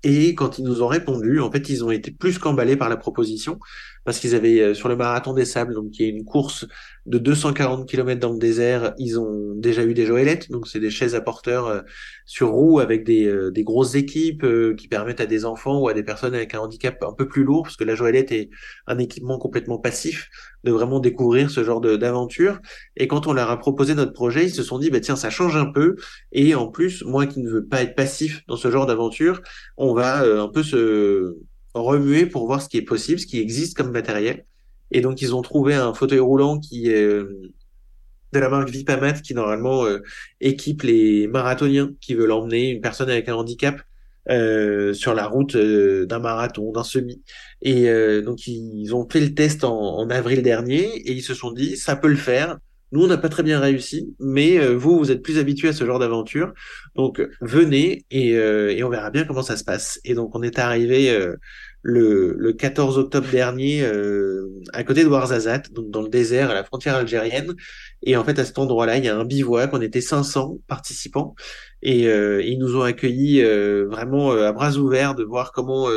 Et 0.03 0.35
quand 0.35 0.59
ils 0.59 0.65
nous 0.65 0.83
ont 0.83 0.87
répondu, 0.87 1.41
en 1.41 1.51
fait, 1.51 1.69
ils 1.69 1.85
ont 1.85 1.91
été 1.91 2.11
plus 2.11 2.39
qu'emballés 2.39 2.77
par 2.77 2.89
la 2.89 2.97
proposition 2.97 3.59
parce 4.05 4.21
qu'ils 4.21 4.35
avaient 4.35 4.61
euh, 4.61 4.75
sur 4.75 4.89
le 4.89 4.97
marathon 4.97 5.35
des 5.35 5.45
sables, 5.45 5.75
donc 5.75 5.91
qui 5.91 6.05
est 6.05 6.09
une 6.09 6.25
course 6.25 6.67
de 7.09 7.17
240 7.17 7.89
km 7.89 8.21
dans 8.21 8.33
le 8.35 8.39
désert, 8.39 8.93
ils 8.99 9.19
ont 9.19 9.55
déjà 9.55 9.83
eu 9.83 9.95
des 9.95 10.05
joëlettes, 10.05 10.51
donc 10.51 10.69
c'est 10.69 10.79
des 10.79 10.91
chaises 10.91 11.15
à 11.15 11.23
porteurs 11.23 11.67
euh, 11.67 11.81
sur 12.27 12.51
roues 12.51 12.81
avec 12.81 13.03
des, 13.03 13.25
euh, 13.25 13.51
des 13.51 13.65
grosses 13.65 13.95
équipes 13.95 14.47
qui 14.77 14.89
permettent 14.89 15.23
à 15.23 15.27
des 15.27 15.47
enfants 15.47 15.81
ou 15.81 15.89
à 15.89 15.95
des 15.95 16.03
personnes 16.03 16.35
avec 16.35 16.55
un 16.55 16.59
handicap 16.61 17.03
un 17.03 17.15
peu 17.15 17.27
plus 17.27 17.45
lourd, 17.45 17.63
parce 17.63 17.77
que 17.77 17.85
la 17.85 17.95
joëlette 17.95 18.31
est 18.31 18.51
un 18.87 18.99
équipement 18.99 19.39
complètement 19.39 19.79
passif, 19.79 20.29
de 20.65 20.71
vraiment 20.71 21.01
découvrir 21.01 21.51
ce 21.51 21.65
genre 21.65 21.81
d'aventure. 21.81 22.61
Et 22.97 23.09
quand 23.09 23.27
on 23.27 23.33
leur 23.33 23.51
a 23.51 23.59
proposé 23.59 23.95
notre 23.95 24.13
projet, 24.13 24.45
ils 24.45 24.55
se 24.55 24.63
sont 24.63 24.79
dit, 24.79 24.91
bah 24.91 25.01
tiens, 25.01 25.17
ça 25.17 25.31
change 25.31 25.57
un 25.57 25.73
peu. 25.73 25.97
Et 26.33 26.55
en 26.55 26.69
plus, 26.69 27.03
moi 27.05 27.27
qui 27.27 27.41
ne 27.41 27.49
veux 27.49 27.65
pas 27.65 27.83
être 27.83 27.95
passif 27.95 28.43
dans 28.49 28.57
ce 28.57 28.71
genre 28.71 28.85
d'aventure, 28.85 29.41
on 29.79 29.95
va 29.95 30.25
un 30.25 30.49
peu 30.49 30.63
se 30.63 31.37
remuer 31.73 32.27
pour 32.27 32.47
voir 32.47 32.61
ce 32.61 32.69
qui 32.69 32.77
est 32.77 32.83
possible, 32.83 33.19
ce 33.19 33.27
qui 33.27 33.41
existe 33.41 33.77
comme 33.77 33.93
matériel. 33.93 34.45
Et 34.91 35.01
donc, 35.01 35.23
ils 35.23 35.35
ont 35.35 35.43
trouvé 35.43 35.75
un 35.75 35.95
fauteuil 35.95 36.21
roulant 36.21 36.59
qui 36.59 36.89
est 36.89 37.03
euh, 37.03 37.53
de 38.33 38.39
la 38.39 38.49
marque 38.49 38.71
Vipamat, 38.71 39.15
qui 39.15 39.35
normalement 39.35 39.85
euh, 39.85 40.01
équipe 40.41 40.83
les 40.83 41.27
marathoniens 41.27 41.91
qui 42.01 42.15
veulent 42.15 42.33
emmener 42.33 42.71
une 42.71 42.81
personne 42.81 43.11
avec 43.11 43.29
un 43.29 43.35
handicap 43.35 43.81
euh, 44.31 44.93
sur 44.93 45.15
la 45.15 45.27
route 45.27 45.57
d'un 45.57 46.19
marathon, 46.19 46.73
d'un 46.73 46.85
semi. 46.85 47.23
Et 47.63 47.91
donc, 48.23 48.47
ils 48.47 48.95
ont 48.95 49.09
fait 49.09 49.21
le 49.21 49.35
test 49.35 49.65
en, 49.65 50.09
avril 50.11 50.43
dernier 50.43 50.85
et 50.85 51.13
ils 51.13 51.23
se 51.23 51.35
sont 51.35 51.53
dit, 51.53 51.77
ça 51.77 51.97
peut 51.97 52.09
le 52.09 52.17
faire. 52.17 52.59
Nous, 52.93 53.05
on 53.05 53.07
n'a 53.07 53.19
pas 53.19 53.29
très 53.29 53.43
bien 53.43 53.61
réussi, 53.61 54.15
mais 54.19 54.59
vous, 54.75 54.99
vous 54.99 55.11
êtes 55.11 55.23
plus 55.23 55.39
habitués 55.39 55.69
à 55.69 55.73
ce 55.73 55.85
genre 55.85 55.99
d'aventure. 55.99 56.53
Donc, 56.95 57.23
venez 57.41 58.05
et, 58.11 58.31
et, 58.31 58.85
on 58.85 58.91
verra 58.91 59.11
bien 59.11 59.25
comment 59.25 59.43
ça 59.43 59.57
se 59.57 59.65
passe. 59.65 59.99
Et 60.05 60.15
donc, 60.15 60.35
on 60.35 60.43
est 60.43 60.59
arrivé 60.59 61.15
le, 61.83 62.35
le 62.37 62.53
14 62.53 62.99
octobre 62.99 63.29
dernier 63.31 63.83
euh, 63.83 64.49
à 64.73 64.83
côté 64.85 65.05
de 65.05 65.09
Ouarzazate, 65.09 65.73
donc 65.73 65.91
dans 65.91 66.03
le 66.03 66.09
désert 66.09 66.51
à 66.51 66.55
la 66.55 66.65
frontière 66.65 66.97
algérienne. 66.97 67.55
Et 68.03 68.17
en 68.17 68.25
fait, 68.25 68.39
à 68.39 68.45
cet 68.45 68.59
endroit-là, 68.59 68.99
il 68.99 69.05
y 69.05 69.09
a 69.09 69.17
un 69.17 69.25
bivouac. 69.25 69.71
On 69.73 69.81
était 69.81 70.01
500 70.01 70.59
participants 70.67 71.35
et 71.83 72.09
euh, 72.09 72.43
ils 72.43 72.59
nous 72.59 72.77
ont 72.77 72.83
accueillis 72.83 73.43
euh, 73.43 73.87
vraiment 73.89 74.33
à 74.33 74.53
bras 74.53 74.73
ouverts 74.77 75.15
de 75.15 75.23
voir 75.23 75.53
comment 75.53 75.89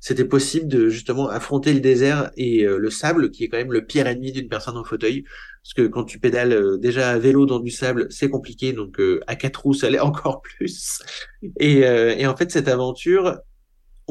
c'était 0.00 0.24
possible 0.24 0.68
de 0.68 0.88
justement 0.88 1.28
affronter 1.28 1.72
le 1.72 1.80
désert 1.80 2.30
et 2.36 2.64
le 2.64 2.90
sable, 2.90 3.30
qui 3.30 3.44
est 3.44 3.48
quand 3.48 3.58
même 3.58 3.72
le 3.72 3.84
pire 3.84 4.06
ennemi 4.06 4.32
d'une 4.32 4.48
personne 4.48 4.76
en 4.76 4.84
fauteuil. 4.84 5.24
Parce 5.62 5.74
que 5.74 5.86
quand 5.86 6.04
tu 6.04 6.18
pédales 6.18 6.78
déjà 6.78 7.10
à 7.10 7.18
vélo 7.18 7.46
dans 7.46 7.60
du 7.60 7.70
sable, 7.70 8.06
c'est 8.10 8.28
compliqué. 8.28 8.72
Donc 8.72 9.00
à 9.26 9.36
quatre 9.36 9.62
roues, 9.62 9.74
ça 9.74 9.88
l'est 9.90 10.00
encore 10.00 10.42
plus. 10.42 11.00
Et, 11.58 11.78
et 11.78 12.26
en 12.26 12.36
fait, 12.36 12.50
cette 12.50 12.68
aventure, 12.68 13.40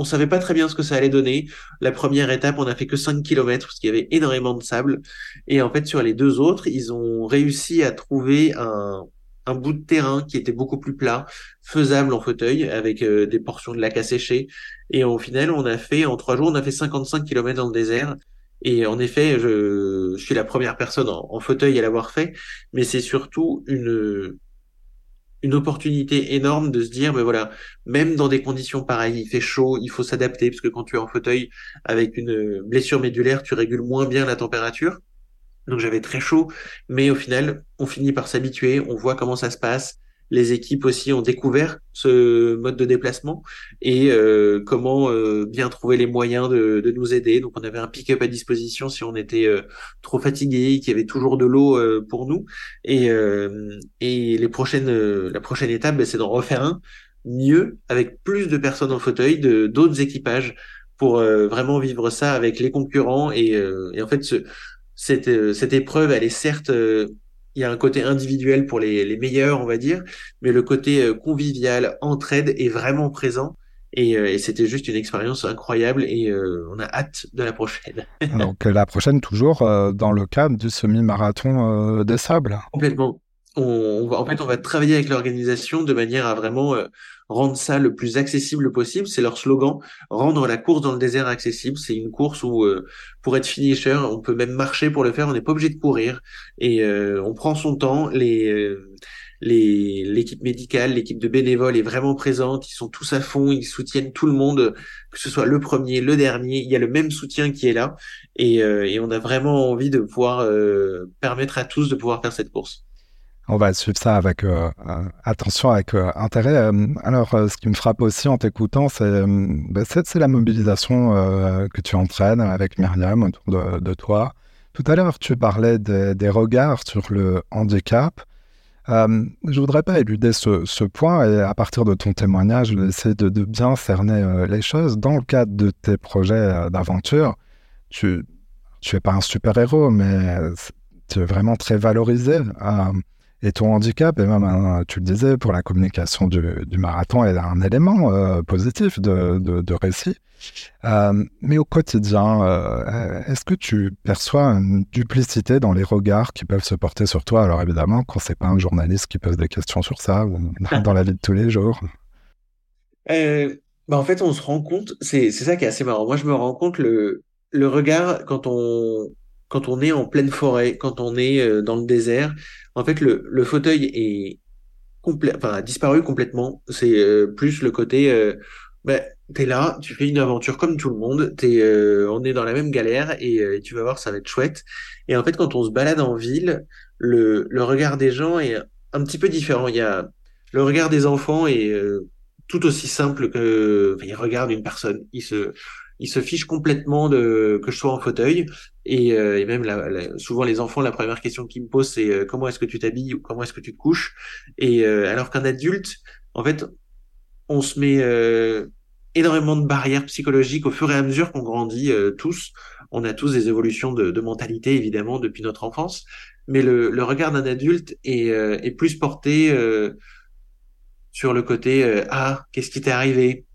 on 0.01 0.03
savait 0.03 0.27
pas 0.27 0.39
très 0.39 0.55
bien 0.55 0.67
ce 0.67 0.75
que 0.75 0.81
ça 0.81 0.95
allait 0.95 1.09
donner. 1.09 1.47
La 1.79 1.91
première 1.91 2.31
étape, 2.31 2.55
on 2.57 2.65
a 2.65 2.75
fait 2.75 2.87
que 2.87 2.97
5 2.97 3.21
km 3.23 3.67
parce 3.67 3.79
qu'il 3.79 3.87
y 3.87 3.91
avait 3.91 4.07
énormément 4.11 4.55
de 4.55 4.63
sable. 4.63 5.01
Et 5.47 5.61
en 5.61 5.71
fait, 5.71 5.85
sur 5.85 6.01
les 6.01 6.15
deux 6.15 6.39
autres, 6.39 6.67
ils 6.67 6.91
ont 6.91 7.27
réussi 7.27 7.83
à 7.83 7.91
trouver 7.91 8.53
un, 8.55 9.05
bout 9.53 9.73
de 9.73 9.85
terrain 9.85 10.23
qui 10.23 10.37
était 10.37 10.53
beaucoup 10.53 10.79
plus 10.79 10.95
plat, 10.95 11.25
faisable 11.61 12.13
en 12.13 12.21
fauteuil, 12.21 12.69
avec 12.69 13.03
euh, 13.03 13.27
des 13.27 13.39
portions 13.39 13.73
de 13.73 13.79
lac 13.79 13.97
à 13.97 14.03
sécher. 14.03 14.47
Et 14.91 15.03
au 15.03 15.17
final, 15.19 15.51
on 15.51 15.65
a 15.65 15.77
fait, 15.77 16.05
en 16.05 16.15
trois 16.15 16.37
jours, 16.37 16.47
on 16.47 16.55
a 16.55 16.63
fait 16.63 16.71
55 16.71 17.25
km 17.25 17.57
dans 17.57 17.67
le 17.67 17.73
désert. 17.73 18.15
Et 18.63 18.85
en 18.85 18.97
effet, 18.97 19.39
je, 19.39 20.15
suis 20.17 20.33
la 20.33 20.45
première 20.45 20.77
personne 20.77 21.09
en 21.09 21.39
fauteuil 21.39 21.77
à 21.77 21.81
l'avoir 21.81 22.11
fait, 22.11 22.33
mais 22.73 22.83
c'est 22.83 23.01
surtout 23.01 23.63
une, 23.67 24.37
une 25.43 25.53
opportunité 25.53 26.35
énorme 26.35 26.71
de 26.71 26.83
se 26.83 26.89
dire, 26.89 27.13
mais 27.13 27.23
voilà, 27.23 27.51
même 27.85 28.15
dans 28.15 28.27
des 28.27 28.41
conditions 28.41 28.83
pareilles, 28.83 29.21
il 29.21 29.27
fait 29.27 29.41
chaud, 29.41 29.77
il 29.81 29.89
faut 29.89 30.03
s'adapter, 30.03 30.49
parce 30.49 30.61
que 30.61 30.67
quand 30.67 30.83
tu 30.83 30.95
es 30.95 30.99
en 30.99 31.07
fauteuil 31.07 31.49
avec 31.83 32.17
une 32.17 32.61
blessure 32.63 32.99
médulaire, 32.99 33.43
tu 33.43 33.53
régules 33.53 33.81
moins 33.81 34.05
bien 34.05 34.25
la 34.25 34.35
température. 34.35 34.97
Donc 35.67 35.79
j'avais 35.79 36.01
très 36.01 36.19
chaud, 36.19 36.51
mais 36.89 37.09
au 37.09 37.15
final, 37.15 37.63
on 37.79 37.85
finit 37.85 38.11
par 38.11 38.27
s'habituer, 38.27 38.79
on 38.79 38.95
voit 38.95 39.15
comment 39.15 39.35
ça 39.35 39.49
se 39.49 39.57
passe, 39.57 39.99
les 40.31 40.53
équipes 40.53 40.85
aussi 40.85 41.13
ont 41.13 41.21
découvert 41.21 41.77
ce 41.93 42.55
mode 42.55 42.77
de 42.77 42.85
déplacement 42.85 43.43
et 43.81 44.11
euh, 44.11 44.63
comment 44.65 45.11
euh, 45.11 45.45
bien 45.45 45.67
trouver 45.67 45.97
les 45.97 46.07
moyens 46.07 46.49
de, 46.49 46.91
nous 46.95 47.13
aider. 47.13 47.41
Donc 47.41 47.51
on 47.59 47.63
avait 47.63 47.77
un 47.77 47.87
pick-up 47.87 48.21
à 48.21 48.27
disposition 48.27 48.87
si 48.87 49.03
on 49.03 49.15
était 49.15 49.45
euh, 49.45 49.61
trop 50.01 50.19
fatigué, 50.19 50.79
qu'il 50.79 50.89
y 50.89 50.93
avait 50.93 51.05
toujours 51.05 51.37
de 51.37 51.45
l'eau 51.45 51.77
pour 52.09 52.27
nous. 52.27 52.45
Et, 52.85 53.09
et 53.99 54.37
les 54.37 54.49
prochaines, 54.49 54.89
la 55.27 55.41
prochaine 55.41 55.69
étape, 55.69 55.97
ben, 55.97 56.05
c'est 56.05 56.17
d'en 56.17 56.29
refaire 56.29 56.63
un 56.63 56.81
mieux 57.25 57.77
avec 57.89 58.23
plus 58.23 58.47
de 58.47 58.57
personnes 58.57 58.91
en 58.91 58.99
fauteuil, 58.99 59.39
de 59.39 59.67
d'autres 59.67 59.99
équipages 60.01 60.55
pour 60.97 61.17
vraiment 61.17 61.79
vivre 61.79 62.09
ça 62.09 62.33
avec 62.33 62.59
les 62.59 62.71
concurrents. 62.71 63.31
Et, 63.31 63.51
et 63.93 64.01
en 64.01 64.07
fait, 64.07 64.23
ce, 64.23 64.43
cette, 64.95 65.53
cette 65.53 65.73
épreuve, 65.73 66.11
elle 66.11 66.23
est 66.23 66.29
certes 66.29 66.71
il 67.55 67.61
y 67.61 67.65
a 67.65 67.71
un 67.71 67.77
côté 67.77 68.03
individuel 68.03 68.65
pour 68.65 68.79
les, 68.79 69.03
les, 69.05 69.17
meilleurs, 69.17 69.61
on 69.61 69.65
va 69.65 69.77
dire, 69.77 70.03
mais 70.41 70.51
le 70.51 70.61
côté 70.61 71.03
euh, 71.03 71.13
convivial, 71.13 71.97
entraide 72.01 72.53
est 72.57 72.69
vraiment 72.69 73.09
présent. 73.09 73.55
Et, 73.93 74.17
euh, 74.17 74.31
et 74.31 74.37
c'était 74.37 74.67
juste 74.67 74.87
une 74.87 74.95
expérience 74.95 75.43
incroyable 75.43 76.05
et 76.05 76.29
euh, 76.29 76.65
on 76.71 76.79
a 76.79 76.85
hâte 76.85 77.25
de 77.33 77.43
la 77.43 77.51
prochaine. 77.51 78.05
Donc 78.39 78.63
la 78.63 78.85
prochaine 78.85 79.19
toujours 79.19 79.59
dans 79.93 80.13
le 80.13 80.25
cadre 80.25 80.57
du 80.57 80.69
semi-marathon 80.69 82.03
des 82.03 82.17
sables. 82.17 82.59
Complètement. 82.71 83.19
On, 83.57 84.09
en 84.13 84.25
fait, 84.25 84.39
on 84.39 84.45
va 84.45 84.55
travailler 84.55 84.95
avec 84.95 85.09
l'organisation 85.09 85.83
de 85.83 85.91
manière 85.91 86.25
à 86.25 86.35
vraiment 86.35 86.73
rendre 87.31 87.57
ça 87.57 87.79
le 87.79 87.95
plus 87.95 88.17
accessible 88.17 88.71
possible. 88.71 89.07
C'est 89.07 89.21
leur 89.21 89.37
slogan, 89.37 89.79
rendre 90.09 90.47
la 90.47 90.57
course 90.57 90.81
dans 90.81 90.93
le 90.93 90.99
désert 90.99 91.27
accessible. 91.27 91.77
C'est 91.77 91.95
une 91.95 92.11
course 92.11 92.43
où, 92.43 92.63
euh, 92.63 92.85
pour 93.21 93.37
être 93.37 93.45
finisher, 93.45 93.95
on 93.95 94.19
peut 94.19 94.35
même 94.35 94.51
marcher 94.51 94.89
pour 94.89 95.03
le 95.03 95.11
faire. 95.11 95.27
On 95.27 95.33
n'est 95.33 95.41
pas 95.41 95.51
obligé 95.51 95.69
de 95.69 95.79
courir 95.79 96.21
et 96.57 96.83
euh, 96.83 97.23
on 97.23 97.33
prend 97.33 97.55
son 97.55 97.75
temps. 97.75 98.09
Les 98.09 98.47
euh, 98.51 98.93
les 99.43 100.03
l'équipe 100.05 100.43
médicale, 100.43 100.93
l'équipe 100.93 101.17
de 101.17 101.27
bénévoles 101.27 101.75
est 101.75 101.81
vraiment 101.81 102.13
présente. 102.13 102.69
Ils 102.69 102.75
sont 102.75 102.89
tous 102.89 103.13
à 103.13 103.21
fond. 103.21 103.51
Ils 103.51 103.63
soutiennent 103.63 104.13
tout 104.13 104.27
le 104.27 104.33
monde, 104.33 104.75
que 105.11 105.19
ce 105.19 105.29
soit 105.29 105.45
le 105.45 105.59
premier, 105.59 106.01
le 106.01 106.15
dernier. 106.15 106.61
Il 106.61 106.69
y 106.69 106.75
a 106.75 106.79
le 106.79 106.87
même 106.87 107.09
soutien 107.09 107.51
qui 107.51 107.67
est 107.67 107.73
là 107.73 107.95
et 108.37 108.99
on 108.99 109.09
a 109.11 109.19
vraiment 109.19 109.71
envie 109.71 109.89
de 109.89 109.99
pouvoir 109.99 110.47
permettre 111.21 111.57
à 111.57 111.65
tous 111.65 111.89
de 111.89 111.95
pouvoir 111.95 112.21
faire 112.21 112.33
cette 112.33 112.51
course. 112.51 112.85
On 113.53 113.57
va 113.57 113.73
suivre 113.73 113.97
ça 113.97 114.15
avec 114.15 114.45
euh, 114.45 114.71
euh, 114.87 115.03
attention, 115.25 115.71
avec 115.71 115.93
euh, 115.93 116.09
intérêt. 116.15 116.71
alors, 117.03 117.31
ce 117.31 117.57
qui 117.57 117.67
me 117.67 117.73
frappe 117.73 118.01
aussi 118.01 118.29
en 118.29 118.37
t'écoutant, 118.37 118.87
c'est 118.87 119.25
bah, 119.27 119.81
la 120.15 120.27
mobilisation 120.29 121.09
que 121.73 121.81
tu 121.81 121.97
entraînes 121.97 122.39
avec 122.39 122.79
Myriam 122.79 123.23
autour 123.23 123.43
de, 123.81 123.93
toi. 123.93 124.33
Tout 124.71 124.85
à 124.87 124.95
l'heure, 124.95 125.19
tu 125.19 125.35
parlais 125.35 125.79
des, 125.79 126.29
regards 126.29 126.87
sur 126.87 127.11
le 127.11 127.43
handicap. 127.51 128.21
je 128.87 129.59
voudrais 129.59 129.83
pas 129.83 129.99
éluder 129.99 130.31
ce, 130.31 130.85
point 130.85 131.29
et 131.29 131.41
à 131.41 131.53
partir 131.53 131.83
de 131.83 131.93
ton 131.93 132.13
témoignage, 132.13 132.71
essayer 132.71 133.15
de, 133.15 133.27
de 133.27 133.43
bien 133.43 133.75
cerner 133.75 134.45
les 134.47 134.61
choses. 134.61 134.97
Dans 134.97 135.15
le 135.15 135.23
cadre 135.23 135.53
de 135.53 135.71
tes 135.71 135.97
projets 135.97 136.69
d'aventure, 136.69 137.35
tu, 137.89 138.23
tu 138.79 138.95
es 138.95 139.01
pas 139.01 139.11
un 139.11 139.19
super-héros, 139.21 139.89
mais 139.89 140.37
tu 141.09 141.19
es 141.19 141.25
vraiment 141.25 141.57
très 141.57 141.75
valorisé. 141.75 142.39
Et 143.43 143.51
ton 143.51 143.73
handicap, 143.73 144.19
et 144.19 144.25
même, 144.25 144.43
hein, 144.43 144.83
tu 144.87 144.99
le 144.99 145.05
disais, 145.05 145.35
pour 145.35 145.51
la 145.51 145.63
communication 145.63 146.27
du, 146.27 146.41
marathon, 146.77 147.25
est 147.25 147.35
un 147.35 147.61
élément 147.61 148.13
euh, 148.13 148.43
positif 148.43 148.99
de, 148.99 149.39
de, 149.39 149.73
récit. 149.73 150.15
Euh, 150.85 151.23
mais 151.41 151.57
au 151.57 151.65
quotidien, 151.65 152.43
euh, 152.43 153.23
est-ce 153.25 153.43
que 153.43 153.55
tu 153.55 153.93
perçois 154.03 154.43
une 154.43 154.85
duplicité 154.91 155.59
dans 155.59 155.73
les 155.73 155.83
regards 155.83 156.33
qui 156.33 156.45
peuvent 156.45 156.63
se 156.63 156.75
porter 156.75 157.07
sur 157.07 157.23
toi? 157.23 157.43
Alors 157.43 157.61
évidemment, 157.61 158.03
quand 158.03 158.19
c'est 158.19 158.37
pas 158.37 158.47
un 158.47 158.59
journaliste 158.59 159.07
qui 159.07 159.17
pose 159.17 159.37
des 159.37 159.47
questions 159.47 159.81
sur 159.81 159.99
ça, 160.01 160.25
dans 160.83 160.93
la 160.93 161.01
vie 161.01 161.13
de 161.13 161.19
tous 161.21 161.33
les 161.33 161.49
jours. 161.49 161.79
bah 163.07 163.97
en 163.97 164.03
fait, 164.03 164.21
on 164.21 164.33
se 164.33 164.41
rend 164.41 164.61
compte, 164.61 164.93
c'est 165.01 165.31
ça 165.31 165.55
qui 165.55 165.65
est 165.65 165.67
assez 165.67 165.83
marrant. 165.83 166.05
Moi, 166.05 166.15
je 166.15 166.25
me 166.25 166.33
rends 166.33 166.53
compte 166.53 166.77
le, 166.77 167.23
le 167.49 167.67
regard 167.67 168.23
quand 168.25 168.45
on, 168.45 169.09
quand 169.51 169.67
on 169.67 169.81
est 169.81 169.91
en 169.91 170.05
pleine 170.05 170.29
forêt, 170.29 170.77
quand 170.77 171.01
on 171.01 171.17
est 171.17 171.61
dans 171.61 171.75
le 171.75 171.85
désert, 171.85 172.33
en 172.75 172.85
fait, 172.85 173.01
le, 173.01 173.43
fauteuil 173.43 173.85
est 173.93 174.39
complet, 175.01 175.33
disparu 175.63 176.03
complètement. 176.03 176.63
C'est 176.69 176.97
euh, 176.99 177.27
plus 177.27 177.61
le 177.61 177.71
côté, 177.71 178.11
euh, 178.11 178.35
ben, 178.85 179.01
t'es 179.33 179.45
là, 179.45 179.77
tu 179.81 179.93
fais 179.93 180.07
une 180.07 180.17
aventure 180.17 180.57
comme 180.57 180.77
tout 180.77 180.89
le 180.89 180.95
monde, 180.95 181.35
t'es, 181.35 181.61
euh, 181.61 182.09
on 182.11 182.23
est 182.23 182.33
dans 182.33 182.43
la 182.43 182.53
même 182.53 182.71
galère 182.71 183.15
et, 183.19 183.61
tu 183.63 183.75
vas 183.75 183.83
voir, 183.83 183.99
ça 183.99 184.11
va 184.11 184.17
être 184.17 184.27
chouette. 184.27 184.63
Et 185.07 185.15
en 185.17 185.23
fait, 185.23 185.35
quand 185.35 185.55
on 185.55 185.63
se 185.63 185.69
balade 185.69 185.99
en 185.99 186.15
ville, 186.15 186.65
le, 186.97 187.47
le 187.49 187.63
regard 187.63 187.97
des 187.97 188.11
gens 188.11 188.39
est 188.39 188.55
un 188.93 189.03
petit 189.03 189.17
peu 189.17 189.29
différent. 189.29 189.67
Il 189.67 189.75
y 189.75 189.81
a 189.81 190.09
le 190.53 190.63
regard 190.63 190.89
des 190.89 191.05
enfants 191.05 191.47
est 191.47 191.73
tout 192.49 192.65
aussi 192.65 192.89
simple 192.89 193.29
que, 193.29 193.95
enfin, 193.95 194.05
ils 194.05 194.15
regardent 194.15 194.51
une 194.51 194.63
personne, 194.63 195.05
ils 195.13 195.21
se, 195.21 195.53
ils 196.01 196.07
se 196.07 196.19
fichent 196.19 196.45
complètement 196.45 197.09
de 197.09 197.61
que 197.63 197.69
je 197.71 197.77
sois 197.77 197.93
en 197.93 197.99
fauteuil. 197.99 198.47
Et, 198.85 199.13
euh, 199.13 199.45
même 199.45 199.63
souvent 200.17 200.43
les 200.43 200.59
enfants, 200.59 200.81
la 200.81 200.91
première 200.91 201.21
question 201.21 201.45
qu'ils 201.45 201.61
me 201.61 201.67
posent, 201.67 201.93
c'est 201.93 202.09
euh, 202.09 202.25
comment 202.25 202.47
est-ce 202.47 202.57
que 202.57 202.65
tu 202.65 202.79
t'habilles 202.79 203.13
ou 203.13 203.19
comment 203.21 203.43
est-ce 203.43 203.53
que 203.53 203.61
tu 203.61 203.71
te 203.71 203.77
couches? 203.77 204.15
Et 204.57 204.83
euh, 204.83 205.07
alors 205.07 205.29
qu'un 205.29 205.45
adulte, 205.45 205.97
en 206.33 206.43
fait, 206.43 206.65
on 207.49 207.61
se 207.61 207.79
met 207.79 208.01
énormément 209.13 209.55
de 209.55 209.67
barrières 209.67 210.05
psychologiques 210.05 210.65
au 210.65 210.71
fur 210.71 210.89
et 210.91 210.95
à 210.95 211.03
mesure 211.03 211.31
qu'on 211.31 211.43
grandit 211.43 211.91
tous. 212.17 212.51
On 212.89 213.03
a 213.03 213.13
tous 213.13 213.33
des 213.33 213.49
évolutions 213.49 213.91
de, 213.91 214.09
de, 214.09 214.21
mentalité 214.21 214.75
évidemment 214.75 215.19
depuis 215.19 215.43
notre 215.43 215.65
enfance, 215.65 216.05
mais 216.47 216.61
le, 216.61 217.03
regard 217.03 217.33
d'un 217.33 217.45
adulte 217.45 217.97
est, 218.05 218.27
est, 218.27 218.71
plus 218.71 218.97
porté 218.97 219.53
sur 221.11 221.33
le 221.33 221.41
côté 221.41 222.03
ah 222.09 222.45
qu'est-ce 222.53 222.71
qui 222.71 222.79
t'est 222.79 222.91
arrivé? 222.91 223.45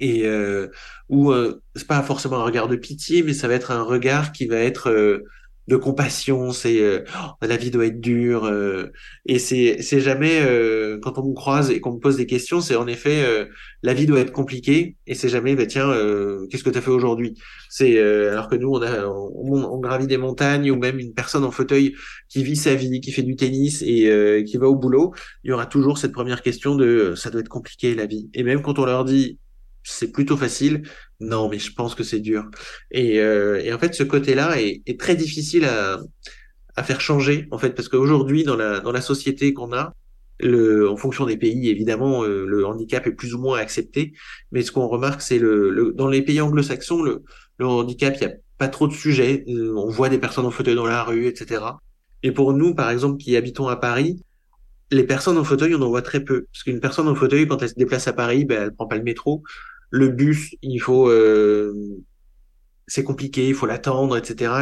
Et 0.00 0.26
euh, 0.26 0.68
où 1.08 1.30
euh, 1.32 1.62
c'est 1.74 1.86
pas 1.86 2.02
forcément 2.02 2.38
un 2.38 2.44
regard 2.44 2.68
de 2.68 2.76
pitié, 2.76 3.22
mais 3.22 3.34
ça 3.34 3.48
va 3.48 3.54
être 3.54 3.70
un 3.70 3.82
regard 3.82 4.32
qui 4.32 4.46
va 4.46 4.56
être 4.56 4.90
euh, 4.90 5.24
de 5.68 5.76
compassion. 5.76 6.52
C'est 6.52 6.80
euh, 6.80 7.04
oh, 7.16 7.32
la 7.42 7.56
vie 7.56 7.70
doit 7.70 7.86
être 7.86 8.00
dure, 8.00 8.44
euh, 8.44 8.92
et 9.26 9.38
c'est 9.38 9.82
c'est 9.82 10.00
jamais 10.00 10.40
quand 11.02 11.18
on 11.18 11.28
me 11.28 11.34
croise 11.34 11.70
et 11.70 11.80
qu'on 11.80 11.94
me 11.94 11.98
pose 11.98 12.16
des 12.16 12.26
questions, 12.26 12.60
c'est 12.60 12.76
en 12.76 12.86
effet 12.86 13.24
la 13.82 13.94
vie 13.94 14.06
doit 14.06 14.20
être 14.20 14.32
compliquée, 14.32 14.96
et 15.06 15.14
c'est 15.14 15.28
jamais 15.28 15.54
bah 15.56 15.66
tiens 15.66 15.92
qu'est-ce 16.50 16.64
que 16.64 16.70
tu 16.70 16.78
as 16.78 16.82
fait 16.82 16.90
aujourd'hui? 16.90 17.34
C'est 17.68 17.98
alors 17.98 18.48
que 18.48 18.56
nous 18.56 18.70
on 18.70 18.82
a 18.82 19.06
on, 19.06 19.64
on, 19.64 19.80
gravit 19.80 20.06
des 20.06 20.18
montagnes 20.18 20.70
ou 20.70 20.76
même 20.76 20.98
une 20.98 21.14
personne 21.14 21.44
en 21.44 21.50
fauteuil 21.50 21.94
qui 22.28 22.42
vit 22.44 22.56
sa 22.56 22.74
vie, 22.74 23.00
qui 23.00 23.12
fait 23.12 23.22
du 23.22 23.36
tennis 23.36 23.82
et 23.82 24.44
qui 24.46 24.56
va 24.56 24.68
au 24.68 24.76
boulot, 24.76 25.14
il 25.44 25.50
y 25.50 25.52
aura 25.52 25.66
toujours 25.66 25.98
cette 25.98 26.12
première 26.12 26.42
question 26.42 26.76
de 26.76 27.14
ça 27.16 27.30
doit 27.30 27.40
être 27.40 27.48
compliqué 27.48 27.94
la 27.94 28.06
vie. 28.06 28.30
Et 28.34 28.42
même 28.44 28.62
quand 28.62 28.78
on 28.78 28.84
leur 28.84 29.04
dit 29.04 29.38
c'est 29.86 30.10
plutôt 30.12 30.36
facile. 30.36 30.82
Non, 31.20 31.48
mais 31.48 31.58
je 31.58 31.72
pense 31.72 31.94
que 31.94 32.02
c'est 32.02 32.20
dur. 32.20 32.50
Et, 32.90 33.20
euh, 33.20 33.60
et, 33.62 33.72
en 33.72 33.78
fait, 33.78 33.94
ce 33.94 34.02
côté-là 34.02 34.60
est, 34.60 34.82
est, 34.86 34.98
très 34.98 35.14
difficile 35.14 35.64
à, 35.64 36.00
à, 36.74 36.82
faire 36.82 37.00
changer, 37.00 37.46
en 37.50 37.58
fait, 37.58 37.70
parce 37.70 37.88
qu'aujourd'hui, 37.88 38.44
dans 38.44 38.56
la, 38.56 38.80
dans 38.80 38.92
la 38.92 39.00
société 39.00 39.54
qu'on 39.54 39.72
a, 39.72 39.94
le, 40.40 40.90
en 40.90 40.96
fonction 40.96 41.24
des 41.24 41.36
pays, 41.36 41.70
évidemment, 41.70 42.24
euh, 42.24 42.44
le 42.46 42.66
handicap 42.66 43.06
est 43.06 43.12
plus 43.12 43.34
ou 43.34 43.38
moins 43.38 43.58
accepté. 43.58 44.12
Mais 44.52 44.62
ce 44.62 44.72
qu'on 44.72 44.88
remarque, 44.88 45.22
c'est 45.22 45.38
le, 45.38 45.70
le, 45.70 45.92
dans 45.92 46.08
les 46.08 46.22
pays 46.22 46.40
anglo-saxons, 46.40 47.02
le, 47.02 47.22
le 47.58 47.66
handicap, 47.66 48.14
il 48.20 48.26
n'y 48.26 48.32
a 48.32 48.36
pas 48.58 48.68
trop 48.68 48.88
de 48.88 48.92
sujets. 48.92 49.44
Euh, 49.48 49.74
on 49.76 49.88
voit 49.88 50.08
des 50.08 50.18
personnes 50.18 50.46
en 50.46 50.50
fauteuil 50.50 50.74
dans 50.74 50.86
la 50.86 51.02
rue, 51.04 51.26
etc. 51.26 51.62
Et 52.22 52.32
pour 52.32 52.52
nous, 52.52 52.74
par 52.74 52.90
exemple, 52.90 53.18
qui 53.18 53.36
habitons 53.36 53.68
à 53.68 53.76
Paris, 53.76 54.20
les 54.90 55.04
personnes 55.04 55.38
en 55.38 55.44
fauteuil, 55.44 55.74
on 55.74 55.82
en 55.82 55.88
voit 55.88 56.02
très 56.02 56.22
peu. 56.22 56.46
Parce 56.52 56.64
qu'une 56.64 56.80
personne 56.80 57.08
en 57.08 57.14
fauteuil, 57.14 57.46
quand 57.46 57.62
elle 57.62 57.68
se 57.68 57.74
déplace 57.74 58.06
à 58.08 58.12
Paris, 58.12 58.44
ben, 58.44 58.64
elle 58.64 58.74
prend 58.74 58.86
pas 58.86 58.96
le 58.96 59.02
métro. 59.02 59.42
Le 59.90 60.08
bus, 60.08 60.54
il 60.62 60.78
faut, 60.78 61.08
euh, 61.08 61.72
c'est 62.86 63.04
compliqué, 63.04 63.48
il 63.48 63.54
faut 63.54 63.66
l'attendre, 63.66 64.16
etc. 64.16 64.52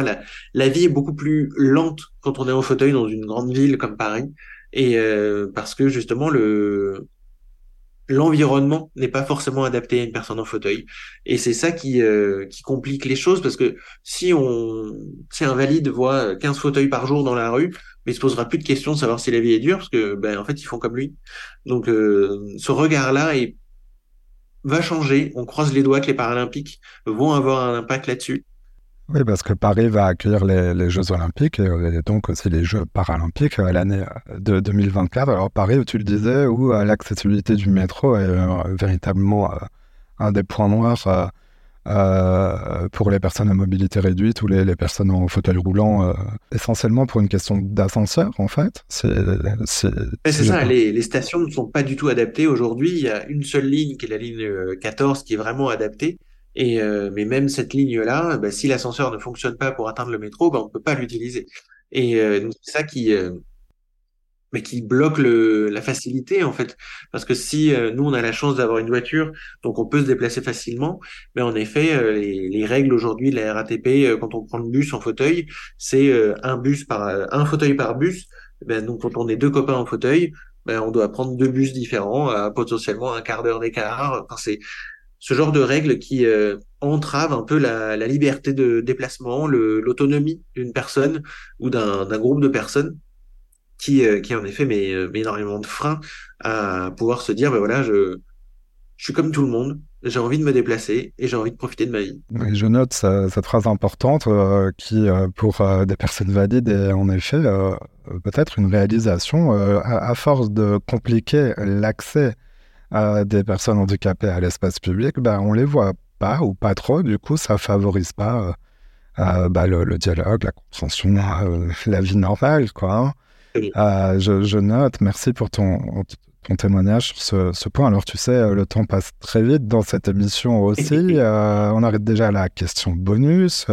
La, 0.53 0.69
vie 0.69 0.85
est 0.85 0.89
beaucoup 0.89 1.13
plus 1.13 1.51
lente 1.57 2.01
quand 2.21 2.39
on 2.39 2.47
est 2.47 2.51
en 2.51 2.61
fauteuil 2.61 2.91
dans 2.91 3.07
une 3.07 3.25
grande 3.25 3.53
ville 3.53 3.77
comme 3.77 3.97
Paris, 3.97 4.31
et 4.73 4.97
euh, 4.97 5.51
parce 5.53 5.75
que 5.75 5.89
justement 5.89 6.29
le 6.29 7.07
l'environnement 8.07 8.91
n'est 8.95 9.07
pas 9.07 9.23
forcément 9.23 9.63
adapté 9.63 9.99
à 9.99 10.03
une 10.03 10.11
personne 10.11 10.39
en 10.39 10.45
fauteuil, 10.45 10.85
et 11.25 11.37
c'est 11.39 11.53
ça 11.53 11.71
qui 11.71 12.01
euh, 12.01 12.45
qui 12.47 12.61
complique 12.61 13.05
les 13.05 13.15
choses 13.15 13.41
parce 13.41 13.55
que 13.57 13.77
si 14.03 14.31
on 14.33 14.95
si 15.31 15.43
un 15.43 15.55
valide 15.55 15.87
voit 15.87 16.35
15 16.35 16.57
fauteuils 16.59 16.87
par 16.87 17.07
jour 17.07 17.23
dans 17.23 17.33
la 17.33 17.49
rue, 17.49 17.73
mais 18.05 18.11
il 18.11 18.15
se 18.15 18.21
posera 18.21 18.47
plus 18.47 18.59
de 18.59 18.63
questions 18.63 18.93
de 18.93 18.97
savoir 18.99 19.19
si 19.19 19.31
la 19.31 19.39
vie 19.39 19.53
est 19.53 19.59
dure 19.59 19.77
parce 19.77 19.89
que 19.89 20.13
ben 20.15 20.37
en 20.37 20.45
fait 20.45 20.61
ils 20.61 20.65
font 20.65 20.77
comme 20.77 20.95
lui. 20.95 21.15
Donc 21.65 21.87
ce 21.87 22.71
regard-là 22.71 23.35
est 23.37 23.55
va 24.65 24.81
changer. 24.81 25.31
On 25.35 25.45
croise 25.45 25.73
les 25.73 25.83
doigts 25.83 26.01
que 26.01 26.07
les 26.07 26.13
Paralympiques 26.13 26.81
vont 27.05 27.31
avoir 27.31 27.63
un 27.63 27.77
impact 27.77 28.07
là-dessus. 28.07 28.43
Oui, 29.07 29.23
parce 29.23 29.43
que 29.43 29.53
Paris 29.53 29.87
va 29.87 30.07
accueillir 30.07 30.43
les, 30.43 30.89
Jeux 30.89 31.11
Olympiques 31.11 31.59
et, 31.59 32.01
donc 32.03 32.27
aussi 32.29 32.49
les 32.49 32.63
Jeux 32.63 32.85
Paralympiques 32.91 33.59
à 33.59 33.71
l'année 33.71 34.03
euh, 34.31 34.39
de 34.39 34.59
2024. 34.59 35.29
Alors 35.29 35.51
Paris, 35.51 35.85
tu 35.85 35.99
le 35.99 36.03
disais, 36.03 36.47
où 36.47 36.73
euh, 36.73 36.83
l'accessibilité 36.83 37.55
du 37.55 37.69
métro 37.69 38.15
est 38.15 38.27
euh, 38.27 38.63
véritablement 38.79 39.53
un 40.17 40.31
des 40.31 40.41
points 40.41 40.69
noirs 40.69 41.31
euh, 41.87 42.89
pour 42.91 43.11
les 43.11 43.19
personnes 43.19 43.49
à 43.49 43.53
mobilité 43.53 43.99
réduite 43.99 44.41
ou 44.41 44.47
les, 44.47 44.75
personnes 44.75 45.11
en 45.11 45.27
fauteuil 45.27 45.57
roulant, 45.57 46.09
euh, 46.09 46.13
essentiellement 46.51 47.05
pour 47.05 47.21
une 47.21 47.27
question 47.27 47.57
d'ascenseur, 47.57 48.31
en 48.39 48.47
fait. 48.47 48.83
C'est 48.89 49.13
ça, 50.23 50.63
les, 50.63 50.91
les, 50.91 51.01
stations 51.03 51.39
ne 51.39 51.49
sont 51.51 51.67
pas 51.67 51.83
du 51.83 51.95
tout 51.95 52.07
adaptées 52.07 52.47
aujourd'hui. 52.47 52.91
Il 52.91 53.03
y 53.03 53.09
a 53.09 53.27
une 53.27 53.43
seule 53.43 53.67
ligne 53.67 53.97
qui 53.97 54.07
est 54.07 54.09
la 54.09 54.17
ligne 54.17 54.75
14 54.81 55.19
euh, 55.19 55.23
qui 55.23 55.35
est 55.35 55.37
vraiment 55.37 55.69
adaptée. 55.69 56.17
Et 56.57 56.79
mais 57.13 57.25
même 57.25 57.49
cette 57.49 57.73
ligne-là, 57.73 58.37
bah, 58.37 58.49
si 58.49 58.69
l'ascenseur 58.69 59.11
ne 59.11 59.17
fonctionne 59.17 59.57
pas 59.57 59.73
pour 59.73 59.89
atteindre 59.89 60.11
le 60.11 60.17
métro, 60.17 60.49
bah, 60.49 60.61
on 60.63 60.69
peut 60.69 60.79
pas 60.79 60.95
l'utiliser. 60.95 61.47
Et 61.91 62.13
c'est 62.63 62.71
ça 62.71 62.83
qui 62.83 63.13
mais 64.55 64.61
qui 64.61 64.81
bloque 64.81 65.17
le, 65.17 65.67
la 65.67 65.81
facilité 65.81 66.45
en 66.45 66.53
fait. 66.53 66.77
Parce 67.11 67.25
que 67.25 67.33
si 67.33 67.75
euh, 67.75 67.91
nous 67.91 68.05
on 68.05 68.13
a 68.13 68.21
la 68.21 68.31
chance 68.31 68.55
d'avoir 68.55 68.77
une 68.77 68.87
voiture, 68.87 69.33
donc 69.63 69.77
on 69.79 69.85
peut 69.85 69.99
se 69.99 70.05
déplacer 70.05 70.41
facilement, 70.41 71.01
mais 71.35 71.41
en 71.41 71.53
effet 71.55 71.93
euh, 71.93 72.13
les, 72.13 72.47
les, 72.47 72.65
règles 72.65 72.93
aujourd'hui 72.93 73.31
de 73.31 73.35
la 73.35 73.53
RATP 73.53 73.87
euh, 73.87 74.17
quand 74.17 74.33
on 74.33 74.45
prend 74.45 74.59
le 74.59 74.69
bus 74.69 74.93
en 74.93 75.01
fauteuil, 75.01 75.47
c'est 75.77 76.09
un 76.41 76.55
bus 76.55 76.85
par 76.85 77.01
un 77.33 77.45
fauteuil 77.45 77.73
par 77.73 77.95
bus. 77.97 78.27
Ben, 78.65 78.85
donc 78.85 79.01
quand 79.01 79.17
on 79.17 79.27
est 79.27 79.35
deux 79.35 79.49
copains 79.49 79.73
en 79.73 79.85
fauteuil, 79.85 80.31
ben, 80.65 80.79
on 80.79 80.91
doit 80.91 81.11
prendre 81.11 81.35
deux 81.35 81.49
bus 81.49 81.73
différents 81.73 82.29
à 82.29 82.49
potentiellement 82.49 83.13
un 83.13 83.21
quart 83.21 83.43
d'heure 83.43 83.59
d'écart. 83.59 84.23
Enfin, 84.23 84.39
c'est 84.41 84.59
ce 85.19 85.33
genre 85.33 85.51
de 85.51 85.59
règles 85.59 85.99
qui 85.99 86.25
entrave 86.79 87.33
un 87.33 87.43
peu 87.43 87.57
la, 87.57 87.97
la 87.97 88.07
liberté 88.07 88.53
de 88.53 88.79
déplacement, 88.79 89.47
l'autonomie 89.47 90.41
d'une 90.55 90.71
personne 90.71 91.23
ou 91.59 91.69
d'un 91.69 92.17
groupe 92.17 92.41
de 92.41 92.47
personnes 92.47 92.97
qui, 93.77 94.05
euh, 94.05 94.21
qui 94.21 94.35
en 94.35 94.43
effet 94.45 94.65
met, 94.65 94.93
euh, 94.93 95.09
met, 95.11 95.21
énormément 95.21 95.59
de 95.59 95.65
freins 95.65 95.99
à 96.39 96.91
pouvoir 96.97 97.21
se 97.21 97.31
dire, 97.31 97.51
ben 97.51 97.59
voilà, 97.59 97.83
je, 97.83 98.17
je 98.97 99.03
suis 99.03 99.13
comme 99.13 99.31
tout 99.31 99.41
le 99.41 99.47
monde, 99.47 99.79
j'ai 100.03 100.19
envie 100.19 100.37
de 100.37 100.43
me 100.43 100.53
déplacer 100.53 101.13
et 101.17 101.27
j'ai 101.27 101.35
envie 101.35 101.51
de 101.51 101.57
profiter 101.57 101.85
de 101.85 101.91
ma 101.91 102.01
vie. 102.01 102.21
je 102.53 102.65
note 102.67 102.93
cette 102.93 103.45
phrase 103.45 103.65
importante 103.67 104.27
euh, 104.27 104.71
qui, 104.77 105.07
pour 105.35 105.61
des 105.85 105.95
personnes 105.95 106.31
valides, 106.31 106.69
est 106.69 106.91
en 106.91 107.09
effet 107.09 107.41
peut-être 108.23 108.59
une 108.59 108.67
réalisation. 108.67 109.51
À, 109.51 110.13
force 110.13 110.51
de 110.51 110.79
compliquer 110.87 111.53
l'accès 111.57 112.35
des 113.25 113.43
personnes 113.43 113.79
handicapées 113.79 114.29
à 114.29 114.39
l'espace 114.39 114.79
public, 114.79 115.19
ben, 115.19 115.39
on 115.39 115.53
les 115.53 115.65
voit 115.65 115.93
pas 116.19 116.41
ou 116.41 116.53
pas 116.53 116.75
trop. 116.75 117.01
Du 117.01 117.17
coup, 117.17 117.35
ça 117.35 117.57
favorise 117.57 118.13
pas 118.13 118.55
bah, 119.17 119.65
le, 119.65 119.83
le, 119.85 119.97
dialogue, 119.97 120.43
la 120.43 120.51
compréhension, 120.51 121.15
la 121.87 122.01
vie 122.01 122.17
normale, 122.17 122.71
quoi. 122.71 123.15
Euh, 123.55 124.19
je, 124.19 124.57
note, 124.57 125.01
merci 125.01 125.33
pour 125.33 125.49
ton, 125.49 125.79
ton 126.43 126.55
témoignage 126.55 127.13
sur 127.13 127.55
ce, 127.55 127.69
point. 127.69 127.87
Alors, 127.87 128.05
tu 128.05 128.17
sais, 128.17 128.31
euh, 128.31 128.53
le 128.53 128.65
temps 128.65 128.85
passe 128.85 129.11
très 129.19 129.41
vite 129.41 129.67
dans 129.67 129.81
cette 129.81 130.07
émission 130.07 130.63
aussi. 130.63 130.95
Euh, 131.15 131.71
on 131.73 131.83
arrête 131.83 132.03
déjà 132.03 132.31
la 132.31 132.49
question 132.49 132.91
bonus. 132.91 133.67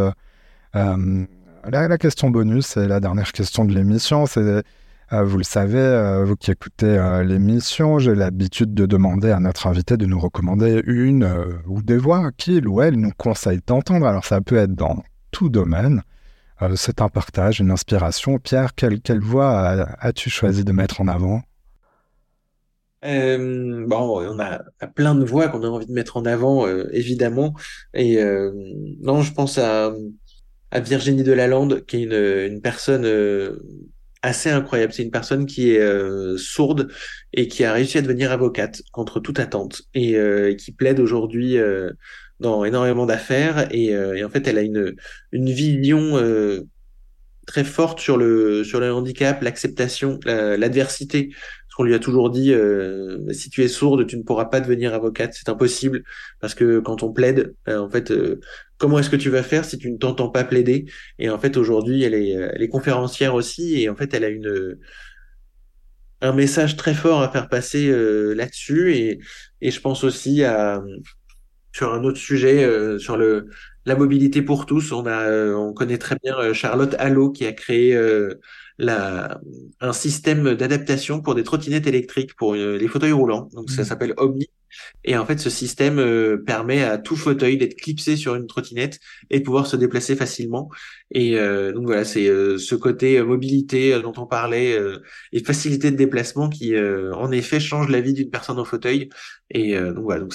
la, 0.74 1.98
question 1.98 2.30
bonus, 2.30 2.66
c'est 2.66 2.88
la 2.88 3.00
dernière 3.00 3.32
question 3.32 3.64
de 3.64 3.74
l'émission. 3.74 4.26
C'est, 4.26 4.62
vous 5.10 5.38
le 5.38 5.44
savez, 5.44 6.22
vous 6.24 6.36
qui 6.36 6.50
écoutez 6.50 7.20
l'émission, 7.24 7.98
j'ai 7.98 8.14
l'habitude 8.14 8.74
de 8.74 8.86
demander 8.86 9.30
à 9.30 9.40
notre 9.40 9.66
invité 9.66 9.96
de 9.96 10.06
nous 10.06 10.18
recommander 10.18 10.82
une 10.86 11.28
ou 11.66 11.82
des 11.82 11.98
voix 11.98 12.30
qu'il 12.32 12.68
ou 12.68 12.80
elle 12.80 12.96
nous 12.96 13.12
conseille 13.16 13.60
d'entendre. 13.66 14.06
Alors, 14.06 14.24
ça 14.24 14.40
peut 14.40 14.56
être 14.56 14.74
dans 14.74 15.02
tout 15.30 15.48
domaine. 15.48 16.02
C'est 16.76 17.00
un 17.00 17.08
partage, 17.08 17.60
une 17.60 17.70
inspiration. 17.70 18.38
Pierre, 18.38 18.74
quelle, 18.74 19.00
quelle 19.00 19.20
voix 19.20 19.86
as-tu 20.00 20.30
choisi 20.30 20.64
de 20.64 20.72
mettre 20.72 21.00
en 21.00 21.08
avant? 21.08 21.42
Euh, 23.04 23.84
bon, 23.86 24.22
on 24.22 24.38
a, 24.38 24.62
plein 24.94 25.14
de 25.14 25.24
voix 25.24 25.48
qu'on 25.48 25.62
a 25.64 25.66
envie 25.66 25.86
de 25.86 25.92
mettre 25.92 26.16
en 26.16 26.24
avant, 26.24 26.66
euh, 26.66 26.88
évidemment. 26.92 27.54
Et 27.94 28.18
euh, 28.18 28.52
non, 29.00 29.22
je 29.22 29.32
pense 29.32 29.58
à, 29.58 29.92
Virginie 30.74 31.22
Delalande, 31.22 31.84
qui 31.84 32.04
est 32.04 32.46
une, 32.46 32.60
personne 32.62 33.04
euh, 33.04 33.58
assez 34.22 34.50
incroyable. 34.50 34.92
C'est 34.92 35.02
une 35.02 35.10
personne 35.10 35.46
qui 35.46 35.72
est 35.72 35.80
euh, 35.80 36.36
sourde 36.38 36.88
et 37.32 37.48
qui 37.48 37.64
a 37.64 37.72
réussi 37.72 37.98
à 37.98 38.02
devenir 38.02 38.32
avocate 38.32 38.82
contre 38.92 39.20
toute 39.20 39.38
attente 39.40 39.82
et 39.94 40.16
qui 40.58 40.72
plaide 40.72 41.00
aujourd'hui 41.00 41.58
dans 42.42 42.64
énormément 42.66 43.06
d'affaires. 43.06 43.68
Et, 43.70 43.86
et, 43.86 44.24
en 44.24 44.28
fait, 44.28 44.46
elle 44.46 44.58
a 44.58 44.62
une, 44.62 44.94
une 45.32 45.50
vision 45.50 46.18
très 47.46 47.64
forte 47.64 47.98
sur 48.00 48.16
le 48.18 48.62
sur 48.64 48.78
le 48.80 48.92
handicap, 48.92 49.42
l'acceptation, 49.42 50.20
l'adversité. 50.26 51.30
Qu'on 51.74 51.84
lui 51.84 51.94
a 51.94 51.98
toujours 51.98 52.28
dit, 52.28 52.52
euh, 52.52 53.32
si 53.32 53.48
tu 53.48 53.62
es 53.62 53.68
sourde, 53.68 54.06
tu 54.06 54.18
ne 54.18 54.22
pourras 54.22 54.44
pas 54.44 54.60
devenir 54.60 54.92
avocate, 54.92 55.32
c'est 55.32 55.48
impossible, 55.48 56.04
parce 56.38 56.54
que 56.54 56.80
quand 56.80 57.02
on 57.02 57.10
plaide, 57.14 57.54
euh, 57.66 57.78
en 57.78 57.88
fait, 57.88 58.10
euh, 58.10 58.40
comment 58.76 58.98
est-ce 58.98 59.08
que 59.08 59.16
tu 59.16 59.30
vas 59.30 59.42
faire 59.42 59.64
si 59.64 59.78
tu 59.78 59.90
ne 59.90 59.96
t'entends 59.96 60.28
pas 60.28 60.44
plaider? 60.44 60.84
Et 61.18 61.30
en 61.30 61.38
fait, 61.38 61.56
aujourd'hui, 61.56 62.02
elle 62.02 62.12
est, 62.12 62.32
elle 62.32 62.60
est 62.60 62.68
conférencière 62.68 63.34
aussi, 63.34 63.80
et 63.80 63.88
en 63.88 63.96
fait, 63.96 64.12
elle 64.12 64.24
a 64.24 64.28
une 64.28 64.76
un 66.20 66.34
message 66.34 66.76
très 66.76 66.92
fort 66.92 67.22
à 67.22 67.30
faire 67.30 67.48
passer 67.48 67.90
là-dessus, 68.34 68.94
et, 68.94 69.20
et 69.62 69.70
je 69.70 69.80
pense 69.80 70.04
aussi 70.04 70.44
à 70.44 70.82
sur 71.72 71.94
un 71.94 72.04
autre 72.04 72.18
sujet, 72.18 72.98
sur 72.98 73.16
le 73.16 73.48
la 73.84 73.96
mobilité 73.96 74.42
pour 74.42 74.66
tous. 74.66 74.92
On 74.92 75.06
a, 75.06 75.54
on 75.54 75.72
connaît 75.72 75.98
très 75.98 76.16
bien 76.22 76.52
Charlotte 76.52 76.94
Allo 76.98 77.30
qui 77.30 77.44
a 77.46 77.52
créé 77.52 77.96
la, 78.78 79.40
un 79.80 79.92
système 79.92 80.54
d'adaptation 80.54 81.20
pour 81.20 81.34
des 81.34 81.42
trottinettes 81.42 81.86
électriques 81.86 82.34
pour 82.34 82.54
euh, 82.54 82.76
les 82.76 82.88
fauteuils 82.88 83.12
roulants. 83.12 83.48
Donc 83.52 83.70
ça 83.70 83.82
mmh. 83.82 83.84
s'appelle 83.84 84.14
Omni. 84.16 84.48
Et 85.04 85.16
en 85.16 85.26
fait, 85.26 85.38
ce 85.38 85.50
système 85.50 85.98
euh, 85.98 86.42
permet 86.44 86.82
à 86.82 86.98
tout 86.98 87.16
fauteuil 87.16 87.56
d'être 87.58 87.76
clipsé 87.76 88.16
sur 88.16 88.34
une 88.34 88.46
trottinette 88.46 88.98
et 89.30 89.40
de 89.40 89.44
pouvoir 89.44 89.66
se 89.66 89.76
déplacer 89.76 90.16
facilement. 90.16 90.70
Et 91.10 91.38
euh, 91.38 91.72
donc 91.72 91.84
voilà, 91.84 92.04
c'est 92.04 92.26
ce 92.26 92.74
côté 92.74 93.22
mobilité 93.22 94.00
dont 94.00 94.12
on 94.16 94.26
parlait 94.26 94.78
et 95.32 95.44
facilité 95.44 95.90
de 95.90 95.96
déplacement 95.96 96.48
qui, 96.48 96.74
en 96.78 97.30
effet, 97.32 97.60
change 97.60 97.88
la 97.88 98.00
vie 98.00 98.14
d'une 98.14 98.30
personne 98.30 98.58
en 98.58 98.64
fauteuil. 98.64 99.10
Et 99.50 99.78
donc 99.78 100.04
voilà, 100.04 100.22
donc 100.22 100.34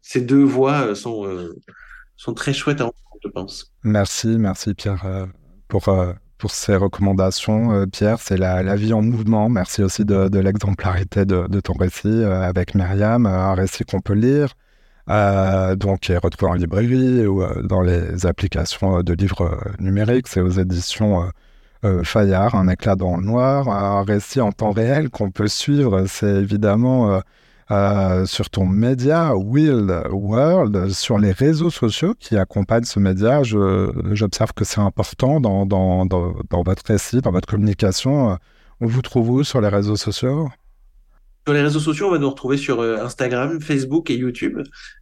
ces 0.00 0.20
deux 0.20 0.42
voies 0.42 0.94
sont 0.94 1.50
sont 2.16 2.34
très 2.34 2.52
chouettes 2.52 2.80
à 2.80 2.86
entendre, 2.86 3.18
je 3.24 3.28
pense. 3.28 3.72
Merci, 3.82 4.38
merci 4.38 4.74
Pierre 4.74 5.28
pour 5.68 5.88
pour 6.38 6.52
ces 6.52 6.76
recommandations, 6.76 7.72
euh, 7.72 7.86
Pierre. 7.86 8.18
C'est 8.20 8.36
la, 8.36 8.76
vie 8.76 8.92
en 8.92 9.02
mouvement. 9.02 9.48
Merci 9.48 9.82
aussi 9.82 10.04
de, 10.04 10.38
l'exemplarité 10.38 11.24
de, 11.26 11.60
ton 11.60 11.74
récit 11.74 12.06
euh, 12.06 12.42
avec 12.42 12.74
Myriam, 12.74 13.26
euh, 13.26 13.30
un 13.30 13.54
récit 13.54 13.84
qu'on 13.84 14.00
peut 14.00 14.14
lire, 14.14 14.54
donc 15.76 16.00
qui 16.00 16.12
est 16.12 16.18
retrouvé 16.18 16.52
en 16.52 16.54
librairie 16.54 17.26
ou 17.26 17.42
dans 17.64 17.80
les 17.80 18.26
applications 18.26 19.02
de 19.02 19.12
livres 19.14 19.58
numériques. 19.80 20.28
C'est 20.28 20.40
aux 20.40 20.50
éditions 20.50 21.30
Fayard, 22.04 22.54
Un 22.54 22.68
éclat 22.68 22.94
dans 22.96 23.16
le 23.16 23.24
noir, 23.24 23.68
un 23.68 24.02
récit 24.02 24.40
en 24.40 24.52
temps 24.52 24.72
réel 24.72 25.08
qu'on 25.10 25.30
peut 25.30 25.48
suivre. 25.48 26.04
C'est 26.06 26.36
évidemment 26.36 27.22
sur 28.26 28.50
ton 28.50 28.66
média 28.66 29.36
Wild 29.36 29.90
World, 30.10 30.90
sur 30.90 31.18
les 31.18 31.32
réseaux 31.32 31.70
sociaux 31.70 32.14
qui 32.18 32.36
accompagnent 32.36 32.84
ce 32.84 32.98
média. 32.98 33.42
J'observe 33.42 34.52
que 34.52 34.64
c'est 34.64 34.80
important 34.80 35.40
dans, 35.40 35.66
dans, 35.66 36.06
dans, 36.06 36.34
dans, 36.50 36.62
votre 36.62 36.82
récit, 36.86 37.20
dans 37.20 37.30
votre 37.30 37.48
communication. 37.48 38.38
On 38.80 38.86
vous 38.86 39.02
trouve 39.02 39.30
où 39.30 39.44
sur 39.44 39.60
les 39.60 39.68
réseaux 39.68 39.96
sociaux? 39.96 40.48
Sur 41.48 41.54
les 41.54 41.62
réseaux 41.62 41.80
sociaux, 41.80 42.08
on 42.08 42.10
va 42.10 42.18
nous 42.18 42.28
retrouver 42.28 42.58
sur 42.58 42.80
euh, 42.80 42.98
Instagram, 42.98 43.58
Facebook 43.58 44.10
et 44.10 44.14
YouTube. 44.14 44.58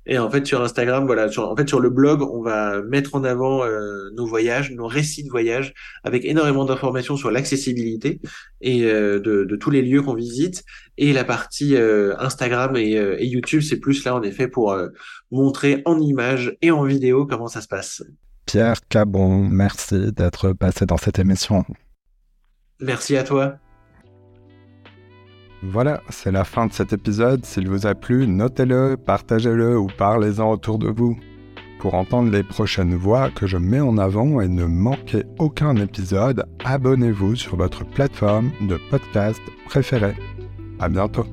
Et 0.06 0.16
en 0.16 0.30
fait, 0.30 0.46
sur 0.46 0.62
Instagram, 0.62 1.04
voilà, 1.04 1.28
sur, 1.28 1.50
en 1.50 1.56
fait, 1.56 1.68
sur 1.68 1.80
le 1.80 1.90
blog, 1.90 2.22
on 2.22 2.40
va 2.40 2.82
mettre 2.82 3.16
en 3.16 3.24
avant 3.24 3.64
euh, 3.64 4.10
nos 4.14 4.26
voyages, 4.26 4.70
nos 4.70 4.86
récits 4.86 5.24
de 5.24 5.28
voyage, 5.28 5.74
avec 6.04 6.24
énormément 6.24 6.64
d'informations 6.64 7.16
sur 7.16 7.32
l'accessibilité 7.32 8.20
et 8.60 8.84
euh, 8.84 9.18
de, 9.18 9.42
de, 9.42 9.56
tous 9.56 9.70
les 9.70 9.82
lieux 9.82 10.02
qu'on 10.02 10.14
visite. 10.14 10.62
Et 10.98 11.12
la 11.12 11.24
partie 11.24 11.76
Instagram 11.76 12.76
et, 12.76 12.92
et 12.92 13.26
YouTube, 13.26 13.62
c'est 13.62 13.80
plus 13.80 14.04
là, 14.04 14.14
en 14.14 14.22
effet, 14.22 14.46
pour 14.46 14.78
montrer 15.32 15.82
en 15.84 16.00
images 16.00 16.56
et 16.62 16.70
en 16.70 16.84
vidéo 16.84 17.26
comment 17.26 17.48
ça 17.48 17.60
se 17.60 17.66
passe. 17.66 18.04
Pierre 18.46 18.78
Cabon, 18.88 19.48
merci 19.48 20.12
d'être 20.12 20.52
passé 20.52 20.86
dans 20.86 20.96
cette 20.96 21.18
émission. 21.18 21.64
Merci 22.80 23.16
à 23.16 23.24
toi. 23.24 23.58
Voilà, 25.68 26.00
c'est 26.10 26.32
la 26.32 26.44
fin 26.44 26.66
de 26.66 26.72
cet 26.72 26.92
épisode. 26.92 27.44
S'il 27.44 27.68
vous 27.68 27.86
a 27.86 27.94
plu, 27.94 28.26
notez-le, 28.26 28.96
partagez-le 28.96 29.78
ou 29.78 29.88
parlez-en 29.98 30.50
autour 30.50 30.78
de 30.78 30.88
vous. 30.88 31.18
Pour 31.80 31.94
entendre 31.94 32.30
les 32.30 32.42
prochaines 32.42 32.94
voix 32.94 33.30
que 33.30 33.46
je 33.46 33.56
mets 33.56 33.80
en 33.80 33.98
avant 33.98 34.40
et 34.40 34.48
ne 34.48 34.64
manquer 34.64 35.24
aucun 35.38 35.76
épisode, 35.76 36.46
abonnez-vous 36.64 37.36
sur 37.36 37.56
votre 37.56 37.84
plateforme 37.84 38.50
de 38.62 38.78
podcast 38.90 39.42
préférée. 39.66 40.16
À 40.78 40.88
bientôt. 40.88 41.26